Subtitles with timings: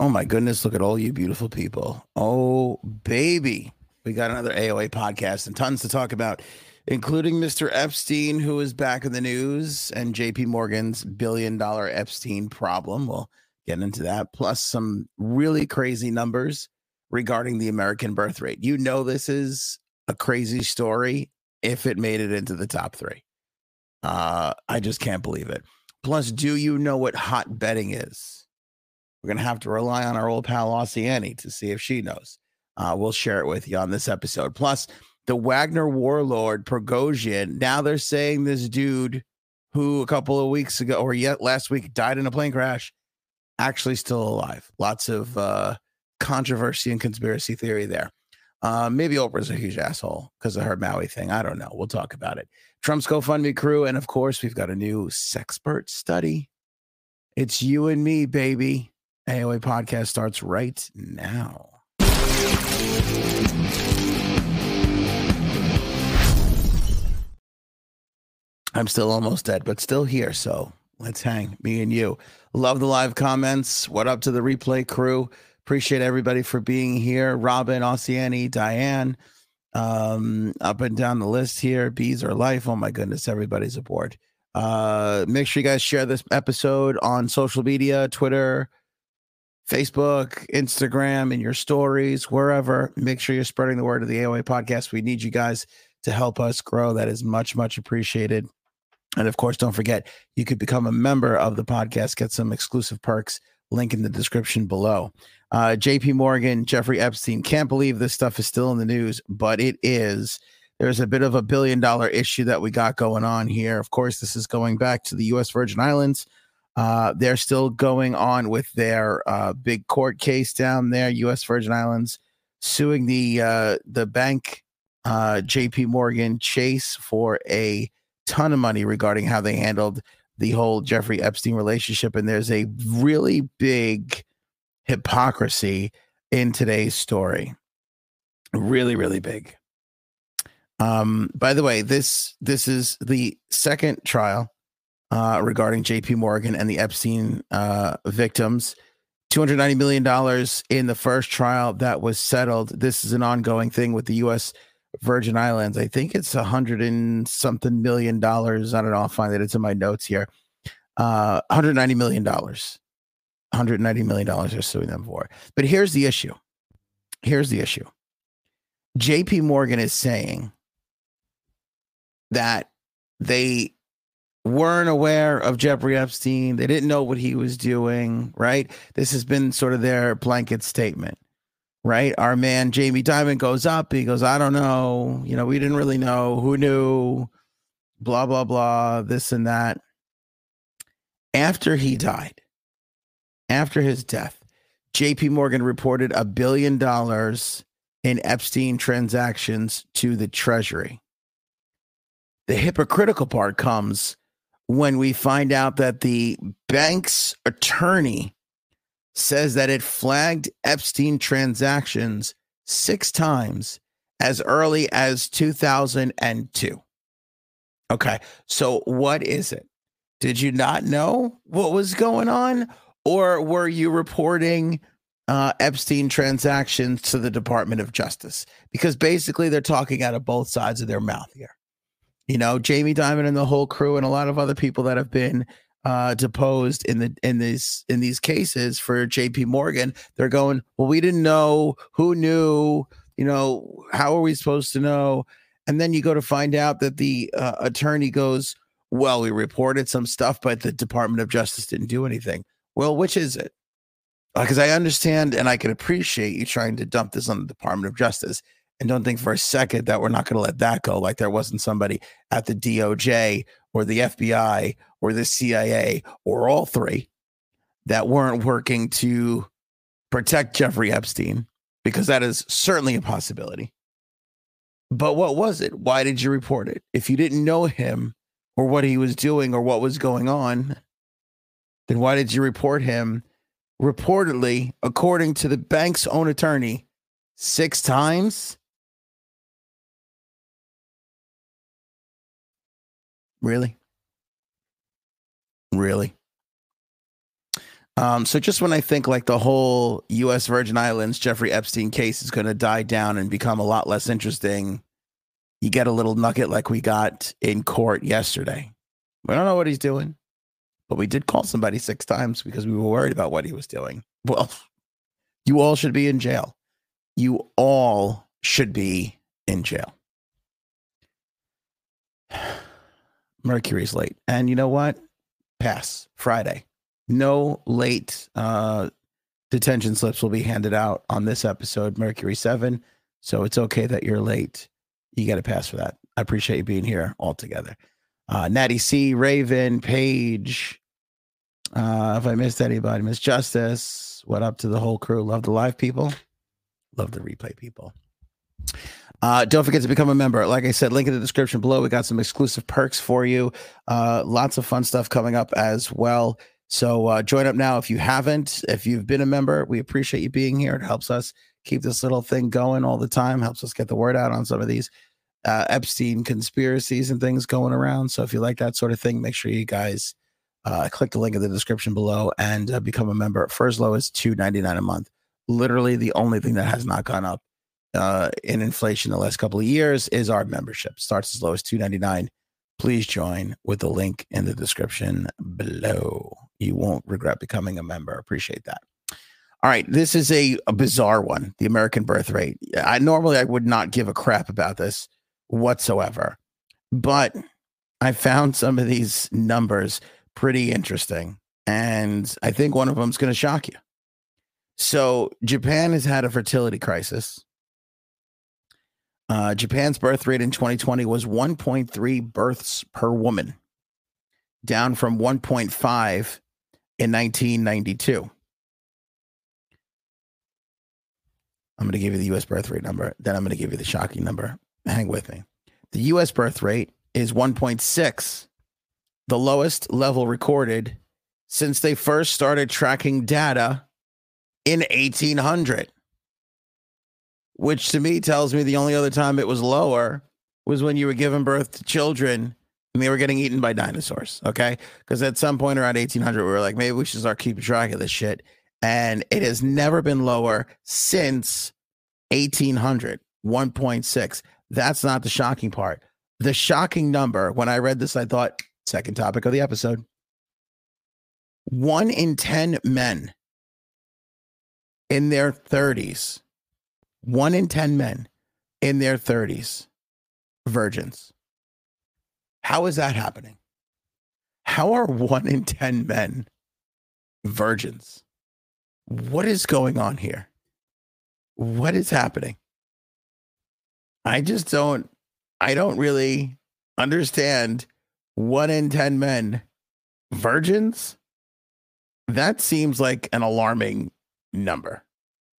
[0.00, 2.06] Oh my goodness, look at all you beautiful people.
[2.14, 3.72] Oh, baby.
[4.04, 6.40] We got another AOA podcast and tons to talk about,
[6.86, 7.68] including Mr.
[7.72, 13.08] Epstein, who is back in the news, and JP Morgan's billion dollar Epstein problem.
[13.08, 13.28] We'll
[13.66, 16.68] get into that, plus some really crazy numbers
[17.10, 18.62] regarding the American birth rate.
[18.62, 21.28] You know, this is a crazy story
[21.60, 23.24] if it made it into the top three.
[24.04, 25.64] Uh, I just can't believe it.
[26.04, 28.46] Plus, do you know what hot bedding is?
[29.28, 32.00] We're going to have to rely on our old pal Ossiani to see if she
[32.00, 32.38] knows.
[32.78, 34.54] Uh, we'll share it with you on this episode.
[34.54, 34.86] Plus,
[35.26, 37.60] the Wagner warlord Prigozhin.
[37.60, 39.22] Now they're saying this dude
[39.74, 42.90] who a couple of weeks ago or yet last week died in a plane crash
[43.58, 44.70] actually still alive.
[44.78, 45.76] Lots of uh,
[46.20, 48.10] controversy and conspiracy theory there.
[48.62, 51.30] Uh, maybe Oprah's a huge asshole because of her Maui thing.
[51.30, 51.68] I don't know.
[51.74, 52.48] We'll talk about it.
[52.82, 53.84] Trump's GoFundMe crew.
[53.84, 56.48] And of course, we've got a new sexpert study.
[57.36, 58.90] It's you and me, baby.
[59.28, 61.68] AOA podcast starts right now.
[68.74, 70.32] I'm still almost dead, but still here.
[70.32, 72.16] So let's hang, me and you.
[72.54, 73.86] Love the live comments.
[73.86, 75.28] What up to the replay crew?
[75.66, 77.36] Appreciate everybody for being here.
[77.36, 79.14] Robin, Ossiani, Diane,
[79.74, 81.90] um, up and down the list here.
[81.90, 82.66] Bees are life.
[82.66, 84.16] Oh my goodness, everybody's aboard.
[84.54, 88.70] Uh, make sure you guys share this episode on social media, Twitter,
[89.68, 92.92] Facebook, Instagram, in your stories, wherever.
[92.96, 94.92] Make sure you're spreading the word of the AOA podcast.
[94.92, 95.66] We need you guys
[96.04, 96.94] to help us grow.
[96.94, 98.46] That is much, much appreciated.
[99.16, 102.52] And of course, don't forget, you could become a member of the podcast, get some
[102.52, 103.40] exclusive perks.
[103.70, 105.12] Link in the description below.
[105.52, 107.42] Uh, JP Morgan, Jeffrey Epstein.
[107.42, 110.40] Can't believe this stuff is still in the news, but it is.
[110.78, 113.78] There's a bit of a billion dollar issue that we got going on here.
[113.78, 115.50] Of course, this is going back to the U.S.
[115.50, 116.26] Virgin Islands
[116.78, 121.42] uh, they're still going on with their uh, big court case down there, U.S.
[121.42, 122.20] Virgin Islands,
[122.60, 124.62] suing the uh, the bank,
[125.04, 125.86] uh, J.P.
[125.86, 127.90] Morgan Chase, for a
[128.26, 130.00] ton of money regarding how they handled
[130.38, 132.14] the whole Jeffrey Epstein relationship.
[132.14, 134.22] And there's a really big
[134.84, 135.90] hypocrisy
[136.30, 137.56] in today's story,
[138.52, 139.52] really, really big.
[140.78, 144.52] Um, by the way, this this is the second trial
[145.10, 148.76] uh, regarding JP Morgan and the Epstein uh, victims.
[149.30, 152.68] $290 million in the first trial that was settled.
[152.80, 154.54] This is an ongoing thing with the U.S.
[155.02, 155.76] Virgin Islands.
[155.76, 158.72] I think it's a hundred and something million dollars.
[158.72, 158.96] I don't know.
[158.96, 159.42] I'll find it.
[159.42, 160.28] It's in my notes here.
[160.96, 162.24] Uh, $190 million.
[162.24, 165.28] $190 million they're suing them for.
[165.54, 166.34] But here's the issue.
[167.22, 167.84] Here's the issue.
[168.98, 170.52] JP Morgan is saying
[172.30, 172.70] that
[173.20, 173.74] they
[174.48, 176.56] weren't aware of Jeffrey Epstein.
[176.56, 178.70] They didn't know what he was doing, right?
[178.94, 181.18] This has been sort of their blanket statement,
[181.84, 182.14] right?
[182.18, 183.92] Our man Jamie Dimon goes up.
[183.92, 185.22] He goes, I don't know.
[185.24, 186.40] You know, we didn't really know.
[186.40, 187.28] Who knew?
[188.00, 189.80] Blah, blah, blah, this and that.
[191.34, 192.40] After he died,
[193.48, 194.38] after his death,
[194.94, 197.64] JP Morgan reported a billion dollars
[198.02, 201.00] in Epstein transactions to the Treasury.
[202.46, 204.16] The hypocritical part comes
[204.68, 208.34] when we find out that the bank's attorney
[209.14, 212.34] says that it flagged Epstein transactions
[212.66, 213.80] six times
[214.20, 216.82] as early as 2002.
[217.90, 219.66] Okay, so what is it?
[220.20, 222.66] Did you not know what was going on?
[223.06, 224.80] Or were you reporting
[225.28, 228.44] uh, Epstein transactions to the Department of Justice?
[228.70, 231.54] Because basically they're talking out of both sides of their mouth here
[232.28, 234.98] you know, Jamie Dimon and the whole crew and a lot of other people that
[234.98, 235.46] have been
[235.84, 240.88] uh, deposed in the in these in these cases for JP Morgan, they're going, well,
[240.88, 242.84] we didn't know, who knew,
[243.16, 245.24] you know, how are we supposed to know?
[245.66, 248.54] And then you go to find out that the uh, attorney goes,
[248.90, 252.44] well, we reported some stuff, but the Department of Justice didn't do anything.
[252.74, 253.52] Well, which is it?
[254.34, 257.46] Because uh, I understand and I can appreciate you trying to dump this on the
[257.46, 258.42] Department of Justice
[258.80, 260.98] and don't think for a second that we're not going to let that go.
[260.98, 266.66] Like there wasn't somebody at the DOJ or the FBI or the CIA or all
[266.66, 267.08] three
[267.86, 269.46] that weren't working to
[270.10, 271.46] protect Jeffrey Epstein,
[271.84, 273.72] because that is certainly a possibility.
[274.90, 275.74] But what was it?
[275.74, 276.82] Why did you report it?
[276.92, 278.14] If you didn't know him
[278.56, 280.76] or what he was doing or what was going on,
[281.88, 283.22] then why did you report him?
[283.80, 286.86] Reportedly, according to the bank's own attorney,
[287.36, 288.57] six times
[293.40, 293.76] Really?
[295.72, 296.14] Really?
[297.96, 300.46] Um, so just when I think like the whole U.S.
[300.46, 304.08] Virgin Islands Jeffrey Epstein case is going to die down and become a lot less
[304.08, 304.82] interesting,
[305.60, 308.70] you get a little nugget like we got in court yesterday.
[309.26, 310.14] We don't know what he's doing,
[310.88, 313.66] but we did call somebody six times because we were worried about what he was
[313.66, 314.04] doing.
[314.26, 314.50] Well,
[315.46, 316.54] you all should be in jail.
[317.16, 319.94] You all should be in jail.
[323.48, 324.16] Mercury's late.
[324.28, 324.98] And you know what?
[325.58, 326.64] Pass Friday
[327.08, 328.90] no late uh,
[329.50, 332.82] detention slips will be handed out on this episode, Mercury 7.
[333.20, 334.68] So it's okay that you're late.
[335.16, 335.96] You got to pass for that.
[336.16, 337.76] I appreciate you being here all together.
[338.28, 340.80] Uh, Natty C, Raven, Paige.
[341.72, 345.22] Uh, if I missed anybody, Miss Justice, what up to the whole crew?
[345.22, 346.12] Love the live people,
[346.96, 347.92] love the replay people.
[349.20, 350.46] Uh, don't forget to become a member.
[350.46, 351.82] Like I said, link in the description below.
[351.82, 353.52] We got some exclusive perks for you.
[353.88, 356.38] Uh, lots of fun stuff coming up as well.
[356.68, 358.62] So uh, join up now if you haven't.
[358.68, 360.74] If you've been a member, we appreciate you being here.
[360.76, 361.32] It helps us
[361.64, 363.40] keep this little thing going all the time.
[363.40, 364.90] Helps us get the word out on some of these
[365.44, 368.10] uh, Epstein conspiracies and things going around.
[368.10, 370.14] So if you like that sort of thing, make sure you guys
[370.64, 373.48] uh, click the link in the description below and uh, become a member.
[373.48, 375.08] For as low as two ninety nine a month.
[375.48, 377.40] Literally, the only thing that has not gone up
[377.94, 380.98] uh, in inflation the last couple of years is our membership.
[381.00, 382.28] Starts as low as two ninety nine
[382.78, 385.26] please join with the link in the description
[385.56, 386.32] below.
[386.58, 388.12] You won't regret becoming a member.
[388.12, 388.78] Appreciate that.
[389.62, 392.58] All right, this is a, a bizarre one, the American birth rate.
[392.80, 395.08] I normally I would not give a crap about this
[395.48, 396.38] whatsoever.
[396.92, 397.34] But
[398.00, 400.00] I found some of these numbers
[400.36, 403.74] pretty interesting and I think one of them is going to shock you.
[404.78, 407.44] So, Japan has had a fertility crisis
[409.28, 413.54] uh, Japan's birth rate in 2020 was 1.3 births per woman,
[414.64, 416.40] down from 1.5
[416.98, 418.30] in 1992.
[421.78, 423.14] I'm going to give you the US birth rate number.
[423.20, 424.58] Then I'm going to give you the shocking number.
[424.84, 425.44] Hang with me.
[425.92, 428.48] The US birth rate is 1.6,
[429.28, 430.96] the lowest level recorded
[431.46, 433.84] since they first started tracking data
[434.64, 435.90] in 1800
[437.58, 440.22] which to me tells me the only other time it was lower
[440.64, 442.54] was when you were giving birth to children
[442.94, 444.40] and they were getting eaten by dinosaurs.
[444.46, 444.78] Okay.
[445.00, 447.92] Because at some point around 1800, we were like, maybe we should start keeping track
[447.92, 448.42] of this shit.
[448.80, 451.72] And it has never been lower since
[452.30, 454.42] 1800, 1.6.
[454.70, 456.02] That's not the shocking part.
[456.40, 460.04] The shocking number, when I read this, I thought, second topic of the episode
[461.70, 463.32] one in 10 men
[465.10, 466.40] in their 30s
[467.22, 468.28] one in 10 men
[468.80, 469.86] in their 30s
[470.66, 471.32] virgins.
[472.62, 473.58] How is that happening?
[474.64, 476.46] How are one in 10 men
[477.44, 478.22] virgins?
[479.06, 480.48] What is going on here?
[481.54, 482.56] What is happening?
[484.24, 485.08] I just don't,
[485.60, 486.58] I don't really
[486.98, 487.86] understand
[488.34, 489.62] one in 10 men
[490.32, 491.16] virgins.
[492.26, 494.12] That seems like an alarming
[494.52, 495.02] number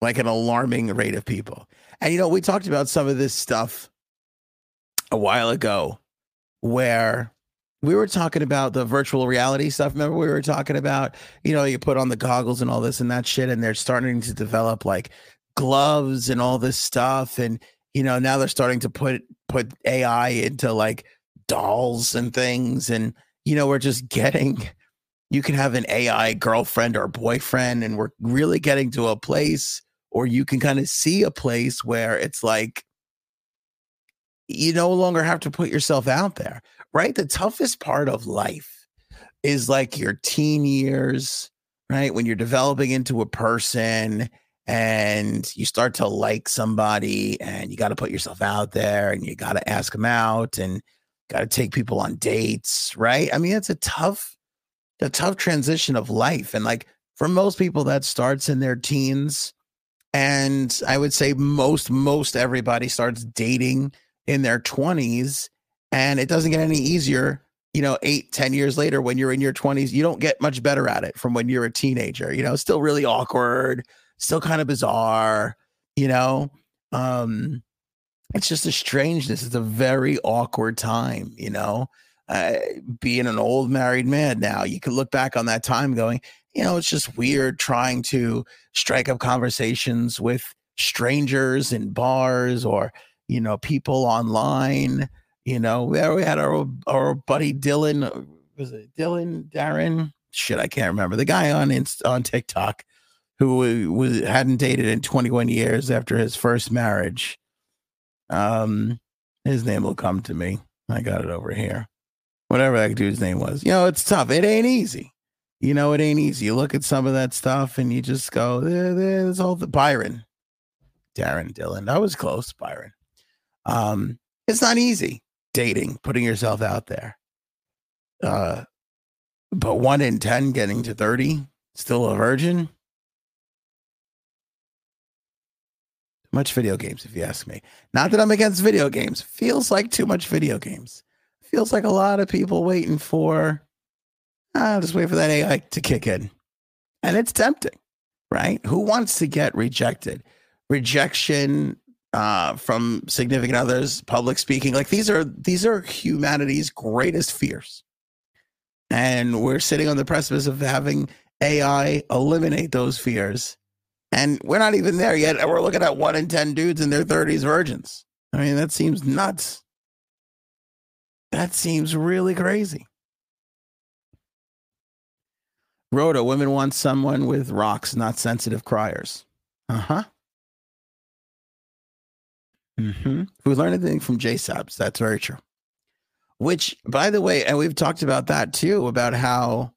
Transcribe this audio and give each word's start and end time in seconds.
like 0.00 0.18
an 0.18 0.26
alarming 0.26 0.88
rate 0.88 1.14
of 1.14 1.24
people. 1.24 1.68
And 2.00 2.12
you 2.12 2.18
know, 2.18 2.28
we 2.28 2.40
talked 2.40 2.66
about 2.66 2.88
some 2.88 3.08
of 3.08 3.18
this 3.18 3.34
stuff 3.34 3.90
a 5.10 5.16
while 5.16 5.50
ago 5.50 5.98
where 6.60 7.32
we 7.82 7.94
were 7.94 8.06
talking 8.06 8.42
about 8.42 8.72
the 8.72 8.84
virtual 8.84 9.26
reality 9.26 9.70
stuff. 9.70 9.92
Remember, 9.92 10.16
we 10.16 10.28
were 10.28 10.42
talking 10.42 10.76
about, 10.76 11.14
you 11.44 11.52
know, 11.52 11.64
you 11.64 11.78
put 11.78 11.96
on 11.96 12.08
the 12.08 12.16
goggles 12.16 12.60
and 12.60 12.70
all 12.70 12.80
this 12.80 13.00
and 13.00 13.10
that 13.10 13.26
shit, 13.26 13.48
and 13.48 13.62
they're 13.62 13.74
starting 13.74 14.20
to 14.22 14.34
develop 14.34 14.84
like 14.84 15.10
gloves 15.54 16.28
and 16.28 16.40
all 16.40 16.58
this 16.58 16.76
stuff. 16.76 17.38
And, 17.38 17.62
you 17.94 18.02
know, 18.02 18.18
now 18.18 18.38
they're 18.38 18.48
starting 18.48 18.80
to 18.80 18.90
put 18.90 19.22
put 19.48 19.72
AI 19.86 20.28
into 20.28 20.72
like 20.72 21.06
dolls 21.48 22.14
and 22.14 22.32
things. 22.32 22.90
And, 22.90 23.14
you 23.44 23.56
know, 23.56 23.66
we're 23.66 23.78
just 23.78 24.08
getting 24.08 24.68
you 25.30 25.42
can 25.42 25.54
have 25.54 25.74
an 25.74 25.86
AI 25.88 26.34
girlfriend 26.34 26.96
or 26.96 27.06
boyfriend, 27.08 27.84
and 27.84 27.96
we're 27.96 28.10
really 28.20 28.58
getting 28.58 28.90
to 28.92 29.08
a 29.08 29.16
place 29.16 29.80
or 30.10 30.26
you 30.26 30.44
can 30.44 30.60
kind 30.60 30.78
of 30.78 30.88
see 30.88 31.22
a 31.22 31.30
place 31.30 31.84
where 31.84 32.18
it's 32.18 32.42
like 32.42 32.84
you 34.48 34.72
no 34.72 34.92
longer 34.92 35.22
have 35.22 35.40
to 35.40 35.50
put 35.50 35.70
yourself 35.70 36.08
out 36.08 36.36
there, 36.36 36.60
right? 36.92 37.14
The 37.14 37.26
toughest 37.26 37.80
part 37.80 38.08
of 38.08 38.26
life 38.26 38.86
is 39.42 39.68
like 39.68 39.98
your 39.98 40.18
teen 40.22 40.64
years, 40.64 41.50
right? 41.88 42.12
When 42.12 42.26
you're 42.26 42.34
developing 42.34 42.90
into 42.90 43.20
a 43.20 43.26
person 43.26 44.28
and 44.66 45.50
you 45.56 45.64
start 45.64 45.94
to 45.94 46.06
like 46.06 46.48
somebody 46.48 47.40
and 47.40 47.70
you 47.70 47.76
got 47.76 47.88
to 47.88 47.96
put 47.96 48.10
yourself 48.10 48.42
out 48.42 48.72
there 48.72 49.10
and 49.12 49.24
you 49.24 49.34
got 49.36 49.54
to 49.54 49.68
ask 49.68 49.92
them 49.92 50.04
out 50.04 50.58
and 50.58 50.82
got 51.28 51.40
to 51.40 51.46
take 51.46 51.72
people 51.72 52.00
on 52.00 52.16
dates, 52.16 52.94
right? 52.96 53.30
I 53.32 53.38
mean, 53.38 53.52
it's 53.52 53.70
a 53.70 53.76
tough, 53.76 54.36
a 55.00 55.08
tough 55.08 55.36
transition 55.36 55.96
of 55.96 56.10
life. 56.10 56.54
And 56.54 56.64
like 56.64 56.86
for 57.14 57.28
most 57.28 57.58
people, 57.58 57.84
that 57.84 58.04
starts 58.04 58.48
in 58.48 58.60
their 58.60 58.76
teens 58.76 59.52
and 60.12 60.80
I 60.86 60.98
would 60.98 61.12
say 61.12 61.32
most 61.34 61.90
most 61.90 62.36
everybody 62.36 62.88
starts 62.88 63.24
dating 63.24 63.92
in 64.26 64.42
their 64.42 64.58
20s 64.58 65.48
and 65.92 66.20
it 66.20 66.28
doesn't 66.28 66.50
get 66.50 66.60
any 66.60 66.78
easier 66.78 67.42
you 67.74 67.82
know 67.82 67.98
eight 68.02 68.32
ten 68.32 68.52
years 68.52 68.76
later 68.76 69.00
when 69.00 69.18
you're 69.18 69.32
in 69.32 69.40
your 69.40 69.52
20s 69.52 69.92
you 69.92 70.02
don't 70.02 70.20
get 70.20 70.40
much 70.40 70.62
better 70.62 70.88
at 70.88 71.04
it 71.04 71.18
from 71.18 71.34
when 71.34 71.48
you're 71.48 71.64
a 71.64 71.72
teenager 71.72 72.32
you 72.32 72.42
know? 72.42 72.56
Still 72.56 72.80
really 72.80 73.04
awkward 73.04 73.86
still 74.18 74.40
kind 74.40 74.60
of 74.60 74.66
bizarre 74.66 75.56
you 75.96 76.08
know? 76.08 76.50
Um 76.92 77.62
it's 78.32 78.48
just 78.48 78.64
a 78.64 78.70
strangeness. 78.70 79.42
It's 79.42 79.56
a 79.56 79.60
very 79.60 80.18
awkward 80.20 80.76
time 80.76 81.32
you 81.36 81.50
know 81.50 81.88
uh, 82.30 82.54
being 83.00 83.26
an 83.26 83.38
old 83.38 83.70
married 83.70 84.06
man 84.06 84.40
now 84.40 84.64
you 84.64 84.80
can 84.80 84.94
look 84.94 85.10
back 85.10 85.36
on 85.36 85.46
that 85.46 85.62
time 85.62 85.94
going 85.94 86.20
you 86.54 86.64
know, 86.64 86.76
it's 86.76 86.88
just 86.88 87.16
weird 87.16 87.58
trying 87.58 88.02
to 88.02 88.44
strike 88.72 89.08
up 89.08 89.18
conversations 89.18 90.20
with 90.20 90.54
strangers 90.76 91.72
in 91.72 91.92
bars 91.92 92.64
or, 92.64 92.92
you 93.28 93.40
know, 93.40 93.56
people 93.58 94.04
online. 94.04 95.08
You 95.44 95.60
know, 95.60 95.84
we 95.84 95.98
had 95.98 96.38
our 96.38 96.66
our 96.86 97.14
buddy 97.14 97.54
Dylan, 97.54 98.04
uh, 98.04 98.22
was 98.56 98.72
it 98.72 98.94
Dylan 98.96 99.50
Darren? 99.50 100.12
shit, 100.32 100.60
I 100.60 100.68
can't 100.68 100.88
remember 100.88 101.16
the 101.16 101.24
guy 101.24 101.50
on 101.50 101.70
Inst- 101.72 102.04
on 102.04 102.22
TikTok 102.22 102.84
who 103.38 103.92
was 103.92 104.20
hadn't 104.20 104.58
dated 104.58 104.86
in 104.86 105.00
21 105.00 105.48
years 105.48 105.90
after 105.90 106.18
his 106.18 106.36
first 106.36 106.70
marriage. 106.70 107.38
Um, 108.28 109.00
his 109.44 109.64
name 109.64 109.82
will 109.82 109.94
come 109.94 110.20
to 110.22 110.34
me. 110.34 110.58
I 110.88 111.00
got 111.00 111.24
it 111.24 111.30
over 111.30 111.52
here. 111.52 111.88
Whatever 112.50 112.78
that 112.78 112.96
dude's 112.96 113.20
name 113.20 113.38
was. 113.38 113.62
You 113.62 113.70
know, 113.70 113.86
it's 113.86 114.02
tough. 114.02 114.28
It 114.28 114.44
ain't 114.44 114.66
easy. 114.66 115.14
You 115.60 115.72
know, 115.72 115.92
it 115.92 116.00
ain't 116.00 116.18
easy. 116.18 116.46
You 116.46 116.56
look 116.56 116.74
at 116.74 116.82
some 116.82 117.06
of 117.06 117.12
that 117.12 117.32
stuff 117.32 117.78
and 117.78 117.92
you 117.92 118.02
just 118.02 118.32
go, 118.32 118.58
there, 118.58 118.92
there's 118.92 119.38
all 119.38 119.54
the 119.54 119.68
Byron, 119.68 120.24
Darren 121.16 121.54
Dillon. 121.54 121.84
That 121.84 122.00
was 122.00 122.16
close, 122.16 122.52
Byron. 122.52 122.92
Um, 123.66 124.18
it's 124.48 124.60
not 124.60 124.78
easy 124.78 125.22
dating, 125.54 125.98
putting 126.02 126.24
yourself 126.24 126.60
out 126.60 126.86
there. 126.86 127.16
Uh, 128.20 128.64
but 129.52 129.76
one 129.76 130.00
in 130.00 130.18
10 130.18 130.50
getting 130.50 130.82
to 130.82 130.92
30, 130.92 131.46
still 131.76 132.06
a 132.06 132.16
virgin. 132.16 132.66
Too 132.66 132.72
much 136.32 136.52
video 136.52 136.76
games, 136.76 137.04
if 137.04 137.14
you 137.14 137.22
ask 137.22 137.46
me. 137.46 137.62
Not 137.94 138.10
that 138.10 138.18
I'm 138.18 138.32
against 138.32 138.60
video 138.60 138.88
games. 138.88 139.22
Feels 139.22 139.70
like 139.70 139.92
too 139.92 140.04
much 140.04 140.26
video 140.26 140.58
games. 140.58 141.04
Feels 141.50 141.72
like 141.72 141.84
a 141.84 141.90
lot 141.90 142.20
of 142.20 142.28
people 142.28 142.64
waiting 142.64 142.98
for, 142.98 143.62
ah, 144.54 144.78
just 144.80 144.94
wait 144.94 145.08
for 145.08 145.16
that 145.16 145.30
AI 145.30 145.58
to 145.58 145.80
kick 145.80 146.06
in. 146.06 146.30
And 147.02 147.16
it's 147.16 147.32
tempting, 147.32 147.78
right? 148.30 148.64
Who 148.66 148.80
wants 148.80 149.18
to 149.18 149.26
get 149.26 149.54
rejected? 149.54 150.22
Rejection 150.68 151.76
uh, 152.12 152.56
from 152.56 153.02
significant 153.08 153.56
others, 153.56 154.02
public 154.02 154.38
speaking. 154.38 154.74
Like 154.74 154.88
these 154.88 155.10
are 155.10 155.24
these 155.24 155.66
are 155.66 155.80
humanity's 155.80 156.70
greatest 156.70 157.32
fears. 157.32 157.82
And 158.90 159.42
we're 159.42 159.60
sitting 159.60 159.88
on 159.88 159.96
the 159.96 160.04
precipice 160.04 160.46
of 160.46 160.60
having 160.60 161.08
AI 161.40 162.02
eliminate 162.10 162.72
those 162.72 162.98
fears 162.98 163.56
and 164.12 164.40
we're 164.44 164.58
not 164.58 164.74
even 164.74 164.96
there 164.96 165.14
yet. 165.14 165.36
We're 165.48 165.62
looking 165.62 165.82
at 165.82 165.96
one 165.96 166.16
in 166.16 166.26
10 166.26 166.54
dudes 166.54 166.80
in 166.80 166.90
their 166.90 167.04
30s 167.04 167.42
virgins. 167.42 168.04
I 168.32 168.38
mean, 168.38 168.56
that 168.56 168.72
seems 168.72 169.04
nuts. 169.04 169.62
That 171.32 171.54
seems 171.54 171.94
really 171.94 172.34
crazy. 172.34 172.86
Rhoda, 175.92 176.22
women 176.22 176.50
want 176.50 176.74
someone 176.74 177.26
with 177.26 177.50
rocks, 177.50 177.96
not 177.96 178.18
sensitive 178.18 178.64
criers. 178.64 179.26
Uh 179.68 179.78
huh. 179.78 180.02
Mm-hmm. 182.78 183.24
We 183.44 183.54
learned 183.54 183.74
anything 183.74 184.00
from 184.00 184.18
JSABs. 184.18 184.76
That's 184.76 184.98
very 184.98 185.18
true. 185.18 185.38
Which, 186.38 186.76
by 186.86 187.10
the 187.10 187.20
way, 187.20 187.44
and 187.44 187.58
we've 187.58 187.74
talked 187.74 188.02
about 188.02 188.28
that 188.28 188.52
too, 188.52 188.86
about 188.86 189.14
how 189.14 189.74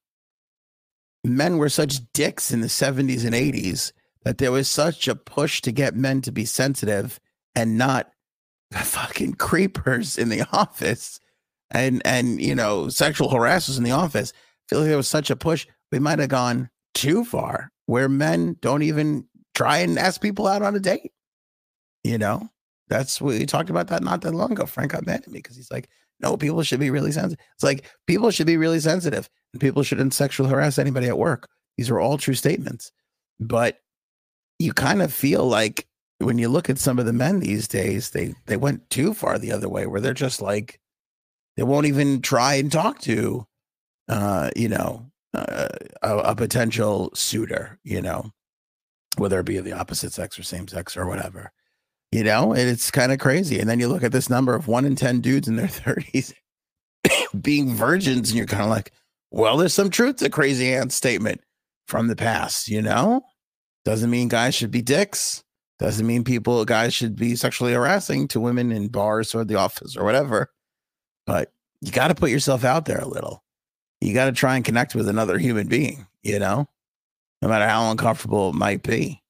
men 1.23 1.57
were 1.57 1.69
such 1.69 1.99
dicks 2.13 2.51
in 2.51 2.61
the 2.61 2.67
70s 2.67 3.25
and 3.25 3.35
80s 3.35 3.91
that 4.23 4.37
there 4.37 4.51
was 4.51 4.69
such 4.69 5.07
a 5.07 5.15
push 5.15 5.61
to 5.61 5.71
get 5.71 5.95
men 5.95 6.21
to 6.21 6.31
be 6.31 6.45
sensitive 6.45 7.19
and 7.55 7.77
not 7.77 8.11
fucking 8.71 9.33
creepers 9.33 10.17
in 10.17 10.29
the 10.29 10.43
office 10.53 11.19
and 11.73 12.01
and 12.05 12.41
you 12.41 12.55
know 12.55 12.89
sexual 12.89 13.29
harassers 13.29 13.77
in 13.77 13.83
the 13.83 13.91
office 13.91 14.31
I 14.35 14.69
feel 14.69 14.79
like 14.79 14.87
there 14.87 14.97
was 14.97 15.07
such 15.07 15.29
a 15.29 15.35
push. 15.35 15.67
We 15.91 15.99
might 15.99 16.19
have 16.19 16.29
gone 16.29 16.69
too 16.93 17.25
far 17.25 17.71
where 17.85 18.07
men 18.07 18.55
don't 18.61 18.83
even 18.83 19.27
try 19.53 19.79
and 19.79 19.99
ask 19.99 20.21
people 20.21 20.47
out 20.47 20.61
on 20.61 20.75
a 20.75 20.79
date 20.79 21.11
you 22.03 22.17
know? 22.17 22.49
That's 22.89 23.21
we 23.21 23.45
talked 23.45 23.69
about 23.69 23.87
that 23.87 24.03
not 24.03 24.21
that 24.21 24.35
long 24.35 24.51
ago. 24.51 24.65
Frank 24.65 24.91
got 24.91 25.05
mad 25.05 25.21
at 25.21 25.27
me 25.27 25.39
because 25.39 25.55
he's 25.55 25.71
like 25.71 25.89
no 26.19 26.37
people 26.37 26.61
should 26.63 26.79
be 26.79 26.89
really 26.89 27.11
sensitive 27.11 27.43
it's 27.55 27.63
like 27.63 27.85
people 28.07 28.29
should 28.29 28.45
be 28.45 28.55
really 28.55 28.79
sensitive 28.79 29.27
and 29.51 29.59
people 29.59 29.83
shouldn't 29.83 30.13
sexually 30.13 30.49
harass 30.49 30.77
anybody 30.77 31.07
at 31.07 31.17
work. 31.17 31.49
These 31.77 31.89
are 31.89 31.99
all 31.99 32.17
true 32.17 32.35
statements. 32.35 32.91
But 33.39 33.79
you 34.59 34.73
kind 34.73 35.01
of 35.01 35.13
feel 35.13 35.45
like 35.45 35.87
when 36.19 36.37
you 36.37 36.49
look 36.49 36.69
at 36.69 36.77
some 36.77 36.99
of 36.99 37.05
the 37.05 37.13
men 37.13 37.39
these 37.39 37.67
days, 37.67 38.11
they 38.11 38.35
they 38.45 38.57
went 38.57 38.89
too 38.89 39.13
far 39.13 39.39
the 39.39 39.51
other 39.51 39.69
way, 39.69 39.87
where 39.87 40.01
they're 40.01 40.13
just 40.13 40.41
like 40.41 40.79
they 41.57 41.63
won't 41.63 41.85
even 41.85 42.21
try 42.21 42.55
and 42.55 42.71
talk 42.71 42.99
to, 43.01 43.45
uh, 44.09 44.49
you 44.55 44.69
know, 44.69 45.05
uh, 45.33 45.67
a, 46.01 46.17
a, 46.17 46.35
potential 46.35 47.11
suitor, 47.15 47.79
you 47.83 48.01
know, 48.01 48.31
whether 49.17 49.39
it 49.39 49.45
be 49.45 49.57
of 49.57 49.65
the 49.65 49.73
opposite 49.73 50.13
sex 50.13 50.37
or 50.37 50.43
same 50.43 50.67
sex 50.67 50.95
or 50.95 51.07
whatever, 51.07 51.51
you 52.11 52.23
know, 52.23 52.53
and 52.53 52.69
it's 52.69 52.91
kind 52.91 53.11
of 53.11 53.19
crazy. 53.19 53.59
And 53.59 53.67
then 53.69 53.79
you 53.79 53.87
look 53.87 54.03
at 54.03 54.11
this 54.11 54.29
number 54.29 54.53
of 54.53 54.67
one 54.67 54.85
in 54.85 54.95
ten 54.95 55.21
dudes 55.21 55.47
in 55.47 55.55
their 55.55 55.67
thirties 55.67 56.33
being 57.39 57.73
virgins, 57.73 58.29
and 58.29 58.37
you're 58.37 58.45
kind 58.45 58.63
of 58.63 58.69
like, 58.69 58.91
well, 59.31 59.57
there's 59.57 59.73
some 59.73 59.89
truth 59.89 60.17
to 60.17 60.29
crazy 60.29 60.73
aunt 60.73 60.93
statement 60.93 61.41
from 61.87 62.07
the 62.07 62.15
past, 62.15 62.67
you 62.69 62.81
know. 62.81 63.21
Doesn't 63.85 64.11
mean 64.11 64.27
guys 64.27 64.55
should 64.55 64.71
be 64.71 64.81
dicks. 64.81 65.43
Doesn't 65.79 66.05
mean 66.05 66.23
people 66.23 66.63
guys 66.65 66.93
should 66.93 67.15
be 67.15 67.35
sexually 67.35 67.73
harassing 67.73 68.27
to 68.29 68.39
women 68.39 68.71
in 68.71 68.87
bars 68.87 69.33
or 69.35 69.43
the 69.43 69.55
office 69.55 69.97
or 69.97 70.05
whatever. 70.05 70.49
But 71.25 71.51
you 71.81 71.91
got 71.91 72.09
to 72.09 72.15
put 72.15 72.29
yourself 72.29 72.63
out 72.63 72.85
there 72.85 72.99
a 72.99 73.07
little. 73.07 73.43
You 74.01 74.13
got 74.13 74.25
to 74.25 74.31
try 74.31 74.55
and 74.55 74.65
connect 74.65 74.95
with 74.95 75.07
another 75.07 75.37
human 75.37 75.67
being, 75.67 76.05
you 76.23 76.39
know, 76.39 76.67
no 77.41 77.47
matter 77.47 77.67
how 77.67 77.89
uncomfortable 77.89 78.49
it 78.49 78.55
might 78.55 78.83
be. 78.83 79.21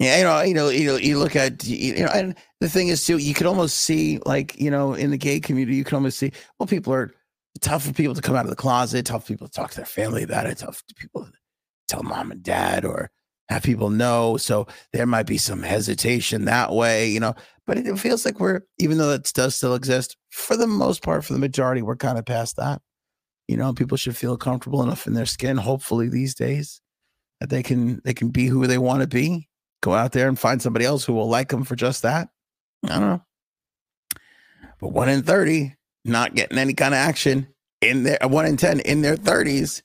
Yeah, 0.00 0.18
you 0.18 0.24
know, 0.24 0.40
you 0.42 0.54
know, 0.54 0.68
you 0.70 0.86
know, 0.86 0.96
you 0.96 1.18
look 1.18 1.36
at 1.36 1.64
you 1.64 2.04
know, 2.04 2.10
and 2.12 2.34
the 2.60 2.68
thing 2.68 2.88
is 2.88 3.06
too, 3.06 3.18
you 3.18 3.32
could 3.32 3.46
almost 3.46 3.76
see 3.76 4.18
like, 4.26 4.58
you 4.60 4.70
know, 4.70 4.92
in 4.94 5.10
the 5.10 5.16
gay 5.16 5.38
community, 5.38 5.76
you 5.76 5.84
can 5.84 5.94
almost 5.94 6.18
see, 6.18 6.32
well, 6.58 6.66
people 6.66 6.92
are 6.92 7.14
tough 7.60 7.84
for 7.84 7.92
people 7.92 8.14
to 8.14 8.20
come 8.20 8.34
out 8.34 8.44
of 8.44 8.50
the 8.50 8.56
closet, 8.56 9.06
tough 9.06 9.28
people 9.28 9.46
to 9.46 9.52
talk 9.52 9.70
to 9.70 9.76
their 9.76 9.86
family 9.86 10.24
about 10.24 10.46
it, 10.46 10.58
tough 10.58 10.82
people 10.96 11.24
to 11.24 11.32
tell 11.86 12.02
mom 12.02 12.32
and 12.32 12.42
dad 12.42 12.84
or 12.84 13.10
have 13.48 13.62
people 13.62 13.90
know. 13.90 14.36
So 14.36 14.66
there 14.92 15.06
might 15.06 15.26
be 15.26 15.38
some 15.38 15.62
hesitation 15.62 16.46
that 16.46 16.72
way, 16.72 17.08
you 17.08 17.20
know. 17.20 17.34
But 17.66 17.78
it 17.78 17.98
feels 17.98 18.24
like 18.24 18.40
we're, 18.40 18.60
even 18.78 18.98
though 18.98 19.08
that 19.08 19.32
does 19.32 19.54
still 19.54 19.74
exist, 19.74 20.16
for 20.30 20.56
the 20.56 20.66
most 20.66 21.02
part, 21.02 21.24
for 21.24 21.32
the 21.32 21.38
majority, 21.38 21.80
we're 21.80 21.96
kind 21.96 22.18
of 22.18 22.26
past 22.26 22.56
that. 22.56 22.82
You 23.48 23.56
know, 23.56 23.72
people 23.72 23.96
should 23.96 24.16
feel 24.16 24.36
comfortable 24.36 24.82
enough 24.82 25.06
in 25.06 25.14
their 25.14 25.26
skin, 25.26 25.56
hopefully 25.56 26.08
these 26.08 26.34
days, 26.34 26.80
that 27.40 27.50
they 27.50 27.62
can 27.62 28.00
they 28.04 28.14
can 28.14 28.28
be 28.30 28.46
who 28.46 28.66
they 28.66 28.78
want 28.78 29.02
to 29.02 29.06
be. 29.06 29.48
Go 29.82 29.94
out 29.94 30.12
there 30.12 30.28
and 30.28 30.38
find 30.38 30.60
somebody 30.60 30.84
else 30.84 31.04
who 31.04 31.12
will 31.12 31.28
like 31.28 31.48
them 31.48 31.64
for 31.64 31.76
just 31.76 32.02
that. 32.02 32.28
I 32.84 32.88
don't 32.88 33.00
know. 33.00 33.22
But 34.80 34.92
one 34.92 35.08
in 35.08 35.22
30 35.22 35.74
not 36.04 36.34
getting 36.34 36.58
any 36.58 36.74
kind 36.74 36.94
of 36.94 36.98
action 36.98 37.48
in 37.80 38.02
their 38.02 38.22
uh, 38.22 38.28
one 38.28 38.46
in 38.46 38.56
10 38.56 38.80
in 38.80 39.02
their 39.02 39.16
30s 39.16 39.82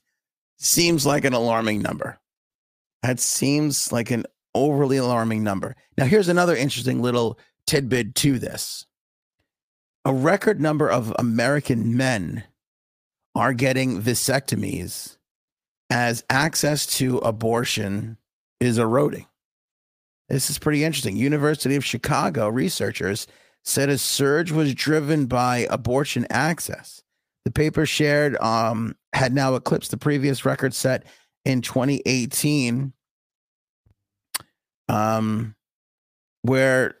seems 0.58 1.06
like 1.06 1.24
an 1.24 1.32
alarming 1.32 1.82
number. 1.82 2.18
That 3.02 3.20
seems 3.20 3.92
like 3.92 4.10
an 4.10 4.24
overly 4.54 4.98
alarming 4.98 5.42
number. 5.42 5.76
Now, 5.96 6.04
here's 6.04 6.28
another 6.28 6.54
interesting 6.54 7.00
little 7.00 7.38
tidbit 7.66 8.14
to 8.16 8.38
this 8.38 8.86
a 10.04 10.14
record 10.14 10.60
number 10.60 10.90
of 10.90 11.14
American 11.18 11.96
men 11.96 12.44
are 13.34 13.52
getting 13.52 14.02
vasectomies 14.02 15.18
as 15.90 16.24
access 16.30 16.86
to 16.86 17.18
abortion 17.18 18.16
is 18.60 18.78
eroding. 18.78 19.26
This 20.28 20.48
is 20.48 20.58
pretty 20.58 20.84
interesting. 20.84 21.16
University 21.16 21.76
of 21.76 21.84
Chicago 21.84 22.48
researchers 22.48 23.26
said 23.64 23.88
a 23.88 23.98
surge 23.98 24.52
was 24.52 24.74
driven 24.74 25.26
by 25.26 25.66
abortion 25.70 26.26
access. 26.30 27.02
The 27.44 27.50
paper 27.50 27.84
shared 27.84 28.36
um, 28.38 28.96
had 29.12 29.34
now 29.34 29.54
eclipsed 29.54 29.90
the 29.90 29.96
previous 29.96 30.44
record 30.44 30.72
set 30.72 31.04
in 31.44 31.62
2018, 31.62 32.92
um, 34.88 35.54
where 36.42 36.94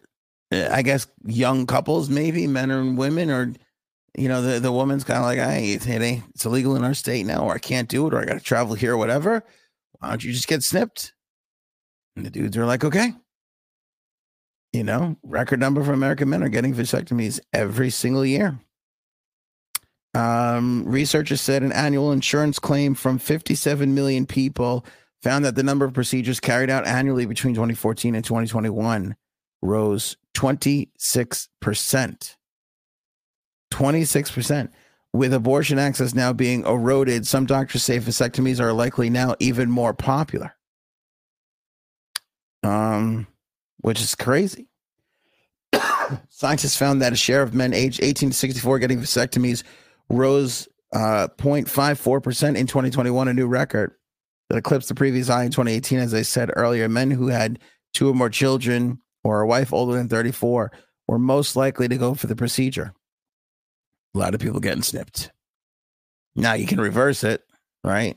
I 0.52 0.82
guess 0.82 1.06
young 1.24 1.66
couples, 1.66 2.10
maybe 2.10 2.46
men 2.46 2.70
and 2.70 2.98
women, 2.98 3.30
or 3.30 3.52
you 4.16 4.28
know, 4.28 4.42
the, 4.42 4.58
the 4.58 4.72
woman's 4.72 5.04
kind 5.04 5.18
of 5.18 5.24
like, 5.24 5.38
hey, 5.38 5.72
it 5.72 5.88
ain't, 5.88 6.24
it's 6.30 6.44
illegal 6.44 6.74
in 6.76 6.84
our 6.84 6.94
state 6.94 7.26
now, 7.26 7.44
or 7.44 7.54
I 7.54 7.58
can't 7.58 7.88
do 7.88 8.06
it, 8.06 8.14
or 8.14 8.18
I 8.18 8.24
got 8.24 8.34
to 8.34 8.40
travel 8.40 8.74
here, 8.74 8.96
whatever. 8.96 9.44
Why 9.98 10.08
don't 10.08 10.24
you 10.24 10.32
just 10.32 10.48
get 10.48 10.62
snipped? 10.62 11.12
And 12.16 12.26
the 12.26 12.30
dudes 12.30 12.56
are 12.56 12.66
like, 12.66 12.84
okay. 12.84 13.12
You 14.72 14.84
know, 14.84 15.16
record 15.22 15.60
number 15.60 15.82
for 15.84 15.92
American 15.92 16.28
men 16.28 16.42
are 16.42 16.48
getting 16.48 16.74
vasectomies 16.74 17.40
every 17.52 17.90
single 17.90 18.24
year. 18.24 18.58
Um, 20.14 20.84
researchers 20.86 21.40
said 21.40 21.62
an 21.62 21.72
annual 21.72 22.10
insurance 22.10 22.58
claim 22.58 22.94
from 22.94 23.18
57 23.18 23.94
million 23.94 24.26
people 24.26 24.84
found 25.22 25.44
that 25.44 25.54
the 25.54 25.62
number 25.62 25.84
of 25.84 25.94
procedures 25.94 26.40
carried 26.40 26.70
out 26.70 26.86
annually 26.86 27.26
between 27.26 27.54
2014 27.54 28.16
and 28.16 28.24
2021 28.24 29.14
rose 29.62 30.16
26%. 30.34 32.36
26%. 33.72 34.68
With 35.12 35.34
abortion 35.34 35.78
access 35.78 36.14
now 36.14 36.32
being 36.32 36.64
eroded, 36.64 37.26
some 37.26 37.44
doctors 37.44 37.82
say 37.82 37.98
vasectomies 37.98 38.60
are 38.60 38.72
likely 38.72 39.10
now 39.10 39.34
even 39.40 39.70
more 39.70 39.92
popular. 39.92 40.54
Um, 42.62 43.26
which 43.78 44.00
is 44.00 44.14
crazy. 44.14 44.68
Scientists 46.28 46.76
found 46.76 47.02
that 47.02 47.12
a 47.12 47.16
share 47.16 47.42
of 47.42 47.54
men 47.54 47.72
aged 47.72 48.02
18 48.02 48.30
to 48.30 48.36
64 48.36 48.78
getting 48.78 49.00
vasectomies 49.00 49.64
rose 50.08 50.68
uh, 50.92 51.28
0.54% 51.38 52.56
in 52.56 52.66
2021, 52.66 53.28
a 53.28 53.34
new 53.34 53.46
record 53.46 53.92
that 54.48 54.58
eclipsed 54.58 54.88
the 54.88 54.94
previous 54.94 55.28
high 55.28 55.44
in 55.44 55.50
2018. 55.50 55.98
As 55.98 56.14
I 56.14 56.22
said 56.22 56.50
earlier, 56.54 56.88
men 56.88 57.10
who 57.10 57.28
had 57.28 57.58
two 57.94 58.10
or 58.10 58.14
more 58.14 58.30
children 58.30 59.00
or 59.24 59.40
a 59.40 59.46
wife 59.46 59.72
older 59.72 59.96
than 59.96 60.08
34 60.08 60.70
were 61.06 61.18
most 61.18 61.56
likely 61.56 61.88
to 61.88 61.96
go 61.96 62.14
for 62.14 62.26
the 62.26 62.36
procedure. 62.36 62.92
A 64.14 64.18
lot 64.18 64.34
of 64.34 64.40
people 64.40 64.60
getting 64.60 64.82
snipped. 64.82 65.30
Now 66.36 66.54
you 66.54 66.66
can 66.66 66.80
reverse 66.80 67.24
it, 67.24 67.42
right? 67.84 68.16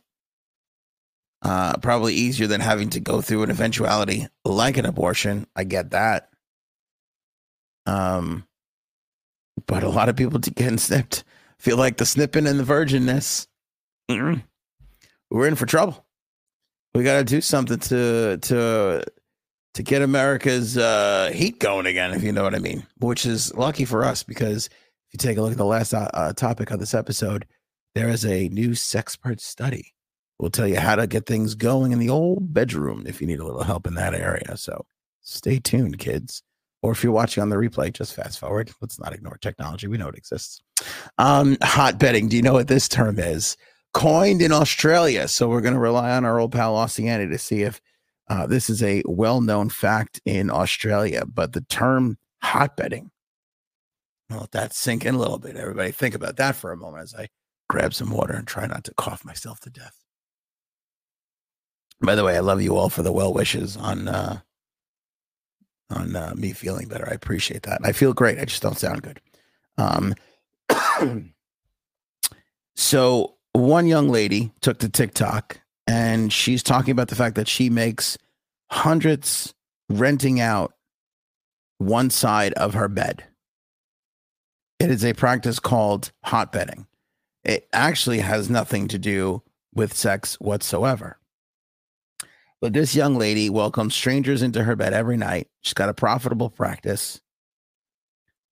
Uh, 1.41 1.75
probably 1.77 2.13
easier 2.13 2.47
than 2.47 2.61
having 2.61 2.89
to 2.91 2.99
go 2.99 3.21
through 3.21 3.43
an 3.43 3.51
eventuality 3.51 4.27
like 4.45 4.77
an 4.77 4.85
abortion. 4.85 5.45
I 5.55 5.65
get 5.65 5.91
that. 5.91 6.29
Um, 7.85 8.47
but 9.67 9.83
a 9.83 9.89
lot 9.89 10.09
of 10.09 10.15
people 10.15 10.39
getting 10.39 10.77
snipped 10.77 11.23
feel 11.59 11.77
like 11.77 11.97
the 11.97 12.05
snipping 12.05 12.47
and 12.47 12.59
the 12.59 12.63
virginness. 12.63 13.47
We're 15.29 15.47
in 15.47 15.55
for 15.55 15.65
trouble. 15.65 16.05
We 16.93 17.03
got 17.03 17.17
to 17.17 17.23
do 17.23 17.41
something 17.41 17.79
to 17.79 18.37
to 18.37 19.03
to 19.73 19.83
get 19.83 20.01
America's 20.01 20.77
uh, 20.77 21.31
heat 21.33 21.59
going 21.59 21.85
again, 21.85 22.13
if 22.13 22.23
you 22.23 22.31
know 22.31 22.43
what 22.43 22.55
I 22.55 22.59
mean. 22.59 22.85
Which 22.99 23.25
is 23.25 23.53
lucky 23.55 23.85
for 23.85 24.03
us 24.03 24.23
because 24.23 24.67
if 24.67 25.13
you 25.13 25.17
take 25.17 25.37
a 25.37 25.41
look 25.41 25.51
at 25.51 25.57
the 25.57 25.65
last 25.65 25.93
uh, 25.93 26.09
uh 26.13 26.33
topic 26.33 26.71
of 26.71 26.79
this 26.79 26.93
episode, 26.93 27.45
there 27.95 28.09
is 28.09 28.25
a 28.25 28.49
new 28.49 28.69
sexpert 28.71 29.39
study. 29.39 29.93
We'll 30.39 30.49
tell 30.49 30.67
you 30.67 30.79
how 30.79 30.95
to 30.95 31.07
get 31.07 31.25
things 31.25 31.55
going 31.55 31.91
in 31.91 31.99
the 31.99 32.09
old 32.09 32.53
bedroom 32.53 33.03
if 33.07 33.21
you 33.21 33.27
need 33.27 33.39
a 33.39 33.45
little 33.45 33.63
help 33.63 33.87
in 33.87 33.95
that 33.95 34.13
area. 34.13 34.57
So 34.57 34.85
stay 35.21 35.59
tuned, 35.59 35.99
kids. 35.99 36.43
Or 36.81 36.91
if 36.91 37.01
you're 37.01 37.13
watching 37.13 37.41
on 37.41 37.49
the 37.49 37.55
replay, 37.55 37.93
just 37.93 38.13
fast 38.13 38.39
forward. 38.39 38.69
Let's 38.81 38.99
not 38.99 39.13
ignore 39.13 39.37
technology. 39.37 39.87
We 39.87 39.97
know 39.97 40.09
it 40.09 40.17
exists. 40.17 40.61
Um, 41.17 41.55
hot 41.61 41.97
bedding. 41.97 42.27
Do 42.27 42.35
you 42.35 42.41
know 42.41 42.53
what 42.53 42.67
this 42.67 42.89
term 42.89 43.19
is? 43.19 43.55
Coined 43.93 44.41
in 44.41 44.51
Australia. 44.51 45.29
So 45.29 45.47
we're 45.47 45.61
going 45.61 45.75
to 45.75 45.79
rely 45.79 46.11
on 46.11 46.25
our 46.25 46.39
old 46.39 46.51
pal 46.51 46.75
Oceani 46.75 47.29
to 47.31 47.37
see 47.37 47.61
if 47.61 47.79
uh, 48.27 48.47
this 48.47 48.69
is 48.69 48.81
a 48.81 49.03
well 49.05 49.41
known 49.41 49.69
fact 49.69 50.21
in 50.25 50.49
Australia. 50.49 51.23
But 51.25 51.53
the 51.53 51.61
term 51.61 52.17
hot 52.41 52.77
bedding, 52.77 53.11
I'll 54.29 54.41
let 54.41 54.51
that 54.51 54.73
sink 54.73 55.05
in 55.05 55.15
a 55.15 55.19
little 55.19 55.39
bit. 55.39 55.55
Everybody 55.55 55.91
think 55.91 56.15
about 56.15 56.37
that 56.37 56.55
for 56.55 56.71
a 56.71 56.77
moment 56.77 57.03
as 57.03 57.15
I 57.15 57.27
grab 57.69 57.93
some 57.93 58.11
water 58.11 58.33
and 58.33 58.47
try 58.47 58.65
not 58.67 58.83
to 58.85 58.93
cough 58.95 59.25
myself 59.25 59.59
to 59.61 59.69
death. 59.69 60.03
By 62.01 62.15
the 62.15 62.23
way, 62.23 62.35
I 62.35 62.41
love 62.41 62.61
you 62.61 62.75
all 62.75 62.89
for 62.89 63.01
the 63.01 63.13
well 63.13 63.33
wishes 63.33 63.77
on 63.77 64.07
uh, 64.07 64.39
on 65.89 66.15
uh, 66.15 66.33
me 66.35 66.53
feeling 66.53 66.87
better. 66.87 67.07
I 67.09 67.13
appreciate 67.13 67.63
that. 67.63 67.81
I 67.83 67.91
feel 67.91 68.13
great. 68.13 68.39
I 68.39 68.45
just 68.45 68.61
don't 68.61 68.77
sound 68.77 69.03
good. 69.03 69.21
Um, 69.77 70.13
so 72.75 73.35
one 73.53 73.87
young 73.87 74.09
lady 74.09 74.51
took 74.61 74.79
to 74.79 74.89
TikTok 74.89 75.59
and 75.87 76.31
she's 76.31 76.63
talking 76.63 76.91
about 76.91 77.09
the 77.09 77.15
fact 77.15 77.35
that 77.35 77.47
she 77.47 77.69
makes 77.69 78.17
hundreds 78.71 79.53
renting 79.89 80.39
out 80.39 80.73
one 81.77 82.09
side 82.09 82.53
of 82.53 82.73
her 82.73 82.87
bed. 82.87 83.23
It 84.79 84.89
is 84.89 85.03
a 85.03 85.13
practice 85.13 85.59
called 85.59 86.11
hot 86.23 86.51
bedding. 86.51 86.87
It 87.43 87.67
actually 87.73 88.19
has 88.19 88.49
nothing 88.49 88.87
to 88.89 88.97
do 88.97 89.43
with 89.73 89.93
sex 89.93 90.35
whatsoever. 90.39 91.17
But 92.61 92.73
this 92.73 92.95
young 92.95 93.17
lady 93.17 93.49
welcomes 93.49 93.93
strangers 93.93 94.41
into 94.41 94.63
her 94.63 94.75
bed 94.75 94.93
every 94.93 95.17
night. 95.17 95.49
She's 95.61 95.73
got 95.73 95.89
a 95.89 95.93
profitable 95.93 96.49
practice. 96.49 97.19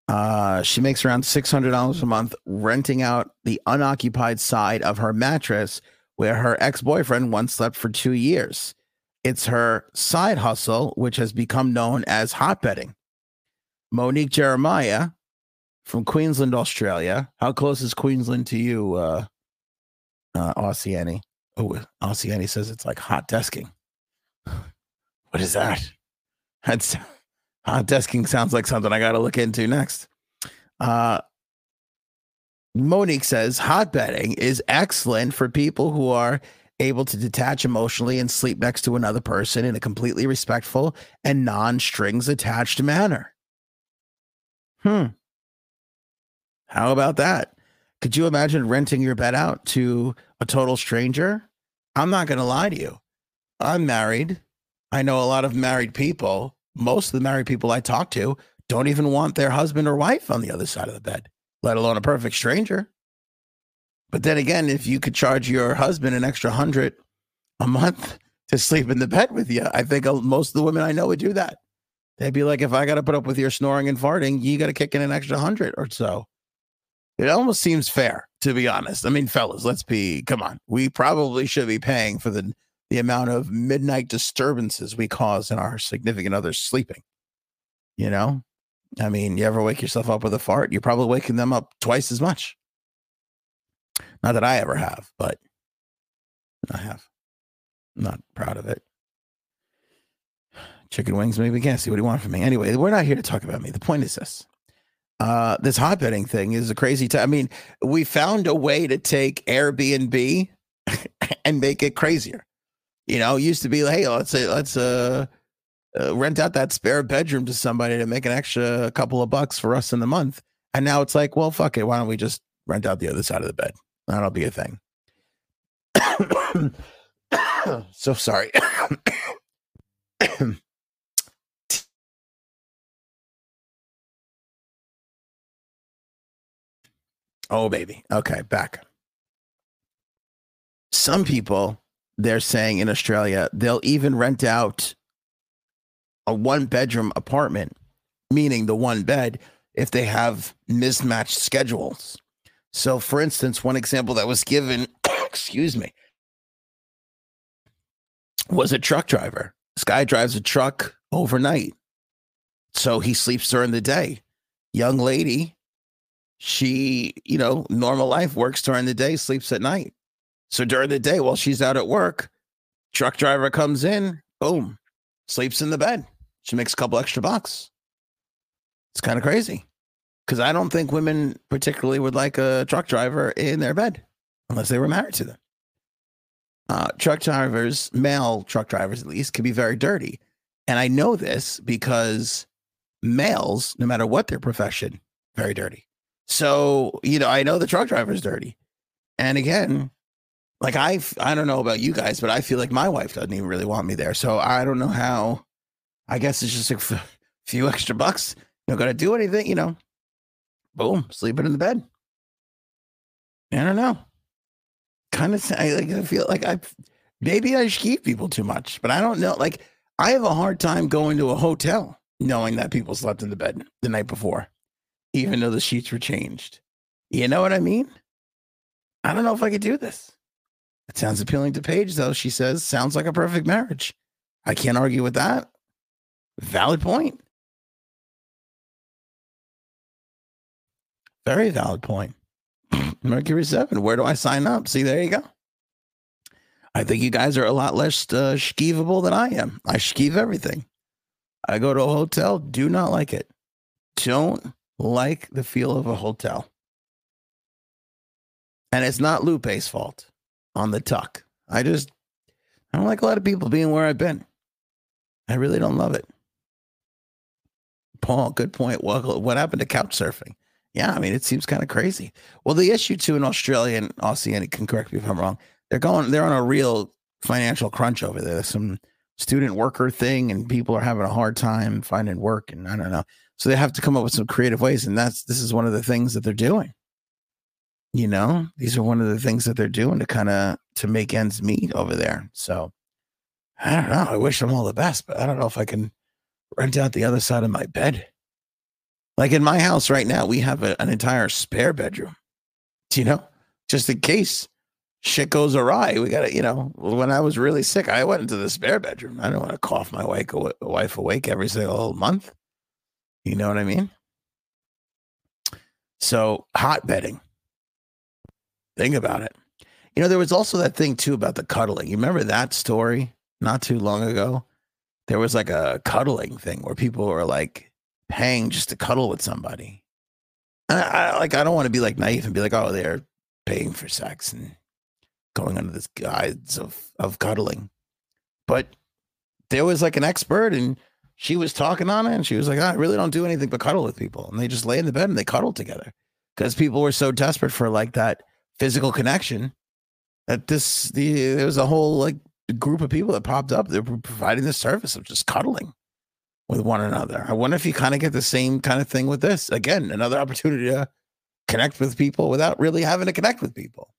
Uh, 0.09 0.61
she 0.63 0.81
makes 0.81 1.05
around 1.05 1.23
$600 1.23 2.03
a 2.03 2.05
month 2.05 2.35
renting 2.45 3.01
out 3.01 3.31
the 3.45 3.61
unoccupied 3.65 4.41
side 4.41 4.81
of 4.81 4.97
her 4.97 5.13
mattress 5.13 5.81
where 6.21 6.35
her 6.35 6.55
ex 6.61 6.83
boyfriend 6.83 7.31
once 7.31 7.51
slept 7.51 7.75
for 7.75 7.89
two 7.89 8.11
years. 8.11 8.75
It's 9.23 9.47
her 9.47 9.85
side 9.95 10.37
hustle, 10.37 10.93
which 10.95 11.15
has 11.15 11.33
become 11.33 11.73
known 11.73 12.03
as 12.05 12.33
hot 12.33 12.61
bedding. 12.61 12.93
Monique 13.91 14.29
Jeremiah 14.29 15.09
from 15.83 16.05
Queensland, 16.05 16.53
Australia. 16.53 17.31
How 17.39 17.53
close 17.53 17.81
is 17.81 17.95
Queensland 17.95 18.45
to 18.47 18.57
you, 18.59 18.93
uh, 18.93 19.25
uh, 20.35 20.53
Oceani? 20.53 21.21
Oh, 21.57 21.81
Oceani 22.03 22.47
says 22.47 22.69
it's 22.69 22.85
like 22.85 22.99
hot 22.99 23.27
desking. 23.27 23.71
What 25.31 25.41
is 25.41 25.53
that? 25.53 25.91
That's 26.67 26.95
hot 27.65 27.87
desking 27.87 28.27
sounds 28.27 28.53
like 28.53 28.67
something 28.67 28.93
I 28.93 28.99
got 28.99 29.13
to 29.13 29.19
look 29.19 29.39
into 29.39 29.65
next. 29.65 30.07
Uh, 30.79 31.21
Monique 32.73 33.23
says 33.23 33.59
hot 33.59 33.91
bedding 33.91 34.33
is 34.33 34.63
excellent 34.67 35.33
for 35.33 35.49
people 35.49 35.91
who 35.91 36.09
are 36.09 36.41
able 36.79 37.05
to 37.05 37.17
detach 37.17 37.65
emotionally 37.65 38.17
and 38.17 38.31
sleep 38.31 38.57
next 38.59 38.81
to 38.83 38.95
another 38.95 39.21
person 39.21 39.65
in 39.65 39.75
a 39.75 39.79
completely 39.79 40.25
respectful 40.25 40.95
and 41.23 41.45
non 41.45 41.79
strings 41.79 42.27
attached 42.27 42.81
manner. 42.81 43.33
Hmm. 44.79 45.07
How 46.67 46.91
about 46.91 47.17
that? 47.17 47.53
Could 48.01 48.17
you 48.17 48.25
imagine 48.25 48.67
renting 48.67 49.01
your 49.01 49.13
bed 49.13 49.35
out 49.35 49.65
to 49.67 50.15
a 50.39 50.45
total 50.45 50.75
stranger? 50.75 51.43
I'm 51.95 52.09
not 52.09 52.27
going 52.27 52.39
to 52.39 52.43
lie 52.43 52.69
to 52.69 52.79
you. 52.79 52.99
I'm 53.59 53.85
married. 53.85 54.41
I 54.91 55.03
know 55.03 55.21
a 55.21 55.25
lot 55.25 55.45
of 55.45 55.53
married 55.53 55.93
people. 55.93 56.55
Most 56.75 57.07
of 57.07 57.19
the 57.19 57.23
married 57.23 57.45
people 57.45 57.71
I 57.71 57.79
talk 57.79 58.09
to 58.11 58.37
don't 58.67 58.87
even 58.87 59.11
want 59.11 59.35
their 59.35 59.51
husband 59.51 59.87
or 59.87 59.95
wife 59.95 60.31
on 60.31 60.41
the 60.41 60.51
other 60.51 60.65
side 60.65 60.87
of 60.87 60.93
the 60.93 61.01
bed, 61.01 61.27
let 61.63 61.77
alone 61.77 61.97
a 61.97 62.01
perfect 62.01 62.35
stranger. 62.35 62.89
But 64.09 64.23
then 64.23 64.37
again, 64.37 64.69
if 64.69 64.85
you 64.85 64.99
could 64.99 65.15
charge 65.15 65.49
your 65.49 65.73
husband 65.75 66.15
an 66.15 66.23
extra 66.23 66.51
hundred 66.51 66.95
a 67.59 67.67
month 67.67 68.17
to 68.49 68.57
sleep 68.57 68.89
in 68.89 68.99
the 68.99 69.07
bed 69.07 69.31
with 69.31 69.49
you, 69.49 69.65
I 69.73 69.83
think 69.83 70.05
uh, 70.05 70.15
most 70.15 70.49
of 70.49 70.53
the 70.55 70.63
women 70.63 70.83
I 70.83 70.91
know 70.91 71.07
would 71.07 71.19
do 71.19 71.33
that. 71.33 71.57
They'd 72.17 72.33
be 72.33 72.43
like, 72.43 72.61
if 72.61 72.73
I 72.73 72.85
got 72.85 72.95
to 72.95 73.03
put 73.03 73.15
up 73.15 73.25
with 73.25 73.37
your 73.37 73.49
snoring 73.49 73.87
and 73.87 73.97
farting, 73.97 74.41
you 74.41 74.57
got 74.57 74.67
to 74.67 74.73
kick 74.73 74.93
in 74.93 75.01
an 75.01 75.11
extra 75.11 75.39
hundred 75.39 75.73
or 75.77 75.87
so. 75.89 76.25
It 77.17 77.29
almost 77.29 77.61
seems 77.61 77.87
fair, 77.87 78.27
to 78.41 78.53
be 78.53 78.67
honest. 78.67 79.05
I 79.05 79.09
mean, 79.09 79.27
fellas, 79.27 79.63
let's 79.63 79.83
be, 79.83 80.23
come 80.23 80.41
on. 80.41 80.57
We 80.67 80.89
probably 80.89 81.45
should 81.45 81.67
be 81.67 81.79
paying 81.79 82.19
for 82.19 82.29
the 82.29 82.53
the 82.91 82.99
amount 82.99 83.29
of 83.29 83.49
midnight 83.49 84.09
disturbances 84.09 84.97
we 84.97 85.07
cause 85.07 85.49
in 85.49 85.57
our 85.57 85.79
significant 85.79 86.35
others 86.35 86.57
sleeping. 86.57 87.01
You 87.95 88.09
know, 88.09 88.41
I 88.99 89.09
mean, 89.09 89.37
you 89.37 89.45
ever 89.45 89.61
wake 89.61 89.81
yourself 89.81 90.09
up 90.09 90.23
with 90.23 90.33
a 90.33 90.39
fart? 90.39 90.71
You're 90.71 90.81
probably 90.81 91.05
waking 91.05 91.37
them 91.37 91.53
up 91.53 91.73
twice 91.79 92.11
as 92.11 92.19
much. 92.19 92.57
Not 94.23 94.33
that 94.33 94.43
I 94.43 94.57
ever 94.57 94.75
have, 94.75 95.11
but 95.17 95.39
I 96.71 96.77
have. 96.77 97.03
I'm 97.97 98.03
not 98.03 98.19
proud 98.35 98.57
of 98.57 98.67
it. 98.67 98.83
Chicken 100.89 101.15
wings, 101.15 101.39
maybe 101.39 101.61
can't 101.61 101.79
see 101.79 101.89
what 101.89 101.97
you 101.97 102.03
want 102.03 102.21
from 102.21 102.33
me. 102.33 102.41
Anyway, 102.41 102.75
we're 102.75 102.91
not 102.91 103.05
here 103.05 103.15
to 103.15 103.21
talk 103.21 103.43
about 103.43 103.61
me. 103.61 103.71
The 103.71 103.79
point 103.79 104.03
is 104.03 104.15
this. 104.15 104.45
Uh, 105.19 105.55
this 105.61 105.77
hot 105.77 105.99
bedding 105.99 106.25
thing 106.25 106.53
is 106.53 106.69
a 106.69 106.75
crazy 106.75 107.07
time. 107.07 107.21
I 107.21 107.25
mean, 107.27 107.49
we 107.83 108.03
found 108.03 108.47
a 108.47 108.55
way 108.55 108.87
to 108.87 108.97
take 108.97 109.45
Airbnb 109.45 110.49
and 111.45 111.61
make 111.61 111.83
it 111.83 111.95
crazier. 111.95 112.43
You 113.07 113.19
know, 113.19 113.35
used 113.35 113.61
to 113.63 113.69
be 113.69 113.83
like, 113.83 113.97
hey, 113.97 114.07
let's 114.07 114.31
say 114.31 114.47
let's 114.47 114.75
uh, 114.75 115.27
uh, 115.99 116.15
rent 116.15 116.39
out 116.39 116.53
that 116.53 116.71
spare 116.71 117.03
bedroom 117.03 117.45
to 117.45 117.53
somebody 117.53 117.97
to 117.97 118.05
make 118.05 118.25
an 118.25 118.31
extra 118.31 118.91
couple 118.91 119.21
of 119.21 119.29
bucks 119.29 119.59
for 119.59 119.75
us 119.75 119.91
in 119.93 119.99
the 119.99 120.07
month. 120.07 120.41
And 120.73 120.85
now 120.85 121.01
it's 121.01 121.15
like, 121.15 121.35
well, 121.35 121.51
fuck 121.51 121.77
it. 121.77 121.83
Why 121.83 121.97
don't 121.97 122.07
we 122.07 122.17
just 122.17 122.41
rent 122.65 122.85
out 122.85 122.99
the 122.99 123.09
other 123.09 123.23
side 123.23 123.41
of 123.41 123.47
the 123.47 123.53
bed? 123.53 123.71
That'll 124.07 124.29
be 124.29 124.45
a 124.45 124.51
thing. 124.51 124.79
so 127.91 128.13
sorry. 128.13 128.51
oh, 137.49 137.67
baby. 137.69 138.03
Okay, 138.11 138.41
back. 138.43 138.85
Some 140.93 141.23
people 141.25 141.81
they're 142.17 142.39
saying 142.39 142.77
in 142.79 142.89
Australia, 142.89 143.49
they'll 143.53 143.81
even 143.83 144.15
rent 144.15 144.43
out 144.43 144.93
a 146.31 146.33
one 146.33 146.65
bedroom 146.65 147.11
apartment, 147.15 147.75
meaning 148.31 148.65
the 148.65 148.75
one 148.75 149.03
bed, 149.03 149.37
if 149.73 149.91
they 149.91 150.05
have 150.05 150.55
mismatched 150.67 151.37
schedules. 151.37 152.17
So, 152.71 152.99
for 152.99 153.19
instance, 153.19 153.63
one 153.63 153.75
example 153.75 154.15
that 154.15 154.27
was 154.27 154.45
given, 154.45 154.87
excuse 155.25 155.75
me, 155.75 155.93
was 158.49 158.71
a 158.71 158.79
truck 158.79 159.07
driver. 159.07 159.53
This 159.75 159.83
guy 159.83 160.05
drives 160.05 160.35
a 160.35 160.41
truck 160.41 160.95
overnight. 161.11 161.73
So 162.73 163.01
he 163.01 163.13
sleeps 163.13 163.49
during 163.49 163.71
the 163.71 163.81
day. 163.81 164.21
Young 164.73 164.97
lady, 164.97 165.57
she, 166.37 167.13
you 167.25 167.37
know, 167.37 167.65
normal 167.69 168.07
life 168.07 168.35
works 168.35 168.61
during 168.61 168.85
the 168.85 168.93
day, 168.93 169.17
sleeps 169.17 169.51
at 169.51 169.61
night. 169.61 169.93
So 170.49 170.63
during 170.63 170.89
the 170.89 170.99
day 170.99 171.19
while 171.19 171.35
she's 171.35 171.61
out 171.61 171.75
at 171.75 171.87
work, 171.87 172.29
truck 172.93 173.17
driver 173.17 173.49
comes 173.49 173.83
in, 173.83 174.21
boom, 174.39 174.77
sleeps 175.27 175.61
in 175.61 175.69
the 175.69 175.77
bed. 175.77 176.05
She 176.43 176.55
makes 176.55 176.73
a 176.73 176.75
couple 176.75 176.97
extra 176.97 177.21
bucks. 177.21 177.69
It's 178.93 179.01
kind 179.01 179.17
of 179.17 179.23
crazy 179.23 179.65
because 180.25 180.39
I 180.39 180.51
don't 180.51 180.69
think 180.69 180.91
women 180.91 181.37
particularly 181.49 181.99
would 181.99 182.15
like 182.15 182.37
a 182.37 182.65
truck 182.67 182.87
driver 182.87 183.31
in 183.31 183.59
their 183.59 183.73
bed. 183.73 184.03
unless 184.51 184.69
they 184.69 184.79
were 184.79 184.87
married 184.87 185.13
to 185.15 185.23
them. 185.23 185.37
Uh, 186.69 186.87
truck 186.99 187.19
drivers, 187.19 187.89
male 187.93 188.43
truck 188.43 188.67
drivers 188.69 189.01
at 189.01 189.07
least, 189.07 189.33
can 189.33 189.43
be 189.43 189.51
very 189.51 189.75
dirty. 189.75 190.19
And 190.67 190.77
I 190.77 190.87
know 190.87 191.15
this 191.15 191.59
because 191.59 192.45
males, 193.01 193.75
no 193.79 193.85
matter 193.85 194.05
what 194.05 194.27
their 194.27 194.39
profession, 194.39 195.01
very 195.35 195.53
dirty. 195.53 195.87
So, 196.27 196.99
you 197.03 197.19
know, 197.19 197.27
I 197.27 197.43
know 197.43 197.57
the 197.57 197.67
truck 197.67 197.87
driver 197.87 198.13
is 198.13 198.21
dirty. 198.21 198.55
And 199.17 199.37
again, 199.37 199.89
like 200.61 200.75
I, 200.75 200.99
I 201.19 201.35
don't 201.35 201.47
know 201.47 201.59
about 201.59 201.79
you 201.79 201.93
guys, 201.93 202.19
but 202.21 202.29
I 202.29 202.41
feel 202.41 202.59
like 202.59 202.71
my 202.71 202.87
wife 202.87 203.15
doesn't 203.15 203.33
even 203.33 203.47
really 203.47 203.65
want 203.65 203.87
me 203.87 203.95
there. 203.95 204.13
So 204.13 204.37
I 204.39 204.63
don't 204.63 204.79
know 204.79 204.87
how. 204.87 205.45
I 206.11 206.19
guess 206.19 206.43
it's 206.43 206.51
just 206.51 206.71
a 206.71 206.75
f- 206.75 207.17
few 207.47 207.67
extra 207.67 207.95
bucks. 207.95 208.35
Not 208.67 208.77
gonna 208.77 208.93
do 208.93 209.15
anything, 209.15 209.47
you 209.47 209.55
know. 209.55 209.77
Boom, 210.75 211.07
sleeping 211.09 211.45
in 211.45 211.53
the 211.53 211.57
bed. 211.57 211.83
I 213.51 213.63
don't 213.63 213.75
know. 213.75 213.97
Kind 215.11 215.33
of, 215.33 215.51
I 215.57 215.73
like. 215.73 215.89
I 215.89 216.03
feel 216.03 216.25
like 216.29 216.45
I 216.45 216.59
maybe 217.19 217.55
I 217.55 217.67
keep 217.67 218.03
people 218.03 218.29
too 218.29 218.43
much, 218.43 218.81
but 218.81 218.91
I 218.91 219.01
don't 219.01 219.19
know. 219.19 219.35
Like 219.37 219.61
I 219.97 220.11
have 220.11 220.23
a 220.23 220.33
hard 220.33 220.59
time 220.59 220.87
going 220.87 221.17
to 221.17 221.31
a 221.31 221.35
hotel 221.35 221.99
knowing 222.19 222.57
that 222.57 222.71
people 222.71 222.93
slept 222.93 223.23
in 223.23 223.29
the 223.29 223.35
bed 223.35 223.63
the 223.81 223.89
night 223.89 224.07
before, 224.07 224.47
even 225.13 225.39
though 225.39 225.49
the 225.49 225.59
sheets 225.59 225.91
were 225.91 225.99
changed. 225.99 226.59
You 227.09 227.27
know 227.27 227.41
what 227.41 227.53
I 227.53 227.59
mean? 227.59 227.89
I 229.03 229.13
don't 229.13 229.25
know 229.25 229.33
if 229.33 229.43
I 229.43 229.49
could 229.49 229.61
do 229.61 229.77
this. 229.77 230.11
It 230.87 230.97
sounds 230.97 231.21
appealing 231.21 231.53
to 231.53 231.61
Paige, 231.61 231.95
though. 231.95 232.13
She 232.13 232.29
says, 232.29 232.63
sounds 232.63 232.95
like 232.95 233.05
a 233.05 233.13
perfect 233.13 233.47
marriage. 233.47 233.93
I 234.45 234.53
can't 234.53 234.77
argue 234.77 235.03
with 235.03 235.15
that. 235.15 235.49
Valid 236.41 236.81
point. 236.81 237.19
Very 241.25 241.49
valid 241.49 241.81
point. 241.83 242.15
Mercury 243.03 243.43
7, 243.43 243.81
where 243.81 243.95
do 243.95 244.03
I 244.03 244.13
sign 244.13 244.47
up? 244.47 244.67
See, 244.67 244.83
there 244.83 245.01
you 245.01 245.09
go. 245.09 245.23
I 246.73 246.83
think 246.83 247.03
you 247.03 247.09
guys 247.09 247.37
are 247.37 247.45
a 247.45 247.51
lot 247.51 247.75
less 247.75 248.05
uh, 248.11 248.35
skeevable 248.35 249.03
than 249.03 249.13
I 249.13 249.29
am. 249.29 249.59
I 249.65 249.75
skeeve 249.75 250.15
everything. 250.15 250.65
I 251.47 251.59
go 251.59 251.73
to 251.73 251.81
a 251.81 251.87
hotel, 251.87 252.39
do 252.39 252.69
not 252.69 252.91
like 252.91 253.13
it. 253.13 253.29
Don't 253.97 254.53
like 254.79 255.29
the 255.31 255.43
feel 255.43 255.75
of 255.75 255.85
a 255.85 255.95
hotel. 255.95 256.47
And 258.71 258.85
it's 258.85 258.99
not 258.99 259.23
Lupe's 259.23 259.67
fault 259.67 260.09
on 260.55 260.71
the 260.71 260.79
tuck. 260.79 261.25
I 261.49 261.63
just, 261.63 261.91
I 262.73 262.77
don't 262.77 262.87
like 262.87 263.01
a 263.01 263.05
lot 263.05 263.17
of 263.17 263.23
people 263.23 263.49
being 263.49 263.71
where 263.71 263.85
I've 263.85 263.97
been. 263.97 264.25
I 265.27 265.35
really 265.35 265.59
don't 265.59 265.77
love 265.77 265.93
it. 265.93 266.05
Paul, 268.01 268.31
good 268.31 268.53
point. 268.53 268.83
What, 268.83 269.21
what 269.21 269.37
happened 269.37 269.59
to 269.59 269.65
couch 269.65 269.97
surfing? 269.97 270.33
Yeah, 270.73 270.93
I 270.93 270.99
mean, 270.99 271.13
it 271.13 271.23
seems 271.23 271.45
kind 271.45 271.61
of 271.61 271.69
crazy. 271.69 272.13
Well, 272.45 272.55
the 272.55 272.71
issue 272.71 272.95
too 272.95 273.15
in 273.15 273.23
Australia 273.23 273.77
and 273.77 273.95
Aussie, 273.97 274.35
and 274.35 274.49
can 274.51 274.67
correct 274.67 274.93
me 274.93 274.99
if 274.99 275.09
I'm 275.09 275.19
wrong, 275.19 275.37
they're 275.69 275.79
going, 275.79 276.11
they're 276.11 276.23
on 276.23 276.31
a 276.31 276.43
real 276.43 276.93
financial 277.21 277.69
crunch 277.69 278.03
over 278.03 278.21
there. 278.21 278.43
Some 278.43 278.79
student 279.17 279.55
worker 279.55 279.89
thing, 279.89 280.31
and 280.31 280.49
people 280.49 280.75
are 280.75 280.81
having 280.81 281.03
a 281.03 281.13
hard 281.13 281.35
time 281.35 281.81
finding 281.81 282.19
work, 282.19 282.51
and 282.51 282.67
I 282.67 282.75
don't 282.75 282.91
know. 282.91 283.03
So 283.37 283.49
they 283.49 283.55
have 283.55 283.73
to 283.73 283.81
come 283.81 283.97
up 283.97 284.03
with 284.03 284.13
some 284.13 284.27
creative 284.27 284.61
ways, 284.61 284.85
and 284.85 284.97
that's 284.97 285.23
this 285.23 285.41
is 285.41 285.53
one 285.53 285.65
of 285.65 285.73
the 285.73 285.83
things 285.83 286.13
that 286.13 286.23
they're 286.23 286.33
doing. 286.33 286.73
You 287.93 288.07
know, 288.07 288.47
these 288.57 288.77
are 288.77 288.83
one 288.83 289.01
of 289.01 289.07
the 289.07 289.19
things 289.19 289.43
that 289.45 289.57
they're 289.57 289.67
doing 289.67 289.99
to 289.99 290.05
kind 290.05 290.29
of 290.29 290.57
to 290.75 290.87
make 290.87 291.13
ends 291.13 291.43
meet 291.43 291.73
over 291.73 291.95
there. 291.95 292.29
So 292.33 292.71
I 293.59 293.75
don't 293.75 293.89
know. 293.89 294.07
I 294.09 294.17
wish 294.17 294.39
them 294.39 294.53
all 294.53 294.63
the 294.63 294.73
best, 294.73 295.05
but 295.05 295.19
I 295.19 295.25
don't 295.25 295.39
know 295.39 295.47
if 295.47 295.57
I 295.57 295.65
can 295.65 295.91
rent 296.57 296.77
out 296.77 296.93
the 296.93 297.03
other 297.03 297.19
side 297.19 297.43
of 297.43 297.49
my 297.49 297.65
bed. 297.65 298.07
Like 299.17 299.31
in 299.31 299.43
my 299.43 299.59
house 299.59 299.89
right 299.89 300.07
now, 300.07 300.25
we 300.25 300.39
have 300.39 300.63
a, 300.63 300.79
an 300.81 300.89
entire 300.89 301.29
spare 301.29 301.73
bedroom. 301.73 302.15
You 302.93 303.05
know, 303.05 303.23
just 303.69 303.89
in 303.89 304.01
case 304.01 304.47
shit 305.01 305.29
goes 305.29 305.55
awry. 305.55 305.97
We 305.99 306.09
got 306.09 306.21
to, 306.21 306.33
you 306.33 306.41
know, 306.41 306.71
when 306.75 307.11
I 307.11 307.19
was 307.19 307.37
really 307.37 307.63
sick, 307.63 307.89
I 307.89 308.03
went 308.03 308.21
into 308.21 308.37
the 308.37 308.49
spare 308.49 308.79
bedroom. 308.79 309.19
I 309.21 309.29
don't 309.29 309.39
want 309.39 309.51
to 309.51 309.57
cough 309.57 309.91
my 309.91 310.05
wife, 310.05 310.27
wife 310.61 310.97
awake 310.97 311.27
every 311.27 311.49
single 311.49 311.93
month. 311.93 312.31
You 313.25 313.35
know 313.35 313.47
what 313.47 313.57
I 313.57 313.63
mean? 313.63 313.89
So, 315.99 316.47
hot 316.55 316.87
bedding. 316.87 317.21
Think 318.77 318.95
about 318.95 319.21
it. 319.21 319.35
You 319.95 320.01
know, 320.01 320.07
there 320.07 320.17
was 320.17 320.31
also 320.31 320.57
that 320.57 320.75
thing 320.75 320.95
too 320.95 321.13
about 321.13 321.35
the 321.35 321.43
cuddling. 321.43 321.87
You 321.87 321.97
remember 321.97 322.23
that 322.23 322.53
story 322.53 323.13
not 323.41 323.61
too 323.61 323.77
long 323.77 324.03
ago? 324.03 324.45
There 325.07 325.19
was 325.19 325.35
like 325.35 325.49
a 325.49 325.81
cuddling 325.83 326.37
thing 326.37 326.61
where 326.61 326.75
people 326.75 327.05
were 327.07 327.25
like 327.25 327.71
paying 328.09 328.49
just 328.49 328.69
to 328.69 328.75
cuddle 328.75 329.09
with 329.09 329.21
somebody. 329.21 329.83
And 330.69 330.79
I, 330.79 330.83
I 330.83 331.19
like 331.19 331.33
I 331.33 331.43
don't 331.43 331.55
want 331.55 331.65
to 331.65 331.71
be 331.71 331.79
like 331.79 331.97
naive 331.97 332.25
and 332.25 332.33
be 332.33 332.41
like, 332.41 332.53
oh, 332.53 332.71
they're 332.71 333.01
paying 333.45 333.73
for 333.73 333.89
sex 333.89 334.31
and 334.31 334.55
going 335.35 335.57
under 335.57 335.71
this 335.71 335.87
guise 335.87 336.57
of 336.57 336.91
of 336.99 337.19
cuddling. 337.19 337.69
But 338.47 338.67
there 339.49 339.65
was 339.65 339.81
like 339.81 339.97
an 339.97 340.03
expert 340.03 340.53
and 340.53 340.77
she 341.15 341.35
was 341.35 341.53
talking 341.53 341.89
on 341.89 342.07
it 342.07 342.15
and 342.15 342.25
she 342.25 342.35
was 342.35 342.47
like, 342.47 342.59
I 342.59 342.73
really 342.73 342.95
don't 342.95 343.11
do 343.11 343.25
anything 343.25 343.49
but 343.49 343.59
cuddle 343.59 343.83
with 343.83 343.95
people. 343.95 344.29
And 344.31 344.39
they 344.39 344.47
just 344.47 344.65
lay 344.65 344.79
in 344.79 344.85
the 344.85 344.91
bed 344.91 345.09
and 345.09 345.17
they 345.17 345.23
cuddle 345.23 345.53
together 345.53 345.93
because 346.35 346.55
people 346.55 346.81
were 346.81 346.91
so 346.91 347.11
desperate 347.11 347.51
for 347.51 347.69
like 347.69 347.93
that 347.93 348.23
physical 348.59 348.91
connection 348.91 349.53
that 350.27 350.47
this 350.47 350.89
the 350.89 351.35
there 351.35 351.45
was 351.45 351.57
a 351.57 351.65
whole 351.65 351.97
like 351.97 352.15
group 352.53 352.81
of 352.81 352.89
people 352.89 353.13
that 353.13 353.23
popped 353.23 353.51
up 353.51 353.67
that 353.69 353.89
were 353.89 353.97
providing 353.97 354.43
the 354.43 354.53
service 354.53 354.95
of 354.95 355.03
just 355.03 355.25
cuddling 355.25 355.73
with 356.49 356.61
one 356.61 356.81
another. 356.81 357.25
I 357.27 357.33
wonder 357.33 357.55
if 357.55 357.65
you 357.65 357.73
kind 357.73 357.93
of 357.93 358.01
get 358.01 358.13
the 358.13 358.21
same 358.21 358.59
kind 358.59 358.81
of 358.81 358.87
thing 358.87 359.07
with 359.07 359.21
this. 359.21 359.49
Again, 359.49 359.89
another 359.91 360.17
opportunity 360.17 360.65
to 360.65 360.87
connect 361.47 361.79
with 361.79 361.97
people 361.97 362.29
without 362.29 362.59
really 362.59 362.81
having 362.81 363.05
to 363.05 363.13
connect 363.13 363.41
with 363.41 363.55
people. 363.55 363.93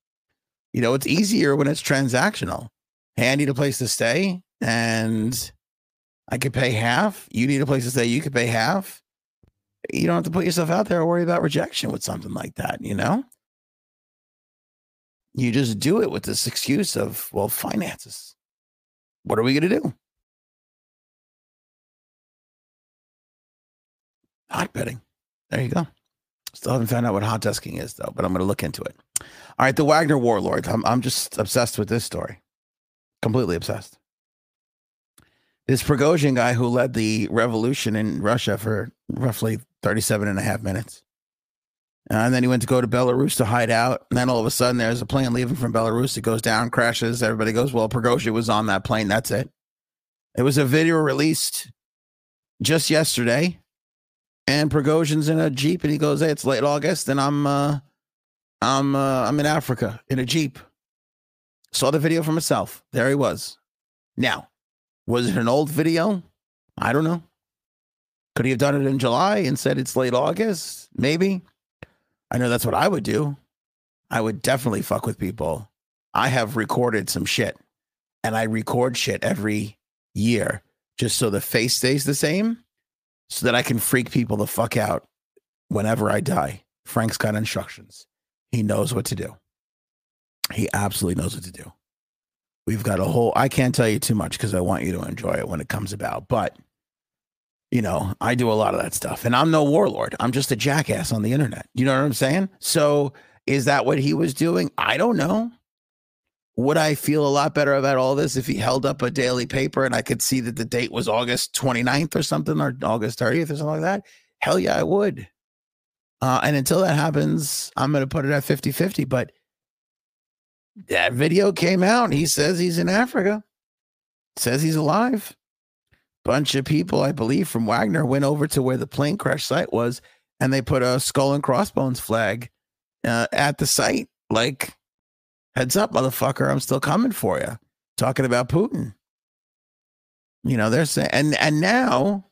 You 0.72 0.80
know, 0.80 0.94
it's 0.94 1.06
easier 1.06 1.56
when 1.56 1.66
it's 1.66 1.82
transactional. 1.82 2.68
Hey, 3.16 3.32
I 3.32 3.34
need 3.34 3.48
a 3.48 3.54
place 3.54 3.78
to 3.78 3.88
stay 3.88 4.42
and 4.60 5.52
I 6.30 6.38
could 6.38 6.52
pay 6.52 6.70
half. 6.70 7.28
You 7.30 7.46
need 7.46 7.60
a 7.60 7.66
place 7.66 7.84
to 7.84 7.90
stay, 7.90 8.06
you 8.06 8.20
could 8.20 8.32
pay 8.32 8.46
half. 8.46 9.02
You 9.92 10.06
don't 10.06 10.16
have 10.16 10.24
to 10.24 10.30
put 10.30 10.44
yourself 10.44 10.70
out 10.70 10.88
there 10.88 11.00
or 11.00 11.06
worry 11.06 11.22
about 11.22 11.42
rejection 11.42 11.90
with 11.90 12.04
something 12.04 12.32
like 12.32 12.54
that, 12.54 12.80
you 12.80 12.94
know? 12.94 13.24
You 15.34 15.50
just 15.50 15.78
do 15.78 16.02
it 16.02 16.10
with 16.10 16.24
this 16.24 16.46
excuse 16.46 16.96
of, 16.96 17.28
well, 17.32 17.48
finances. 17.48 18.36
What 19.24 19.38
are 19.38 19.42
we 19.42 19.58
going 19.58 19.68
to 19.70 19.80
do? 19.80 19.94
Hot 24.50 24.72
bedding. 24.72 25.00
There 25.50 25.62
you 25.62 25.68
go. 25.68 25.86
Still 26.54 26.72
haven't 26.72 26.88
found 26.88 27.06
out 27.06 27.14
what 27.14 27.22
hot 27.22 27.40
desking 27.42 27.80
is, 27.80 27.94
though, 27.94 28.12
but 28.14 28.24
I'm 28.24 28.32
going 28.32 28.40
to 28.40 28.46
look 28.46 28.62
into 28.62 28.82
it. 28.82 28.94
All 29.20 29.26
right, 29.66 29.74
the 29.74 29.84
Wagner 29.84 30.18
warlord. 30.18 30.68
I'm, 30.68 30.84
I'm 30.84 31.00
just 31.00 31.38
obsessed 31.38 31.78
with 31.78 31.88
this 31.88 32.04
story. 32.04 32.40
Completely 33.22 33.56
obsessed. 33.56 33.98
This 35.66 35.82
Prigozhin 35.82 36.34
guy 36.34 36.54
who 36.54 36.66
led 36.66 36.92
the 36.92 37.28
revolution 37.30 37.96
in 37.96 38.20
Russia 38.20 38.58
for 38.58 38.90
roughly 39.08 39.60
37 39.82 40.28
and 40.28 40.38
a 40.38 40.42
half 40.42 40.62
minutes. 40.62 41.02
Uh, 42.12 42.26
and 42.26 42.34
then 42.34 42.42
he 42.42 42.48
went 42.48 42.60
to 42.60 42.68
go 42.68 42.78
to 42.80 42.86
Belarus 42.86 43.36
to 43.38 43.46
hide 43.46 43.70
out. 43.70 44.04
And 44.10 44.18
then 44.18 44.28
all 44.28 44.38
of 44.38 44.44
a 44.44 44.50
sudden, 44.50 44.76
there's 44.76 45.00
a 45.00 45.06
plane 45.06 45.32
leaving 45.32 45.56
from 45.56 45.72
Belarus. 45.72 46.18
It 46.18 46.20
goes 46.20 46.42
down, 46.42 46.68
crashes. 46.68 47.22
Everybody 47.22 47.52
goes, 47.52 47.72
Well, 47.72 47.88
Prigozhin 47.88 48.32
was 48.32 48.50
on 48.50 48.66
that 48.66 48.84
plane. 48.84 49.08
That's 49.08 49.30
it. 49.30 49.48
It 50.36 50.42
was 50.42 50.58
a 50.58 50.64
video 50.66 50.96
released 50.96 51.72
just 52.60 52.90
yesterday. 52.90 53.60
And 54.46 54.70
Prigozhin's 54.70 55.30
in 55.30 55.40
a 55.40 55.48
Jeep 55.48 55.84
and 55.84 55.92
he 55.92 55.96
goes, 55.96 56.20
Hey, 56.20 56.28
it's 56.28 56.44
late 56.44 56.64
August 56.64 57.08
and 57.08 57.18
I'm 57.18 57.46
uh, 57.46 57.78
I'm 58.60 58.94
uh, 58.94 59.26
I'm 59.26 59.40
in 59.40 59.46
Africa 59.46 60.00
in 60.08 60.18
a 60.18 60.26
Jeep. 60.26 60.58
Saw 61.72 61.90
the 61.90 61.98
video 61.98 62.22
for 62.22 62.32
myself. 62.32 62.84
There 62.92 63.08
he 63.08 63.14
was. 63.14 63.56
Now, 64.18 64.48
was 65.06 65.28
it 65.28 65.38
an 65.38 65.48
old 65.48 65.70
video? 65.70 66.22
I 66.76 66.92
don't 66.92 67.04
know. 67.04 67.22
Could 68.36 68.44
he 68.44 68.50
have 68.50 68.58
done 68.58 68.80
it 68.80 68.86
in 68.86 68.98
July 68.98 69.38
and 69.38 69.58
said 69.58 69.78
it's 69.78 69.96
late 69.96 70.12
August? 70.12 70.90
Maybe. 70.94 71.42
I 72.32 72.38
know 72.38 72.48
that's 72.48 72.64
what 72.64 72.74
I 72.74 72.88
would 72.88 73.04
do. 73.04 73.36
I 74.10 74.20
would 74.20 74.40
definitely 74.40 74.82
fuck 74.82 75.06
with 75.06 75.18
people. 75.18 75.68
I 76.14 76.28
have 76.28 76.56
recorded 76.56 77.10
some 77.10 77.26
shit 77.26 77.56
and 78.24 78.34
I 78.34 78.44
record 78.44 78.96
shit 78.96 79.22
every 79.22 79.78
year 80.14 80.62
just 80.98 81.18
so 81.18 81.30
the 81.30 81.40
face 81.40 81.74
stays 81.74 82.04
the 82.04 82.14
same 82.14 82.58
so 83.28 83.46
that 83.46 83.54
I 83.54 83.62
can 83.62 83.78
freak 83.78 84.10
people 84.10 84.38
the 84.38 84.46
fuck 84.46 84.76
out 84.76 85.06
whenever 85.68 86.10
I 86.10 86.20
die. 86.20 86.64
Frank's 86.86 87.16
got 87.18 87.34
instructions. 87.34 88.06
He 88.50 88.62
knows 88.62 88.94
what 88.94 89.04
to 89.06 89.14
do. 89.14 89.36
He 90.52 90.68
absolutely 90.72 91.22
knows 91.22 91.34
what 91.34 91.44
to 91.44 91.52
do. 91.52 91.72
We've 92.66 92.82
got 92.82 93.00
a 93.00 93.04
whole, 93.04 93.32
I 93.36 93.48
can't 93.48 93.74
tell 93.74 93.88
you 93.88 93.98
too 93.98 94.14
much 94.14 94.38
because 94.38 94.54
I 94.54 94.60
want 94.60 94.84
you 94.84 94.92
to 94.92 95.02
enjoy 95.02 95.34
it 95.34 95.48
when 95.48 95.60
it 95.60 95.68
comes 95.68 95.92
about. 95.92 96.28
But, 96.28 96.56
you 97.72 97.80
know, 97.80 98.12
I 98.20 98.34
do 98.34 98.52
a 98.52 98.52
lot 98.52 98.74
of 98.74 98.82
that 98.82 98.92
stuff 98.92 99.24
and 99.24 99.34
I'm 99.34 99.50
no 99.50 99.64
warlord. 99.64 100.14
I'm 100.20 100.30
just 100.30 100.52
a 100.52 100.56
jackass 100.56 101.10
on 101.10 101.22
the 101.22 101.32
internet. 101.32 101.66
You 101.72 101.86
know 101.86 101.94
what 101.94 102.04
I'm 102.04 102.12
saying? 102.12 102.50
So 102.58 103.14
is 103.46 103.64
that 103.64 103.86
what 103.86 103.98
he 103.98 104.12
was 104.12 104.34
doing? 104.34 104.70
I 104.76 104.98
don't 104.98 105.16
know. 105.16 105.50
Would 106.56 106.76
I 106.76 106.94
feel 106.94 107.26
a 107.26 107.32
lot 107.32 107.54
better 107.54 107.74
about 107.74 107.96
all 107.96 108.14
this 108.14 108.36
if 108.36 108.46
he 108.46 108.56
held 108.56 108.84
up 108.84 109.00
a 109.00 109.10
daily 109.10 109.46
paper 109.46 109.86
and 109.86 109.94
I 109.94 110.02
could 110.02 110.20
see 110.20 110.40
that 110.40 110.56
the 110.56 110.66
date 110.66 110.92
was 110.92 111.08
August 111.08 111.54
29th 111.54 112.14
or 112.14 112.22
something 112.22 112.60
or 112.60 112.76
August 112.82 113.18
30th 113.18 113.44
or 113.44 113.56
something 113.56 113.66
like 113.66 113.80
that? 113.80 114.04
Hell 114.40 114.58
yeah, 114.58 114.78
I 114.78 114.82
would. 114.82 115.26
Uh, 116.20 116.40
and 116.42 116.54
until 116.54 116.82
that 116.82 116.94
happens, 116.94 117.72
I'm 117.74 117.90
going 117.90 118.02
to 118.02 118.06
put 118.06 118.26
it 118.26 118.32
at 118.32 118.44
50 118.44 118.70
50. 118.70 119.04
But 119.06 119.32
that 120.88 121.14
video 121.14 121.52
came 121.52 121.82
out. 121.82 122.12
He 122.12 122.26
says 122.26 122.58
he's 122.58 122.78
in 122.78 122.90
Africa, 122.90 123.42
says 124.36 124.60
he's 124.60 124.76
alive. 124.76 125.34
Bunch 126.24 126.54
of 126.54 126.64
people, 126.64 127.02
I 127.02 127.12
believe, 127.12 127.48
from 127.48 127.66
Wagner 127.66 128.06
went 128.06 128.24
over 128.24 128.46
to 128.48 128.62
where 128.62 128.76
the 128.76 128.86
plane 128.86 129.18
crash 129.18 129.44
site 129.44 129.72
was 129.72 130.00
and 130.38 130.52
they 130.52 130.62
put 130.62 130.82
a 130.82 131.00
skull 131.00 131.34
and 131.34 131.42
crossbones 131.42 132.00
flag 132.00 132.50
uh, 133.04 133.26
at 133.32 133.58
the 133.58 133.66
site. 133.66 134.08
Like, 134.30 134.76
heads 135.54 135.76
up, 135.76 135.92
motherfucker, 135.92 136.50
I'm 136.50 136.60
still 136.60 136.80
coming 136.80 137.12
for 137.12 137.38
you. 137.38 137.58
Talking 137.96 138.24
about 138.24 138.48
Putin. 138.48 138.94
You 140.44 140.56
know, 140.56 140.70
they're 140.70 140.86
saying, 140.86 141.10
and, 141.12 141.36
and 141.36 141.60
now, 141.60 142.26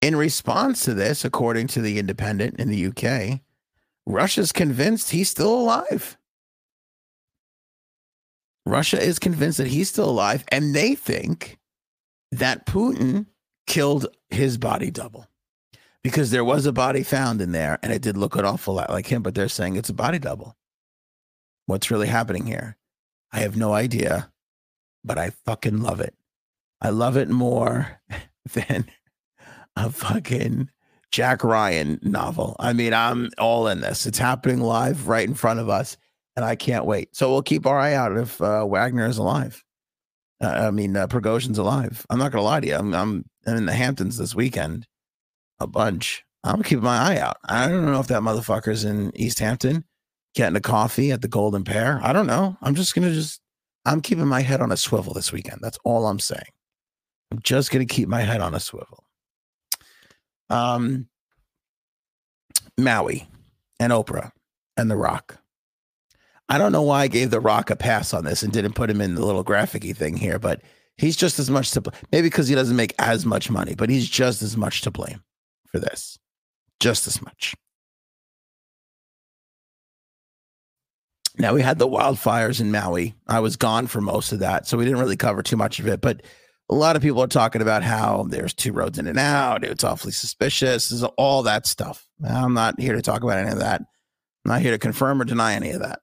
in 0.00 0.16
response 0.16 0.84
to 0.84 0.94
this, 0.94 1.24
according 1.24 1.68
to 1.68 1.80
the 1.80 1.98
Independent 1.98 2.58
in 2.58 2.70
the 2.70 2.86
UK, 2.86 3.40
Russia's 4.06 4.50
convinced 4.50 5.10
he's 5.10 5.28
still 5.28 5.60
alive. 5.60 6.16
Russia 8.66 9.00
is 9.00 9.18
convinced 9.18 9.58
that 9.58 9.68
he's 9.68 9.88
still 9.88 10.10
alive, 10.10 10.44
and 10.48 10.74
they 10.74 10.94
think 10.94 11.57
that 12.32 12.66
Putin 12.66 13.26
killed 13.66 14.06
his 14.28 14.58
body 14.58 14.90
double 14.90 15.26
because 16.02 16.30
there 16.30 16.44
was 16.44 16.66
a 16.66 16.72
body 16.72 17.02
found 17.02 17.40
in 17.40 17.52
there 17.52 17.78
and 17.82 17.92
it 17.92 18.02
did 18.02 18.16
look 18.16 18.36
an 18.36 18.44
awful 18.44 18.74
lot 18.74 18.90
like 18.90 19.06
him, 19.06 19.22
but 19.22 19.34
they're 19.34 19.48
saying 19.48 19.76
it's 19.76 19.88
a 19.88 19.94
body 19.94 20.18
double. 20.18 20.56
What's 21.66 21.90
really 21.90 22.06
happening 22.06 22.46
here? 22.46 22.76
I 23.32 23.40
have 23.40 23.56
no 23.56 23.74
idea, 23.74 24.30
but 25.04 25.18
I 25.18 25.30
fucking 25.44 25.82
love 25.82 26.00
it. 26.00 26.14
I 26.80 26.90
love 26.90 27.16
it 27.16 27.28
more 27.28 28.00
than 28.52 28.86
a 29.76 29.90
fucking 29.90 30.70
Jack 31.10 31.44
Ryan 31.44 31.98
novel. 32.02 32.56
I 32.58 32.72
mean, 32.72 32.94
I'm 32.94 33.30
all 33.38 33.68
in 33.68 33.80
this. 33.80 34.06
It's 34.06 34.18
happening 34.18 34.60
live 34.60 35.08
right 35.08 35.28
in 35.28 35.34
front 35.34 35.60
of 35.60 35.68
us 35.68 35.96
and 36.36 36.44
I 36.44 36.54
can't 36.54 36.84
wait. 36.84 37.16
So 37.16 37.30
we'll 37.30 37.42
keep 37.42 37.66
our 37.66 37.78
eye 37.78 37.94
out 37.94 38.16
if 38.16 38.40
uh, 38.40 38.64
Wagner 38.64 39.06
is 39.06 39.18
alive. 39.18 39.64
Uh, 40.40 40.46
I 40.46 40.70
mean, 40.70 40.96
uh, 40.96 41.06
Prigozhin's 41.06 41.58
alive. 41.58 42.06
I'm 42.10 42.18
not 42.18 42.32
gonna 42.32 42.44
lie 42.44 42.60
to 42.60 42.66
you. 42.66 42.74
I'm, 42.76 42.94
I'm 42.94 43.24
I'm 43.46 43.56
in 43.56 43.66
the 43.66 43.72
Hamptons 43.72 44.16
this 44.18 44.34
weekend, 44.34 44.86
a 45.58 45.66
bunch. 45.66 46.24
I'm 46.44 46.62
keeping 46.62 46.84
my 46.84 46.96
eye 46.96 47.18
out. 47.18 47.38
I 47.44 47.68
don't 47.68 47.86
know 47.86 48.00
if 48.00 48.06
that 48.08 48.22
motherfucker's 48.22 48.84
in 48.84 49.10
East 49.16 49.40
Hampton 49.40 49.84
getting 50.34 50.56
a 50.56 50.60
coffee 50.60 51.10
at 51.10 51.22
the 51.22 51.28
Golden 51.28 51.64
Pear. 51.64 52.00
I 52.02 52.12
don't 52.12 52.26
know. 52.26 52.56
I'm 52.62 52.74
just 52.74 52.94
gonna 52.94 53.12
just. 53.12 53.40
I'm 53.84 54.00
keeping 54.00 54.26
my 54.26 54.42
head 54.42 54.60
on 54.60 54.70
a 54.70 54.76
swivel 54.76 55.14
this 55.14 55.32
weekend. 55.32 55.60
That's 55.62 55.78
all 55.82 56.06
I'm 56.06 56.18
saying. 56.20 56.52
I'm 57.32 57.40
just 57.42 57.70
gonna 57.70 57.86
keep 57.86 58.08
my 58.08 58.20
head 58.20 58.40
on 58.40 58.54
a 58.54 58.60
swivel. 58.60 59.04
Um, 60.50 61.08
Maui 62.78 63.28
and 63.80 63.92
Oprah 63.92 64.30
and 64.76 64.90
The 64.90 64.96
Rock. 64.96 65.38
I 66.48 66.58
don't 66.58 66.72
know 66.72 66.82
why 66.82 67.02
I 67.02 67.08
gave 67.08 67.30
The 67.30 67.40
Rock 67.40 67.70
a 67.70 67.76
pass 67.76 68.14
on 68.14 68.24
this 68.24 68.42
and 68.42 68.52
didn't 68.52 68.72
put 68.74 68.90
him 68.90 69.00
in 69.00 69.14
the 69.14 69.24
little 69.24 69.44
graphicy 69.44 69.94
thing 69.94 70.16
here, 70.16 70.38
but 70.38 70.62
he's 70.96 71.16
just 71.16 71.38
as 71.38 71.50
much 71.50 71.72
to 71.72 71.80
blame. 71.82 72.00
Maybe 72.10 72.26
because 72.28 72.48
he 72.48 72.54
doesn't 72.54 72.76
make 72.76 72.94
as 72.98 73.26
much 73.26 73.50
money, 73.50 73.74
but 73.74 73.90
he's 73.90 74.08
just 74.08 74.42
as 74.42 74.56
much 74.56 74.80
to 74.82 74.90
blame 74.90 75.22
for 75.70 75.78
this. 75.78 76.18
Just 76.80 77.06
as 77.06 77.20
much. 77.20 77.54
Now 81.38 81.54
we 81.54 81.62
had 81.62 81.78
the 81.78 81.88
wildfires 81.88 82.60
in 82.60 82.72
Maui. 82.72 83.14
I 83.26 83.40
was 83.40 83.56
gone 83.56 83.86
for 83.86 84.00
most 84.00 84.32
of 84.32 84.40
that, 84.40 84.66
so 84.66 84.76
we 84.76 84.84
didn't 84.84 85.00
really 85.00 85.16
cover 85.16 85.42
too 85.42 85.56
much 85.56 85.78
of 85.78 85.86
it. 85.86 86.00
But 86.00 86.22
a 86.70 86.74
lot 86.74 86.96
of 86.96 87.02
people 87.02 87.22
are 87.22 87.28
talking 87.28 87.62
about 87.62 87.82
how 87.82 88.26
there's 88.28 88.54
two 88.54 88.72
roads 88.72 88.98
in 88.98 89.06
and 89.06 89.18
out. 89.18 89.64
It's 89.64 89.84
awfully 89.84 90.12
suspicious. 90.12 90.88
There's 90.88 91.04
all 91.16 91.44
that 91.44 91.66
stuff. 91.66 92.08
I'm 92.24 92.54
not 92.54 92.80
here 92.80 92.94
to 92.94 93.02
talk 93.02 93.22
about 93.22 93.38
any 93.38 93.50
of 93.50 93.60
that. 93.60 93.82
I'm 93.82 94.52
not 94.52 94.62
here 94.62 94.72
to 94.72 94.78
confirm 94.78 95.20
or 95.22 95.24
deny 95.24 95.54
any 95.54 95.70
of 95.70 95.80
that. 95.80 96.00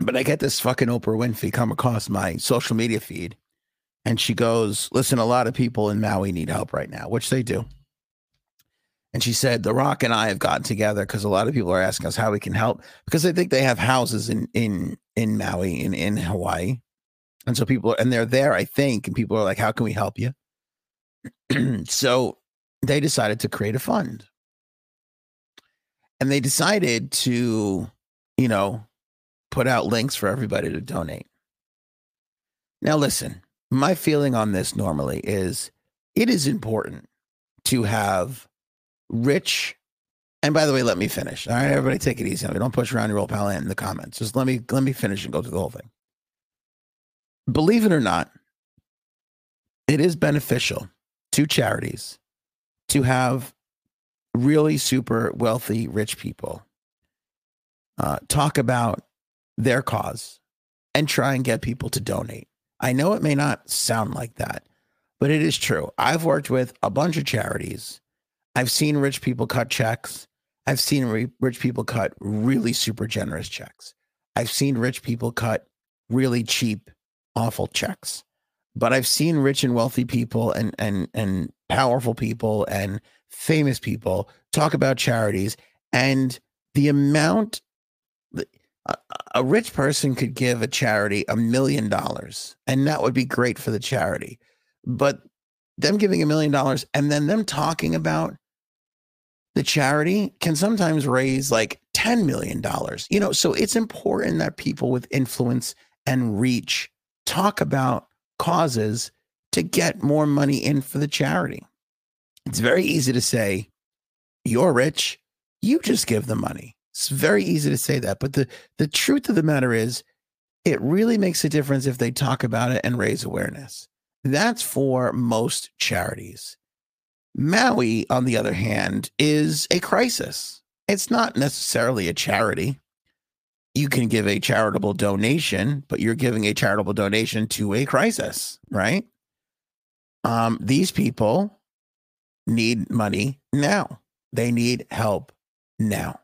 But 0.00 0.16
I 0.16 0.22
get 0.22 0.40
this 0.40 0.60
fucking 0.60 0.88
Oprah 0.88 1.16
Winfrey 1.18 1.52
come 1.52 1.72
across 1.72 2.08
my 2.08 2.36
social 2.36 2.76
media 2.76 3.00
feed, 3.00 3.36
and 4.04 4.20
she 4.20 4.34
goes, 4.34 4.88
"Listen, 4.92 5.18
a 5.18 5.24
lot 5.24 5.46
of 5.46 5.54
people 5.54 5.90
in 5.90 6.00
Maui 6.00 6.32
need 6.32 6.50
help 6.50 6.72
right 6.72 6.88
now, 6.88 7.08
which 7.08 7.30
they 7.30 7.42
do." 7.42 7.66
And 9.12 9.22
she 9.22 9.32
said, 9.32 9.62
"The 9.62 9.74
Rock 9.74 10.02
and 10.02 10.14
I 10.14 10.28
have 10.28 10.38
gotten 10.38 10.62
together 10.62 11.04
because 11.04 11.24
a 11.24 11.28
lot 11.28 11.48
of 11.48 11.54
people 11.54 11.72
are 11.72 11.82
asking 11.82 12.06
us 12.06 12.16
how 12.16 12.30
we 12.30 12.38
can 12.38 12.54
help 12.54 12.82
because 13.06 13.22
they 13.22 13.32
think 13.32 13.50
they 13.50 13.62
have 13.62 13.78
houses 13.78 14.28
in 14.28 14.48
in 14.54 14.98
in 15.16 15.36
Maui 15.36 15.80
in 15.80 15.94
in 15.94 16.16
Hawaii, 16.16 16.80
and 17.46 17.56
so 17.56 17.64
people 17.64 17.96
and 17.98 18.12
they're 18.12 18.26
there, 18.26 18.52
I 18.52 18.64
think, 18.64 19.06
and 19.06 19.16
people 19.16 19.36
are 19.36 19.44
like, 19.44 19.58
"How 19.58 19.72
can 19.72 19.84
we 19.84 19.92
help 19.92 20.18
you?" 20.18 20.32
so 21.86 22.38
they 22.82 23.00
decided 23.00 23.40
to 23.40 23.48
create 23.48 23.74
a 23.74 23.80
fund, 23.80 24.26
and 26.20 26.30
they 26.30 26.40
decided 26.40 27.10
to, 27.12 27.90
you 28.36 28.48
know, 28.48 28.87
put 29.58 29.66
out 29.66 29.86
links 29.86 30.14
for 30.14 30.28
everybody 30.28 30.70
to 30.70 30.80
donate. 30.80 31.26
Now, 32.80 32.96
listen, 32.96 33.42
my 33.72 33.96
feeling 33.96 34.36
on 34.36 34.52
this 34.52 34.76
normally 34.76 35.18
is 35.18 35.72
it 36.14 36.30
is 36.30 36.46
important 36.46 37.08
to 37.64 37.82
have 37.82 38.46
rich. 39.08 39.74
And 40.44 40.54
by 40.54 40.64
the 40.64 40.72
way, 40.72 40.84
let 40.84 40.96
me 40.96 41.08
finish. 41.08 41.48
All 41.48 41.56
right, 41.56 41.72
everybody, 41.72 41.98
take 41.98 42.20
it 42.20 42.28
easy. 42.28 42.46
Don't 42.46 42.72
push 42.72 42.92
around 42.92 43.10
your 43.10 43.18
old 43.18 43.30
pal 43.30 43.48
in 43.48 43.66
the 43.66 43.74
comments. 43.74 44.20
Just 44.20 44.36
let 44.36 44.46
me 44.46 44.60
let 44.70 44.84
me 44.84 44.92
finish 44.92 45.24
and 45.24 45.32
go 45.32 45.42
through 45.42 45.50
the 45.50 45.58
whole 45.58 45.70
thing. 45.70 45.90
Believe 47.50 47.84
it 47.84 47.90
or 47.90 48.00
not, 48.00 48.30
it 49.88 50.00
is 50.00 50.14
beneficial 50.14 50.88
to 51.32 51.48
charities 51.48 52.20
to 52.90 53.02
have 53.02 53.52
really 54.36 54.78
super 54.78 55.32
wealthy, 55.34 55.88
rich 55.88 56.16
people 56.16 56.62
uh, 57.98 58.18
talk 58.28 58.56
about 58.56 59.02
their 59.58 59.82
cause 59.82 60.40
and 60.94 61.06
try 61.08 61.34
and 61.34 61.44
get 61.44 61.60
people 61.60 61.90
to 61.90 62.00
donate. 62.00 62.48
I 62.80 62.92
know 62.92 63.12
it 63.12 63.22
may 63.22 63.34
not 63.34 63.68
sound 63.68 64.14
like 64.14 64.36
that, 64.36 64.66
but 65.20 65.30
it 65.30 65.42
is 65.42 65.58
true. 65.58 65.90
I've 65.98 66.24
worked 66.24 66.48
with 66.48 66.72
a 66.82 66.90
bunch 66.90 67.16
of 67.16 67.24
charities. 67.24 68.00
I've 68.54 68.70
seen 68.70 68.96
rich 68.96 69.20
people 69.20 69.46
cut 69.46 69.68
checks. 69.68 70.28
I've 70.66 70.80
seen 70.80 71.06
re- 71.06 71.28
rich 71.40 71.60
people 71.60 71.84
cut 71.84 72.14
really 72.20 72.72
super 72.72 73.06
generous 73.06 73.48
checks. 73.48 73.94
I've 74.36 74.50
seen 74.50 74.78
rich 74.78 75.02
people 75.02 75.32
cut 75.32 75.66
really 76.08 76.44
cheap, 76.44 76.90
awful 77.34 77.66
checks. 77.66 78.22
But 78.76 78.92
I've 78.92 79.06
seen 79.06 79.38
rich 79.38 79.64
and 79.64 79.74
wealthy 79.74 80.04
people 80.04 80.52
and 80.52 80.72
and 80.78 81.08
and 81.12 81.52
powerful 81.68 82.14
people 82.14 82.64
and 82.66 83.00
famous 83.28 83.80
people 83.80 84.30
talk 84.52 84.72
about 84.72 84.98
charities 84.98 85.56
and 85.92 86.38
the 86.74 86.88
amount 86.88 87.60
a, 89.34 89.44
rich 89.44 89.72
person 89.72 90.14
could 90.14 90.34
give 90.34 90.62
a 90.62 90.66
charity 90.66 91.24
a 91.28 91.36
million 91.36 91.88
dollars 91.88 92.56
and 92.66 92.86
that 92.86 93.02
would 93.02 93.14
be 93.14 93.24
great 93.24 93.58
for 93.58 93.70
the 93.70 93.78
charity. 93.78 94.38
But 94.84 95.20
them 95.76 95.98
giving 95.98 96.22
a 96.22 96.26
million 96.26 96.50
dollars 96.50 96.84
and 96.94 97.10
then 97.10 97.26
them 97.26 97.44
talking 97.44 97.94
about 97.94 98.34
the 99.54 99.62
charity 99.62 100.34
can 100.40 100.56
sometimes 100.56 101.06
raise 101.06 101.50
like 101.50 101.80
$10 101.96 102.24
million. 102.24 102.62
You 103.10 103.20
know, 103.20 103.32
so 103.32 103.52
it's 103.52 103.76
important 103.76 104.38
that 104.38 104.56
people 104.56 104.90
with 104.90 105.06
influence 105.10 105.74
and 106.06 106.40
reach 106.40 106.90
talk 107.26 107.60
about 107.60 108.06
causes 108.38 109.10
to 109.52 109.62
get 109.62 110.02
more 110.02 110.26
money 110.26 110.58
in 110.58 110.80
for 110.80 110.98
the 110.98 111.08
charity. 111.08 111.62
It's 112.46 112.60
very 112.60 112.84
easy 112.84 113.12
to 113.12 113.20
say, 113.20 113.68
you're 114.44 114.72
rich, 114.72 115.20
you 115.60 115.80
just 115.80 116.06
give 116.06 116.26
the 116.26 116.36
money. 116.36 116.77
It's 116.98 117.10
very 117.10 117.44
easy 117.44 117.70
to 117.70 117.78
say 117.78 118.00
that, 118.00 118.18
but 118.18 118.32
the 118.32 118.48
the 118.78 118.88
truth 118.88 119.28
of 119.28 119.36
the 119.36 119.44
matter 119.44 119.72
is 119.72 120.02
it 120.64 120.80
really 120.80 121.16
makes 121.16 121.44
a 121.44 121.48
difference 121.48 121.86
if 121.86 121.98
they 121.98 122.10
talk 122.10 122.42
about 122.42 122.72
it 122.72 122.80
and 122.82 122.98
raise 122.98 123.22
awareness. 123.22 123.86
That's 124.24 124.62
for 124.62 125.12
most 125.12 125.70
charities. 125.78 126.56
Maui, 127.36 128.04
on 128.10 128.24
the 128.24 128.36
other 128.36 128.52
hand, 128.52 129.12
is 129.16 129.68
a 129.70 129.78
crisis. 129.78 130.60
It's 130.88 131.08
not 131.08 131.36
necessarily 131.36 132.08
a 132.08 132.12
charity. 132.14 132.80
You 133.76 133.88
can 133.88 134.08
give 134.08 134.26
a 134.26 134.40
charitable 134.40 134.94
donation, 134.94 135.84
but 135.86 136.00
you're 136.00 136.16
giving 136.16 136.46
a 136.46 136.52
charitable 136.52 136.94
donation 136.94 137.46
to 137.50 137.74
a 137.74 137.84
crisis, 137.84 138.58
right? 138.72 139.06
Um, 140.24 140.58
these 140.60 140.90
people 140.90 141.60
need 142.48 142.90
money 142.90 143.38
now. 143.52 144.00
They 144.32 144.50
need 144.50 144.88
help 144.90 145.30
now. 145.78 146.18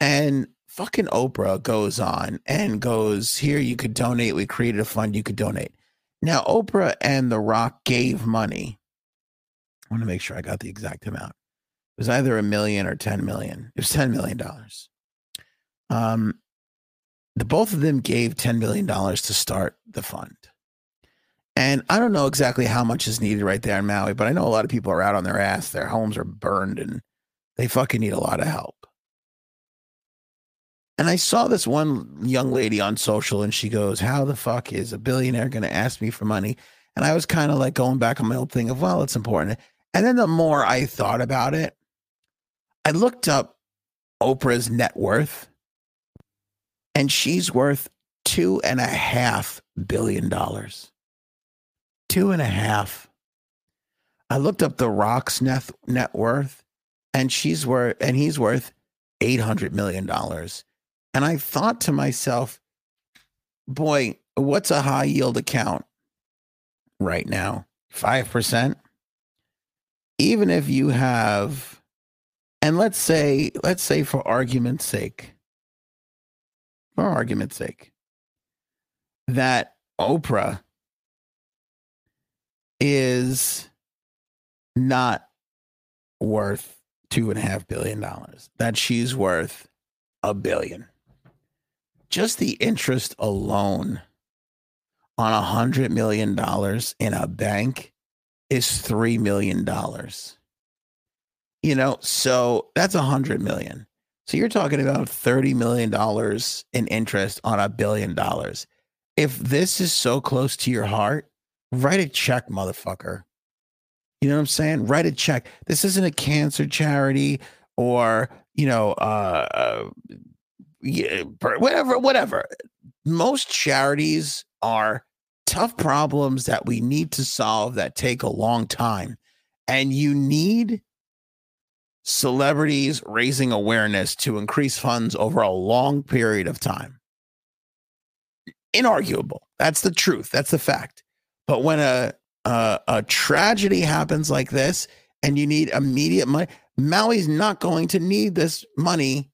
And 0.00 0.48
fucking 0.66 1.06
Oprah 1.06 1.62
goes 1.62 1.98
on 1.98 2.40
and 2.46 2.80
goes, 2.80 3.36
Here, 3.36 3.58
you 3.58 3.76
could 3.76 3.94
donate. 3.94 4.34
We 4.34 4.46
created 4.46 4.80
a 4.80 4.84
fund, 4.84 5.16
you 5.16 5.22
could 5.22 5.36
donate. 5.36 5.72
Now, 6.22 6.42
Oprah 6.42 6.94
and 7.00 7.30
The 7.30 7.40
Rock 7.40 7.84
gave 7.84 8.26
money. 8.26 8.78
I 9.90 9.94
want 9.94 10.02
to 10.02 10.06
make 10.06 10.20
sure 10.20 10.36
I 10.36 10.42
got 10.42 10.60
the 10.60 10.68
exact 10.68 11.06
amount. 11.06 11.30
It 11.30 12.00
was 12.02 12.08
either 12.08 12.38
a 12.38 12.42
million 12.42 12.86
or 12.86 12.94
10 12.94 13.24
million. 13.24 13.72
It 13.74 13.80
was 13.80 13.92
$10 13.92 14.10
million. 14.10 14.40
Um, 15.90 16.38
the 17.34 17.44
both 17.44 17.72
of 17.72 17.80
them 17.80 18.00
gave 18.00 18.34
$10 18.34 18.58
million 18.58 18.86
to 18.86 19.16
start 19.16 19.78
the 19.88 20.02
fund. 20.02 20.36
And 21.56 21.82
I 21.88 21.98
don't 21.98 22.12
know 22.12 22.26
exactly 22.26 22.66
how 22.66 22.84
much 22.84 23.08
is 23.08 23.20
needed 23.20 23.42
right 23.42 23.60
there 23.60 23.78
in 23.78 23.86
Maui, 23.86 24.14
but 24.14 24.28
I 24.28 24.32
know 24.32 24.46
a 24.46 24.48
lot 24.48 24.64
of 24.64 24.70
people 24.70 24.92
are 24.92 25.02
out 25.02 25.16
on 25.16 25.24
their 25.24 25.40
ass. 25.40 25.70
Their 25.70 25.88
homes 25.88 26.16
are 26.16 26.24
burned 26.24 26.78
and 26.78 27.00
they 27.56 27.66
fucking 27.66 28.00
need 28.00 28.12
a 28.12 28.20
lot 28.20 28.40
of 28.40 28.46
help. 28.46 28.77
And 30.98 31.08
I 31.08 31.16
saw 31.16 31.46
this 31.46 31.66
one 31.66 32.18
young 32.22 32.52
lady 32.52 32.80
on 32.80 32.96
social 32.96 33.42
and 33.42 33.54
she 33.54 33.68
goes, 33.68 34.00
How 34.00 34.24
the 34.24 34.36
fuck 34.36 34.72
is 34.72 34.92
a 34.92 34.98
billionaire 34.98 35.48
going 35.48 35.62
to 35.62 35.72
ask 35.72 36.00
me 36.00 36.10
for 36.10 36.24
money? 36.24 36.56
And 36.96 37.04
I 37.04 37.14
was 37.14 37.24
kind 37.24 37.52
of 37.52 37.58
like 37.58 37.74
going 37.74 37.98
back 37.98 38.20
on 38.20 38.26
my 38.26 38.36
old 38.36 38.50
thing 38.50 38.68
of, 38.68 38.82
Well, 38.82 39.02
it's 39.02 39.16
important. 39.16 39.58
And 39.94 40.04
then 40.04 40.16
the 40.16 40.26
more 40.26 40.66
I 40.66 40.86
thought 40.86 41.20
about 41.20 41.54
it, 41.54 41.76
I 42.84 42.90
looked 42.90 43.28
up 43.28 43.56
Oprah's 44.22 44.68
net 44.68 44.96
worth 44.96 45.48
and 46.94 47.10
she's 47.12 47.54
worth 47.54 47.88
two 48.24 48.60
and 48.64 48.80
a 48.80 48.86
half 48.86 49.62
billion 49.86 50.28
dollars. 50.28 50.90
Two 52.08 52.32
and 52.32 52.42
a 52.42 52.46
half. 52.46 53.08
I 54.30 54.38
looked 54.38 54.62
up 54.62 54.76
The 54.76 54.90
Rock's 54.90 55.40
net, 55.40 55.70
net 55.86 56.14
worth 56.14 56.64
and 57.14 57.32
she's 57.32 57.66
worth, 57.66 57.96
and 58.00 58.16
he's 58.16 58.38
worth 58.38 58.72
$800 59.20 59.72
million. 59.72 60.08
And 61.14 61.24
I 61.24 61.36
thought 61.36 61.80
to 61.82 61.92
myself, 61.92 62.60
boy, 63.66 64.18
what's 64.34 64.70
a 64.70 64.82
high 64.82 65.04
yield 65.04 65.36
account 65.36 65.84
right 67.00 67.26
now? 67.26 67.66
5%. 67.94 68.76
Even 70.18 70.50
if 70.50 70.68
you 70.68 70.88
have, 70.88 71.80
and 72.60 72.76
let's 72.76 72.98
say, 72.98 73.50
let's 73.62 73.82
say 73.82 74.02
for 74.02 74.26
argument's 74.26 74.84
sake, 74.84 75.34
for 76.94 77.04
argument's 77.04 77.56
sake, 77.56 77.92
that 79.28 79.76
Oprah 80.00 80.60
is 82.80 83.68
not 84.74 85.26
worth 86.20 86.80
two 87.10 87.30
and 87.30 87.38
a 87.38 87.42
half 87.42 87.66
billion 87.66 88.00
dollars, 88.00 88.50
that 88.58 88.76
she's 88.76 89.14
worth 89.14 89.68
a 90.22 90.34
billion 90.34 90.86
just 92.10 92.38
the 92.38 92.52
interest 92.52 93.14
alone 93.18 94.02
on 95.16 95.32
a 95.32 95.42
hundred 95.42 95.90
million 95.90 96.34
dollars 96.34 96.94
in 96.98 97.12
a 97.12 97.26
bank 97.26 97.92
is 98.50 98.80
three 98.80 99.18
million 99.18 99.64
dollars. 99.64 100.38
You 101.62 101.74
know, 101.74 101.98
so 102.00 102.68
that's 102.74 102.94
a 102.94 103.02
hundred 103.02 103.42
million. 103.42 103.86
So 104.26 104.36
you're 104.36 104.48
talking 104.48 104.80
about 104.80 105.08
thirty 105.08 105.54
million 105.54 105.90
dollars 105.90 106.64
in 106.72 106.86
interest 106.86 107.40
on 107.44 107.58
a 107.58 107.68
billion 107.68 108.14
dollars. 108.14 108.66
If 109.16 109.38
this 109.38 109.80
is 109.80 109.92
so 109.92 110.20
close 110.20 110.56
to 110.58 110.70
your 110.70 110.84
heart, 110.84 111.28
write 111.72 112.00
a 112.00 112.08
check, 112.08 112.48
motherfucker. 112.48 113.24
You 114.20 114.28
know 114.28 114.36
what 114.36 114.40
I'm 114.40 114.46
saying? 114.46 114.86
Write 114.86 115.06
a 115.06 115.12
check. 115.12 115.46
This 115.66 115.84
isn't 115.84 116.04
a 116.04 116.10
cancer 116.10 116.66
charity 116.66 117.40
or 117.76 118.28
you 118.54 118.66
know 118.66 118.92
uh, 118.92 119.48
uh 119.50 119.88
yeah, 120.80 121.22
whatever, 121.22 121.98
whatever. 121.98 122.44
Most 123.04 123.50
charities 123.50 124.44
are 124.62 125.04
tough 125.46 125.76
problems 125.76 126.46
that 126.46 126.66
we 126.66 126.80
need 126.80 127.10
to 127.12 127.24
solve 127.24 127.74
that 127.74 127.94
take 127.94 128.22
a 128.22 128.28
long 128.28 128.66
time. 128.66 129.16
And 129.66 129.92
you 129.92 130.14
need 130.14 130.82
celebrities 132.04 133.02
raising 133.06 133.52
awareness 133.52 134.14
to 134.16 134.38
increase 134.38 134.78
funds 134.78 135.14
over 135.16 135.40
a 135.40 135.50
long 135.50 136.02
period 136.02 136.46
of 136.46 136.60
time. 136.60 137.00
Inarguable. 138.74 139.40
That's 139.58 139.80
the 139.80 139.90
truth. 139.90 140.30
That's 140.30 140.50
the 140.50 140.58
fact. 140.58 141.02
But 141.46 141.62
when 141.64 141.80
a, 141.80 142.12
a, 142.44 142.80
a 142.88 143.02
tragedy 143.02 143.80
happens 143.80 144.30
like 144.30 144.50
this 144.50 144.86
and 145.22 145.38
you 145.38 145.46
need 145.46 145.70
immediate 145.70 146.28
money, 146.28 146.48
Maui's 146.78 147.28
not 147.28 147.60
going 147.60 147.88
to 147.88 147.98
need 147.98 148.34
this 148.34 148.64
money 148.76 149.30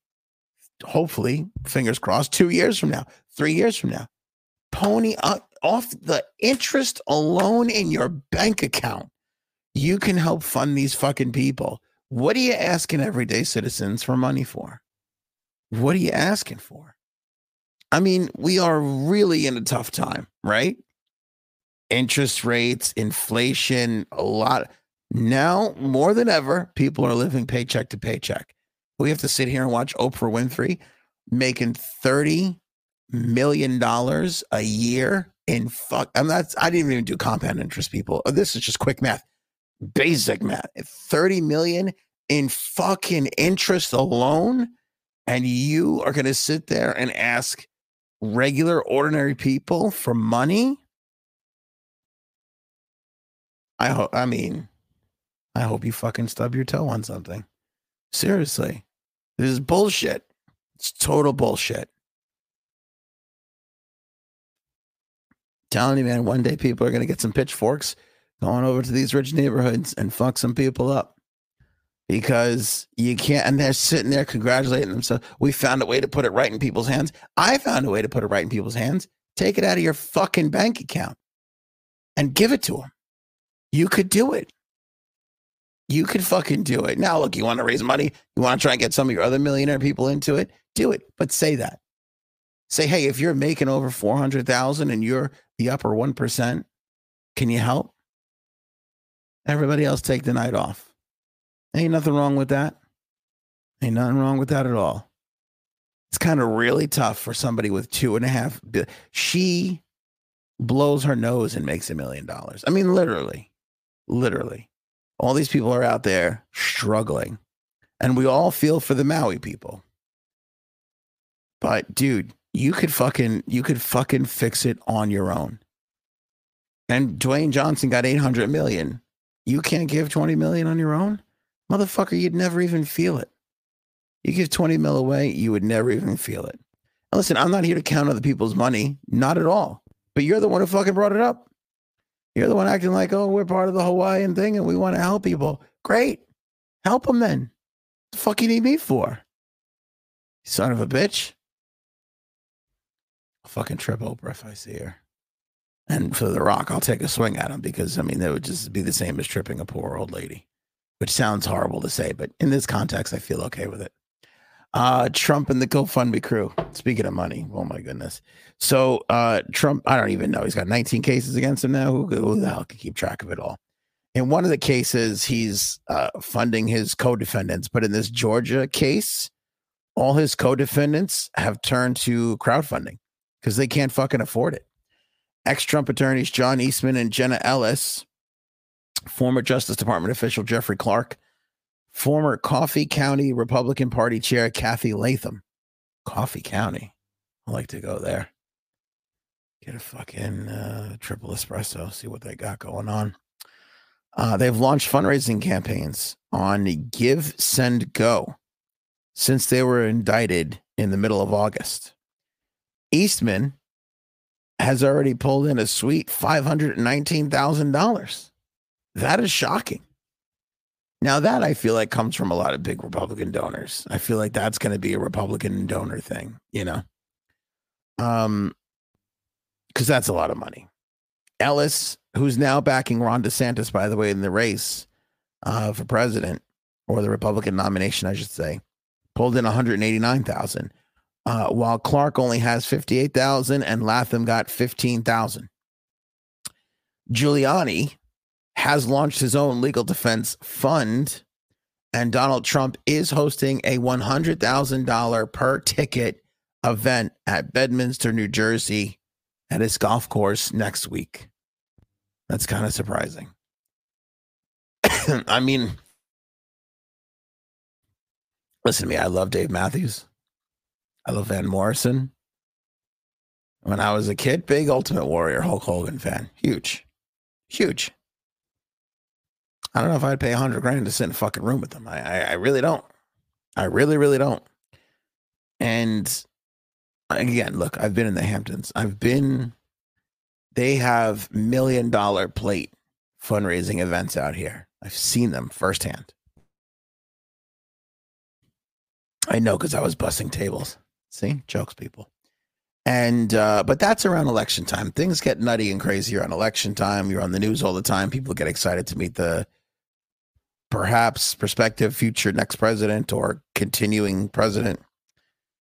hopefully, 0.83 1.47
fingers 1.67 1.99
crossed, 1.99 2.33
two 2.33 2.51
years 2.51 2.79
from 2.79 2.91
now, 2.91 3.05
three 3.37 3.53
years 3.53 3.77
from 3.77 3.91
now. 3.91 4.07
Pony 4.73 5.15
up 5.23 5.49
off 5.63 5.91
the 5.91 6.25
interest 6.41 7.01
alone 7.07 7.71
in 7.71 7.91
your 7.91 8.09
bank 8.09 8.63
account. 8.63 9.09
You 9.75 9.99
can 9.99 10.17
help 10.17 10.43
fund 10.43 10.77
these 10.77 10.95
fucking 10.95 11.33
people. 11.33 11.81
What 12.09 12.37
are 12.37 12.41
you 12.41 12.53
asking 12.53 13.01
everyday 13.01 13.45
citizens 13.45 14.03
for 14.03 14.17
money 14.17 14.45
for? 14.45 14.81
What 15.71 15.97
are 15.97 16.01
you 16.01 16.11
asking 16.11 16.59
for? 16.59 16.95
I 17.91 18.01
mean, 18.01 18.29
we 18.37 18.59
are 18.59 18.81
really 18.81 19.47
in 19.47 19.57
a 19.57 19.63
tough 19.63 19.91
time, 19.91 20.27
right? 20.43 20.77
Interest 21.91 22.45
rates, 22.45 22.93
inflation, 22.93 24.07
a 24.13 24.23
lot. 24.23 24.71
Now, 25.11 25.75
more 25.79 26.15
than 26.15 26.29
ever, 26.29 26.71
people 26.75 27.05
are 27.05 27.15
living 27.15 27.47
paycheck 27.47 27.91
to 27.91 27.99
paycheck. 27.99 28.54
We 28.99 29.09
have 29.11 29.19
to 29.19 29.29
sit 29.29 29.49
here 29.49 29.63
and 29.63 29.73
watch 29.73 29.95
Oprah 29.95 30.33
Winfrey 30.33 30.79
making 31.31 31.75
thirty 31.75 32.61
million 33.11 33.79
dollars 33.79 34.45
a 34.53 34.61
year 34.63 35.33
in 35.47 35.69
fuck. 35.69 36.11
I'm 36.15 36.27
not. 36.27 36.55
I 36.59 36.71
didn't 36.71 36.93
even 36.93 37.05
do 37.05 37.17
compound 37.17 37.61
interest, 37.61 37.91
people. 37.91 38.23
Oh, 38.27 38.31
this 38.31 38.55
is 38.55 38.63
just 38.63 38.79
quick 38.79 39.03
math, 39.03 39.23
basic 39.95 40.43
math. 40.43 40.67
Thirty 41.09 41.41
million 41.41 41.93
in 42.29 42.49
fucking 42.49 43.27
interest 43.39 43.93
alone, 43.93 44.69
and 45.27 45.47
you 45.47 46.03
are 46.03 46.13
going 46.13 46.25
to 46.25 46.35
sit 46.35 46.69
there 46.69 46.93
and 46.93 47.11
ask 47.13 47.67
regular, 48.21 48.83
ordinary 48.83 49.35
people 49.35 49.91
for 49.91 50.15
money. 50.15 50.79
I 53.79 53.89
hope. 53.89 54.15
I 54.15 54.25
mean, 54.25 54.69
I 55.55 55.63
hope 55.63 55.85
you 55.85 55.93
fucking 55.93 56.29
stub 56.29 56.55
your 56.55 56.65
toe 56.65 56.89
on 56.89 57.03
something. 57.03 57.45
Seriously. 58.15 58.85
This 59.39 59.51
is 59.51 59.61
bullshit. 59.61 60.25
It's 60.77 60.93
total 60.93 61.33
bullshit. 61.33 61.89
telling 65.75 65.99
you, 65.99 66.05
man, 66.05 66.25
one 66.25 66.41
day 66.41 66.57
people 66.57 66.87
are 66.87 66.91
going 66.91 67.01
to 67.01 67.07
get 67.07 67.21
some 67.21 67.33
pitchforks 67.33 67.97
going 68.41 68.65
over 68.65 68.81
to 68.81 68.93
these 68.93 69.13
rich 69.13 69.35
neighborhoods 69.35 69.93
and 69.95 70.15
fuck 70.15 70.39
some 70.39 70.55
people 70.55 70.89
up 70.89 71.17
because 72.09 72.87
you 72.97 73.17
can't. 73.17 73.45
And 73.45 73.59
they're 73.59 73.73
sitting 73.73 74.13
there 74.13 74.25
congratulating 74.25 74.91
themselves. 74.91 75.27
We 75.41 75.51
found 75.51 75.83
a 75.83 75.87
way 75.87 76.01
to 76.01 76.07
put 76.07 76.27
it 76.27 76.31
right 76.31 76.53
in 76.53 76.61
people's 76.61 76.87
hands. 76.87 77.13
I 77.37 77.59
found 77.59 77.87
a 77.87 77.91
way 77.91 78.03
to 78.03 78.09
put 78.09 78.23
it 78.23 78.29
right 78.29 78.45
in 78.45 78.51
people's 78.51 78.77
hands. 78.77 79.09
Take 79.35 79.59
it 79.59 79.65
out 79.65 79.77
of 79.77 79.83
your 79.83 79.95
fucking 79.95 80.51
bank 80.51 80.79
account 80.79 81.19
and 82.17 82.33
give 82.33 82.53
it 82.53 82.63
to 82.65 82.77
them. 82.77 82.93
You 83.73 83.89
could 83.89 84.09
do 84.09 84.33
it. 84.33 84.53
You 85.89 86.05
could 86.05 86.25
fucking 86.25 86.63
do 86.63 86.81
it. 86.85 86.99
Now, 86.99 87.19
look, 87.19 87.37
you 87.37 87.45
want 87.45 87.59
to 87.59 87.65
raise 87.65 87.83
money, 87.83 88.13
you 88.37 88.43
want 88.43 88.61
to 88.61 88.65
try 88.65 88.73
and 88.73 88.81
get 88.81 88.95
some 88.95 89.09
of 89.09 89.15
your 89.15 89.23
other 89.23 89.39
millionaire 89.39 89.79
people 89.79 90.09
into 90.09 90.37
it, 90.37 90.51
do 90.75 90.93
it. 90.93 91.03
But 91.19 91.31
say 91.31 91.57
that. 91.57 91.81
Say, 92.71 92.87
hey, 92.87 93.05
if 93.05 93.21
you're 93.21 93.35
making 93.35 93.69
over 93.69 93.91
400,000 93.91 94.91
and 94.91 95.05
you're 95.05 95.31
the 95.59 95.71
upper 95.71 95.91
1%, 95.91 96.65
can 97.37 97.51
you 97.51 97.59
help? 97.59 97.93
Everybody 99.47 99.85
else 99.85 100.01
take 100.01 100.23
the 100.23 100.33
night 100.33 100.55
off. 100.55 100.91
Ain't 101.77 101.93
nothing 101.93 102.15
wrong 102.15 102.37
with 102.37 102.49
that. 102.49 102.77
Ain't 103.83 103.95
nothing 103.95 104.19
wrong 104.19 104.39
with 104.39 104.49
that 104.49 104.67
at 104.67 104.73
all. 104.73 105.11
It's 106.11 106.19
kind 106.19 106.41
of 106.41 106.49
really 106.49 106.87
tough 106.87 107.19
for 107.19 107.35
somebody 107.35 107.71
with 107.71 107.91
two 107.91 108.17
and 108.17 108.25
a 108.25 108.29
half. 108.29 108.61
She 109.11 109.83
blows 110.59 111.05
her 111.05 111.17
nose 111.17 111.55
and 111.55 111.67
makes 111.67 111.91
a 111.91 111.95
million 111.95 112.25
dollars. 112.25 112.65
I 112.67 112.71
mean, 112.71 112.95
literally, 112.95 113.51
literally 114.09 114.71
all 115.19 115.35
these 115.35 115.49
people 115.49 115.73
are 115.73 115.83
out 115.83 116.03
there 116.03 116.45
struggling 116.53 117.39
and 118.01 118.17
we 118.17 118.27
all 118.27 118.51
feel 118.51 118.81
for 118.81 118.95
the 118.95 119.05
maui 119.05 119.39
people. 119.39 119.83
But 121.61 121.95
dude 121.95 122.33
you 122.53 122.73
could 122.73 122.93
fucking 122.93 123.43
you 123.47 123.63
could 123.63 123.81
fucking 123.81 124.27
fix 124.27 124.65
it 124.65 124.79
on 124.87 125.11
your 125.11 125.33
own. 125.33 125.59
And 126.89 127.19
dwayne 127.19 127.51
johnson 127.51 127.91
got 127.91 128.07
800 128.07 128.49
million. 128.51 129.01
You 129.47 129.61
can't 129.61 129.89
give 129.89 130.09
20 130.09 130.35
million 130.37 130.67
on 130.67 130.79
your 130.79 130.95
own? 130.95 131.23
Motherfucker 131.71 132.19
you'd 132.19 132.35
never 132.35 132.61
even 132.61 132.85
feel 132.85 133.19
it. 133.19 133.31
You 134.23 134.33
give 134.33 134.51
20 134.51 134.79
mil 134.79 134.97
away 134.97 135.29
you 135.29 135.53
would 135.53 135.65
never 135.65 135.91
even 135.91 136.17
feel 136.17 136.45
it. 136.45 136.59
Now 137.13 137.19
listen 137.19 137.37
i'm 137.37 137.51
not 137.51 137.65
here 137.65 137.77
to 137.77 137.83
count 137.83 138.09
other 138.09 138.21
people's 138.21 138.55
money. 138.55 138.99
Not 139.09 139.39
at 139.39 139.47
all. 139.47 139.83
But 140.15 140.25
you're 140.25 140.41
the 140.41 140.49
one 140.49 140.61
who 140.61 140.67
fucking 140.67 140.95
brought 140.95 141.13
it 141.13 141.21
up 141.21 141.49
you're 142.35 142.49
the 142.49 142.55
one 142.55 142.67
acting 142.67 142.93
like, 142.93 143.13
oh, 143.13 143.27
we're 143.27 143.45
part 143.45 143.69
of 143.69 143.75
the 143.75 143.85
Hawaiian 143.85 144.35
thing 144.35 144.57
and 144.57 144.67
we 144.67 144.77
want 144.77 144.97
to 144.97 145.03
help 145.03 145.23
people. 145.23 145.63
Great. 145.85 146.21
Help 146.85 147.07
them 147.07 147.21
then. 147.21 147.41
What 147.41 148.13
the 148.13 148.19
fuck 148.19 148.43
you 148.43 148.49
need 148.49 148.63
me 148.63 148.77
for? 148.77 149.21
Son 150.45 150.73
of 150.73 150.81
a 150.81 150.87
bitch. 150.87 151.33
I'll 153.45 153.51
fucking 153.51 153.77
trip 153.77 154.01
Oprah 154.01 154.31
if 154.31 154.45
I 154.45 154.55
see 154.55 154.79
her. 154.79 154.97
And 155.87 156.17
for 156.17 156.29
The 156.29 156.41
Rock, 156.41 156.71
I'll 156.71 156.81
take 156.81 157.03
a 157.03 157.09
swing 157.09 157.37
at 157.37 157.51
him 157.51 157.61
because, 157.61 157.99
I 157.99 158.03
mean, 158.03 158.19
that 158.21 158.33
would 158.33 158.45
just 158.45 158.73
be 158.73 158.81
the 158.81 158.93
same 158.93 159.21
as 159.21 159.27
tripping 159.27 159.61
a 159.61 159.67
poor 159.67 159.97
old 159.97 160.13
lady, 160.13 160.47
which 160.99 161.11
sounds 161.11 161.47
horrible 161.47 161.81
to 161.83 161.91
say, 161.91 162.13
but 162.13 162.31
in 162.41 162.51
this 162.51 162.67
context, 162.67 163.13
I 163.13 163.19
feel 163.19 163.43
okay 163.43 163.67
with 163.67 163.83
it. 163.83 163.93
Uh, 164.75 165.09
Trump 165.13 165.51
and 165.51 165.63
the 165.63 165.69
GoFundMe 165.69 166.21
crew. 166.21 166.53
Speaking 166.73 167.07
of 167.07 167.15
money, 167.15 167.47
oh 167.53 167.65
my 167.65 167.81
goodness. 167.81 168.21
So 168.59 169.05
uh, 169.09 169.43
Trump, 169.53 169.85
I 169.87 169.97
don't 169.97 170.11
even 170.11 170.33
know. 170.33 170.43
He's 170.43 170.57
got 170.57 170.67
19 170.67 171.01
cases 171.01 171.37
against 171.37 171.65
him 171.65 171.73
now. 171.73 171.93
Who, 171.93 172.07
who 172.09 172.41
the 172.41 172.49
hell 172.49 172.65
can 172.65 172.79
keep 172.79 172.97
track 172.97 173.23
of 173.23 173.31
it 173.31 173.39
all? 173.39 173.57
In 174.17 174.31
one 174.31 174.43
of 174.45 174.51
the 174.51 174.59
cases, 174.59 175.25
he's 175.25 175.79
uh, 175.89 176.11
funding 176.21 176.67
his 176.67 176.95
co-defendants, 176.95 177.69
but 177.69 177.85
in 177.85 177.93
this 177.93 178.11
Georgia 178.11 178.67
case, 178.67 179.31
all 179.95 180.15
his 180.15 180.35
co-defendants 180.35 181.31
have 181.37 181.63
turned 181.63 181.97
to 181.99 182.37
crowdfunding 182.39 182.99
because 183.41 183.57
they 183.57 183.69
can't 183.69 183.93
fucking 183.93 184.21
afford 184.21 184.55
it. 184.55 184.67
Ex-Trump 185.47 185.89
attorneys 185.89 186.31
John 186.31 186.61
Eastman 186.61 186.97
and 186.97 187.13
Jenna 187.13 187.39
Ellis, 187.43 188.07
former 189.09 189.43
Justice 189.43 189.77
Department 189.77 190.11
official 190.11 190.43
Jeffrey 190.43 190.77
Clark, 190.77 191.17
former 191.95 192.37
Coffee 192.37 192.85
County 192.85 193.33
Republican 193.33 193.89
Party 193.89 194.21
Chair 194.21 194.51
Cathy 194.51 194.93
Latham. 194.93 195.43
Coffee 196.05 196.43
County. 196.43 196.93
I 197.47 197.53
like 197.53 197.69
to 197.69 197.81
go 197.81 197.99
there. 197.99 198.29
Get 199.65 199.75
a 199.75 199.81
fucking 199.81 200.49
uh, 200.49 200.97
triple 201.01 201.31
espresso, 201.31 201.91
see 201.91 202.07
what 202.07 202.21
they 202.21 202.35
got 202.35 202.59
going 202.59 202.87
on. 202.89 203.17
Uh, 204.17 204.37
they've 204.37 204.57
launched 204.57 204.93
fundraising 204.93 205.41
campaigns 205.41 206.17
on 206.31 206.67
GiveSendGo 206.67 208.35
since 209.15 209.47
they 209.47 209.63
were 209.63 209.87
indicted 209.87 210.61
in 210.77 210.91
the 210.91 210.97
middle 210.97 211.23
of 211.23 211.33
August. 211.33 211.95
Eastman 212.91 213.55
has 214.59 214.83
already 214.85 215.15
pulled 215.15 215.47
in 215.47 215.59
a 215.59 215.67
sweet 215.67 216.09
$519,000. 216.09 218.31
That 218.95 219.21
is 219.21 219.31
shocking. 219.31 219.83
Now, 221.05 221.21
that 221.21 221.43
I 221.43 221.53
feel 221.53 221.75
like 221.75 221.91
comes 221.91 222.17
from 222.17 222.31
a 222.31 222.35
lot 222.35 222.55
of 222.55 222.63
big 222.63 222.83
Republican 222.83 223.31
donors. 223.31 223.87
I 223.91 223.99
feel 223.99 224.17
like 224.17 224.33
that's 224.33 224.57
going 224.57 224.73
to 224.73 224.79
be 224.79 224.95
a 224.95 224.99
Republican 224.99 225.67
donor 225.67 226.01
thing, 226.01 226.39
you 226.51 226.65
know? 226.65 226.83
Um, 227.99 228.55
because 229.69 229.87
that's 229.87 230.09
a 230.09 230.15
lot 230.15 230.31
of 230.31 230.39
money. 230.39 230.67
Ellis, 231.39 231.99
who's 232.17 232.39
now 232.39 232.63
backing 232.63 233.01
Ron 233.01 233.23
DeSantis, 233.23 233.71
by 233.71 233.87
the 233.91 233.99
way, 233.99 234.09
in 234.09 234.23
the 234.23 234.31
race 234.31 234.87
uh, 235.43 235.75
for 235.75 235.85
president 235.85 236.41
or 236.89 237.03
the 237.03 237.11
Republican 237.11 237.55
nomination, 237.55 238.09
I 238.09 238.15
should 238.15 238.31
say, 238.31 238.63
pulled 239.15 239.37
in 239.37 239.45
189,000, 239.45 240.73
uh, 241.27 241.49
while 241.49 241.79
Clark 241.79 242.19
only 242.19 242.39
has 242.39 242.65
58,000 242.65 243.63
and 243.63 243.83
Latham 243.83 244.25
got 244.25 244.49
15,000. 244.49 245.51
Giuliani 247.13 247.99
has 248.57 248.87
launched 248.87 249.21
his 249.21 249.35
own 249.37 249.61
legal 249.61 249.85
defense 249.85 250.37
fund, 250.43 251.23
and 251.93 252.13
Donald 252.13 252.45
Trump 252.45 252.77
is 252.87 253.11
hosting 253.11 253.61
a 253.65 253.79
$100,000 253.79 255.33
per 255.33 255.59
ticket 255.61 256.25
event 256.65 257.13
at 257.27 257.53
Bedminster, 257.53 258.13
New 258.13 258.29
Jersey, 258.29 258.99
at 259.51 259.61
his 259.61 259.79
golf 259.79 260.09
course 260.09 260.53
next 260.53 260.89
week. 260.89 261.29
That's 262.29 262.47
kind 262.47 262.65
of 262.65 262.73
surprising. 262.73 263.29
I 265.29 265.41
mean, 265.41 265.73
listen 268.65 268.85
to 268.85 268.89
me. 268.89 268.97
I 268.97 269.07
love 269.07 269.31
Dave 269.31 269.51
Matthews. 269.51 270.07
I 271.07 271.13
love 271.13 271.27
Van 271.27 271.47
Morrison. 271.47 272.13
When 273.61 273.81
I 273.81 273.93
was 273.93 274.09
a 274.09 274.15
kid, 274.15 274.47
big 274.47 274.69
Ultimate 274.69 275.07
Warrior 275.07 275.43
Hulk 275.43 275.63
Hogan 275.63 275.99
fan. 275.99 276.31
Huge. 276.35 276.87
Huge. 277.49 277.93
I 279.75 279.81
don't 279.81 279.91
know 279.91 279.97
if 279.97 280.05
I'd 280.05 280.21
pay 280.21 280.33
a 280.33 280.39
hundred 280.39 280.61
grand 280.61 280.85
to 280.85 280.93
sit 280.93 281.05
in 281.05 281.11
a 281.11 281.15
fucking 281.15 281.43
room 281.43 281.61
with 281.61 281.71
them. 281.71 281.89
I, 281.89 282.01
I, 282.01 282.21
I 282.21 282.33
really 282.35 282.61
don't. 282.61 282.85
I 283.57 283.65
really, 283.65 283.97
really 283.97 284.19
don't. 284.19 284.43
And 285.61 286.25
again, 287.11 287.59
look, 287.59 287.79
I've 287.81 287.95
been 287.95 288.07
in 288.07 288.15
the 288.15 288.23
Hamptons. 288.23 288.73
I've 288.75 288.99
been. 289.01 289.53
They 290.55 290.77
have 290.77 291.33
million 291.35 291.91
dollar 291.91 292.29
plate 292.29 292.73
fundraising 293.21 293.81
events 293.81 294.17
out 294.17 294.37
here. 294.37 294.69
I've 294.83 294.93
seen 294.95 295.33
them 295.33 295.49
firsthand. 295.49 296.13
I 299.29 299.39
know 299.41 299.57
because 299.57 299.75
I 299.75 299.81
was 299.81 299.97
bussing 299.97 300.31
tables. 300.31 300.77
See, 301.11 301.43
jokes, 301.49 301.75
people. 301.75 302.11
And 302.87 303.33
uh, 303.35 303.65
but 303.65 303.79
that's 303.79 304.05
around 304.05 304.29
election 304.29 304.65
time. 304.65 304.93
Things 304.93 305.21
get 305.21 305.41
nutty 305.41 305.71
and 305.73 305.81
crazy 305.81 306.17
around 306.17 306.33
election 306.33 306.75
time. 306.75 307.11
You're 307.11 307.23
on 307.23 307.33
the 307.33 307.41
news 307.41 307.63
all 307.63 307.73
the 307.73 307.83
time. 307.83 308.11
People 308.11 308.35
get 308.35 308.47
excited 308.47 308.87
to 308.89 308.99
meet 308.99 309.15
the 309.15 309.47
perhaps 310.75 311.37
prospective 311.37 311.95
future 311.95 312.33
next 312.33 312.57
president 312.57 313.13
or 313.13 313.41
continuing 313.55 314.29
president. 314.29 314.81